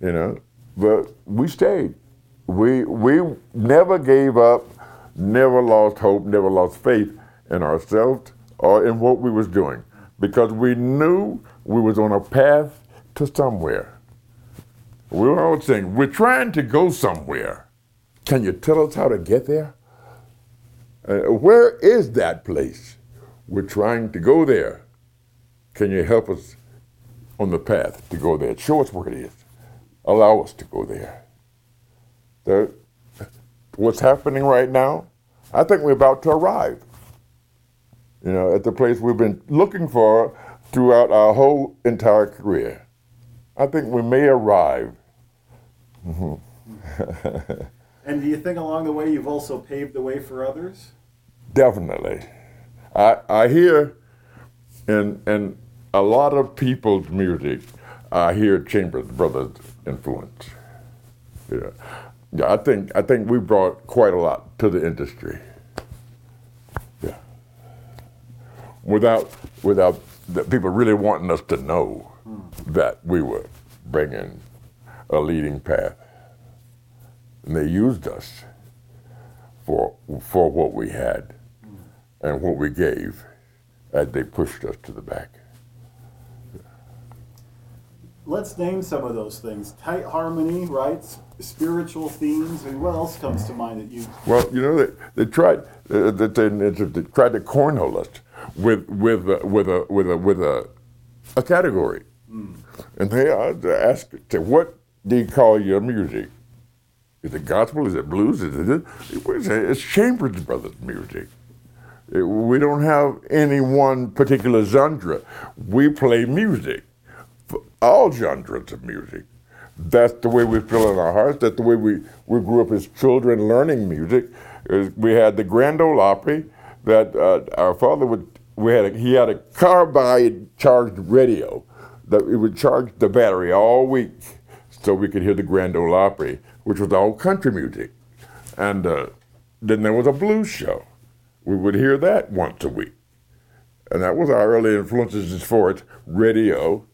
you 0.00 0.12
know, 0.12 0.38
but 0.76 1.12
we 1.26 1.48
stayed. 1.48 1.94
We 2.46 2.84
we 2.84 3.20
never 3.54 3.98
gave 3.98 4.36
up, 4.36 4.64
never 5.14 5.62
lost 5.62 5.98
hope, 5.98 6.24
never 6.24 6.50
lost 6.50 6.78
faith 6.78 7.12
in 7.50 7.62
ourselves 7.62 8.32
or 8.58 8.86
in 8.86 8.98
what 8.98 9.18
we 9.18 9.30
was 9.30 9.46
doing, 9.46 9.84
because 10.18 10.52
we 10.52 10.74
knew 10.74 11.40
we 11.64 11.80
was 11.80 11.98
on 11.98 12.12
a 12.12 12.20
path 12.20 12.77
to 13.18 13.26
somewhere. 13.26 13.98
We 15.10 15.20
were 15.20 15.44
all 15.44 15.60
saying, 15.60 15.94
we're 15.94 16.06
trying 16.06 16.52
to 16.52 16.62
go 16.62 16.90
somewhere. 16.90 17.68
Can 18.24 18.44
you 18.44 18.52
tell 18.52 18.86
us 18.86 18.94
how 18.94 19.08
to 19.08 19.18
get 19.18 19.46
there? 19.46 19.74
Uh, 21.06 21.32
where 21.32 21.78
is 21.78 22.12
that 22.12 22.44
place? 22.44 22.96
We're 23.46 23.62
trying 23.62 24.12
to 24.12 24.20
go 24.20 24.44
there. 24.44 24.82
Can 25.74 25.90
you 25.90 26.04
help 26.04 26.28
us 26.28 26.56
on 27.38 27.50
the 27.50 27.58
path 27.58 28.08
to 28.10 28.16
go 28.16 28.36
there? 28.36 28.56
Show 28.58 28.82
us 28.82 28.92
where 28.92 29.08
it 29.08 29.14
is. 29.14 29.32
Allow 30.04 30.42
us 30.42 30.52
to 30.54 30.64
go 30.64 30.84
there. 30.84 31.24
The, 32.44 32.70
what's 33.76 34.00
happening 34.00 34.44
right 34.44 34.68
now, 34.68 35.06
I 35.52 35.64
think 35.64 35.82
we're 35.82 35.92
about 35.92 36.22
to 36.24 36.30
arrive. 36.30 36.82
You 38.24 38.32
know, 38.32 38.54
at 38.54 38.64
the 38.64 38.72
place 38.72 39.00
we've 39.00 39.16
been 39.16 39.40
looking 39.48 39.88
for 39.88 40.36
throughout 40.70 41.10
our 41.10 41.32
whole 41.32 41.76
entire 41.84 42.26
career. 42.26 42.87
I 43.58 43.66
think 43.66 43.88
we 43.88 44.02
may 44.02 44.22
arrive. 44.28 44.94
Mm-hmm. 46.06 47.62
and 48.06 48.22
do 48.22 48.28
you 48.28 48.36
think 48.36 48.56
along 48.56 48.84
the 48.84 48.92
way 48.92 49.12
you've 49.12 49.26
also 49.26 49.58
paved 49.58 49.94
the 49.94 50.00
way 50.00 50.20
for 50.20 50.46
others? 50.46 50.92
Definitely. 51.52 52.24
I, 52.94 53.18
I 53.28 53.48
hear 53.48 53.96
in, 54.86 55.20
in 55.26 55.58
a 55.92 56.00
lot 56.00 56.34
of 56.34 56.54
people's 56.54 57.08
music, 57.08 57.60
I 58.12 58.32
hear 58.32 58.60
Chambers 58.60 59.06
Brothers 59.06 59.56
influence. 59.86 60.50
Yeah. 61.50 61.70
Yeah, 62.30 62.52
I 62.52 62.58
think 62.58 62.92
I 62.94 63.00
think 63.00 63.30
we 63.30 63.38
brought 63.38 63.86
quite 63.86 64.12
a 64.12 64.18
lot 64.18 64.58
to 64.58 64.68
the 64.68 64.86
industry. 64.86 65.38
Yeah. 67.02 67.16
Without 68.82 69.30
without 69.62 70.00
the 70.28 70.44
people 70.44 70.68
really 70.68 70.92
wanting 70.92 71.30
us 71.30 71.40
to 71.48 71.56
know 71.56 72.12
that 72.66 73.04
we 73.04 73.22
were 73.22 73.46
bringing 73.86 74.40
a 75.10 75.18
leading 75.18 75.60
path. 75.60 75.96
And 77.44 77.56
they 77.56 77.66
used 77.66 78.06
us 78.06 78.44
for, 79.64 79.96
for 80.20 80.50
what 80.50 80.74
we 80.74 80.90
had 80.90 81.34
and 82.20 82.40
what 82.40 82.56
we 82.56 82.70
gave 82.70 83.22
as 83.92 84.08
they 84.08 84.22
pushed 84.22 84.64
us 84.64 84.76
to 84.82 84.92
the 84.92 85.02
back. 85.02 85.30
Let's 88.26 88.58
name 88.58 88.82
some 88.82 89.04
of 89.04 89.14
those 89.14 89.38
things. 89.38 89.72
Tight 89.82 90.04
harmony, 90.04 90.66
right? 90.66 91.02
Spiritual 91.38 92.10
themes. 92.10 92.64
And 92.64 92.82
what 92.82 92.94
else 92.94 93.16
comes 93.18 93.44
to 93.44 93.54
mind 93.54 93.80
that 93.80 93.90
you? 93.90 94.06
Well, 94.26 94.46
you 94.52 94.60
know, 94.60 94.76
they, 94.76 94.92
they 95.14 95.24
tried 95.24 95.60
uh, 95.90 96.10
they, 96.10 96.26
they, 96.26 96.48
they, 96.48 97.02
tried 97.02 97.32
to 97.32 97.40
cornhole 97.40 97.96
us 97.96 98.08
with 98.54 98.86
with 98.86 99.30
uh, 99.30 99.38
with 99.46 99.68
a 99.68 99.86
with 99.88 100.10
a 100.10 100.16
with 100.18 100.42
a, 100.42 100.68
a 101.38 101.42
category. 101.42 102.02
Mm. 102.30 102.54
And 102.98 103.10
they 103.10 103.30
asked, 103.30 104.14
say, 104.30 104.38
what 104.38 104.76
do 105.06 105.16
you 105.16 105.26
call 105.26 105.60
your 105.60 105.80
music? 105.80 106.28
Is 107.22 107.34
it 107.34 107.44
gospel? 107.46 107.86
Is 107.86 107.94
it 107.94 108.08
blues? 108.08 108.42
Is 108.42 108.68
it, 108.68 108.82
it's 109.26 109.80
Chambers 109.80 110.40
Brothers 110.42 110.74
music. 110.80 111.28
we 112.10 112.58
don't 112.58 112.82
have 112.82 113.18
any 113.30 113.60
one 113.60 114.10
particular 114.10 114.64
genre. 114.64 115.20
We 115.56 115.88
play 115.88 116.24
music, 116.26 116.84
all 117.82 118.12
genres 118.12 118.72
of 118.72 118.84
music. 118.84 119.24
That's 119.76 120.12
the 120.14 120.28
way 120.28 120.44
we 120.44 120.60
feel 120.60 120.90
in 120.92 120.98
our 120.98 121.12
hearts. 121.12 121.38
That's 121.40 121.56
the 121.56 121.62
way 121.62 121.76
we, 121.76 122.00
we 122.26 122.40
grew 122.40 122.60
up 122.60 122.72
as 122.72 122.88
children 122.88 123.46
learning 123.48 123.88
music. 123.88 124.26
We 124.96 125.12
had 125.12 125.36
the 125.36 125.44
Grand 125.44 125.80
Ole 125.80 126.00
Opry 126.00 126.44
that 126.84 127.14
uh, 127.16 127.44
our 127.60 127.74
father 127.74 128.06
would, 128.06 128.26
we 128.56 128.72
had 128.72 128.84
a, 128.86 128.98
he 128.98 129.14
had 129.14 129.28
a 129.28 129.36
carbide 129.36 130.56
charged 130.56 130.98
radio 130.98 131.64
that 132.08 132.22
it 132.28 132.36
would 132.36 132.56
charge 132.56 132.92
the 132.98 133.08
battery 133.08 133.52
all 133.52 133.86
week 133.86 134.12
so 134.70 134.94
we 134.94 135.08
could 135.08 135.22
hear 135.22 135.34
the 135.34 135.42
Grand 135.42 135.76
Ole 135.76 135.94
Opry, 135.94 136.40
which 136.64 136.80
was 136.80 136.92
all 136.92 137.12
country 137.12 137.52
music. 137.52 137.92
And 138.56 138.86
uh, 138.86 139.06
then 139.60 139.82
there 139.82 139.92
was 139.92 140.06
a 140.06 140.12
blues 140.12 140.48
show. 140.48 140.84
We 141.44 141.56
would 141.56 141.74
hear 141.74 141.96
that 141.98 142.32
once 142.32 142.64
a 142.64 142.68
week. 142.68 142.92
And 143.90 144.02
that 144.02 144.16
was 144.16 144.28
our 144.28 144.54
early 144.54 144.76
influences 144.76 145.32
as 145.32 145.42
far 145.42 145.70
as 145.70 145.82
radio, 146.06 146.84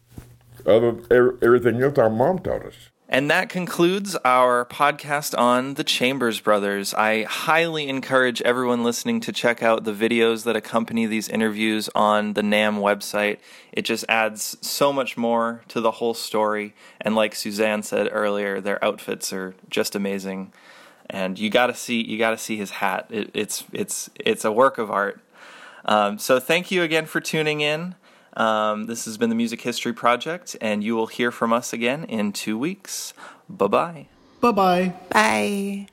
other 0.65 0.95
everything 1.11 1.81
else 1.81 1.97
our 1.97 2.09
mom 2.09 2.39
taught 2.39 2.65
us. 2.65 2.89
And 3.07 3.29
that 3.29 3.49
concludes 3.49 4.15
our 4.25 4.65
podcast 4.65 5.37
on 5.37 5.75
the 5.75 5.83
Chambers 5.83 6.39
Brothers. 6.39 6.91
I 6.95 7.23
highly 7.23 7.87
encourage 7.87 8.41
everyone 8.41 8.83
listening 8.83 9.19
to 9.21 9.31
check 9.31 9.61
out 9.61 9.83
the 9.83 9.93
videos 9.93 10.43
that 10.45 10.55
accompany 10.55 11.05
these 11.05 11.29
interviews 11.29 11.87
on 11.93 12.33
the 12.33 12.41
NAMM 12.41 12.79
website. 12.79 13.37
It 13.71 13.83
just 13.83 14.05
adds 14.09 14.57
so 14.61 14.91
much 14.91 15.17
more 15.17 15.61
to 15.67 15.81
the 15.81 15.91
whole 15.91 16.15
story. 16.15 16.73
And 16.99 17.15
like 17.15 17.35
Suzanne 17.35 17.83
said 17.83 18.09
earlier, 18.11 18.59
their 18.59 18.83
outfits 18.83 19.31
are 19.31 19.53
just 19.69 19.95
amazing. 19.95 20.51
And 21.07 21.37
you 21.37 21.51
gotta 21.51 21.75
see 21.75 22.03
you 22.03 22.17
gotta 22.17 22.39
see 22.39 22.57
his 22.57 22.71
hat. 22.71 23.05
It, 23.11 23.29
it's 23.35 23.65
it's 23.71 24.09
it's 24.15 24.43
a 24.43 24.51
work 24.51 24.79
of 24.79 24.89
art. 24.89 25.21
Um, 25.85 26.17
so 26.17 26.39
thank 26.39 26.71
you 26.71 26.81
again 26.81 27.05
for 27.05 27.21
tuning 27.21 27.61
in. 27.61 27.93
Um, 28.35 28.85
this 28.85 29.05
has 29.05 29.17
been 29.17 29.29
the 29.29 29.35
Music 29.35 29.61
History 29.61 29.93
Project, 29.93 30.55
and 30.59 30.83
you 30.83 30.95
will 30.95 31.07
hear 31.07 31.31
from 31.31 31.53
us 31.53 31.73
again 31.73 32.03
in 32.05 32.33
two 32.33 32.57
weeks. 32.57 33.13
Bye 33.49 33.67
bye. 33.67 34.07
Bye 34.41 34.51
bye. 34.51 34.93
Bye. 35.09 35.87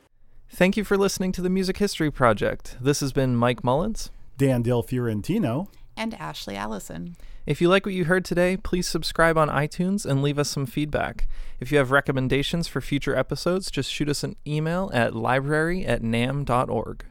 Thank 0.50 0.76
you 0.76 0.84
for 0.84 0.98
listening 0.98 1.32
to 1.32 1.42
the 1.42 1.48
Music 1.48 1.78
History 1.78 2.10
Project. 2.10 2.76
This 2.80 3.00
has 3.00 3.12
been 3.12 3.36
Mike 3.36 3.64
Mullins, 3.64 4.10
Dan 4.36 4.62
Del 4.62 4.82
Fiorentino, 4.82 5.68
and 5.96 6.14
Ashley 6.14 6.56
Allison. 6.56 7.16
If 7.46 7.60
you 7.60 7.68
like 7.68 7.86
what 7.86 7.94
you 7.94 8.04
heard 8.04 8.24
today, 8.24 8.56
please 8.56 8.86
subscribe 8.86 9.36
on 9.36 9.48
iTunes 9.48 10.06
and 10.06 10.22
leave 10.22 10.38
us 10.38 10.48
some 10.48 10.66
feedback. 10.66 11.26
If 11.58 11.72
you 11.72 11.78
have 11.78 11.90
recommendations 11.90 12.68
for 12.68 12.80
future 12.80 13.16
episodes, 13.16 13.70
just 13.70 13.90
shoot 13.90 14.08
us 14.08 14.22
an 14.22 14.36
email 14.46 14.90
at 14.92 15.16
library 15.16 15.84
at 15.84 16.02
namm.org. 16.02 17.04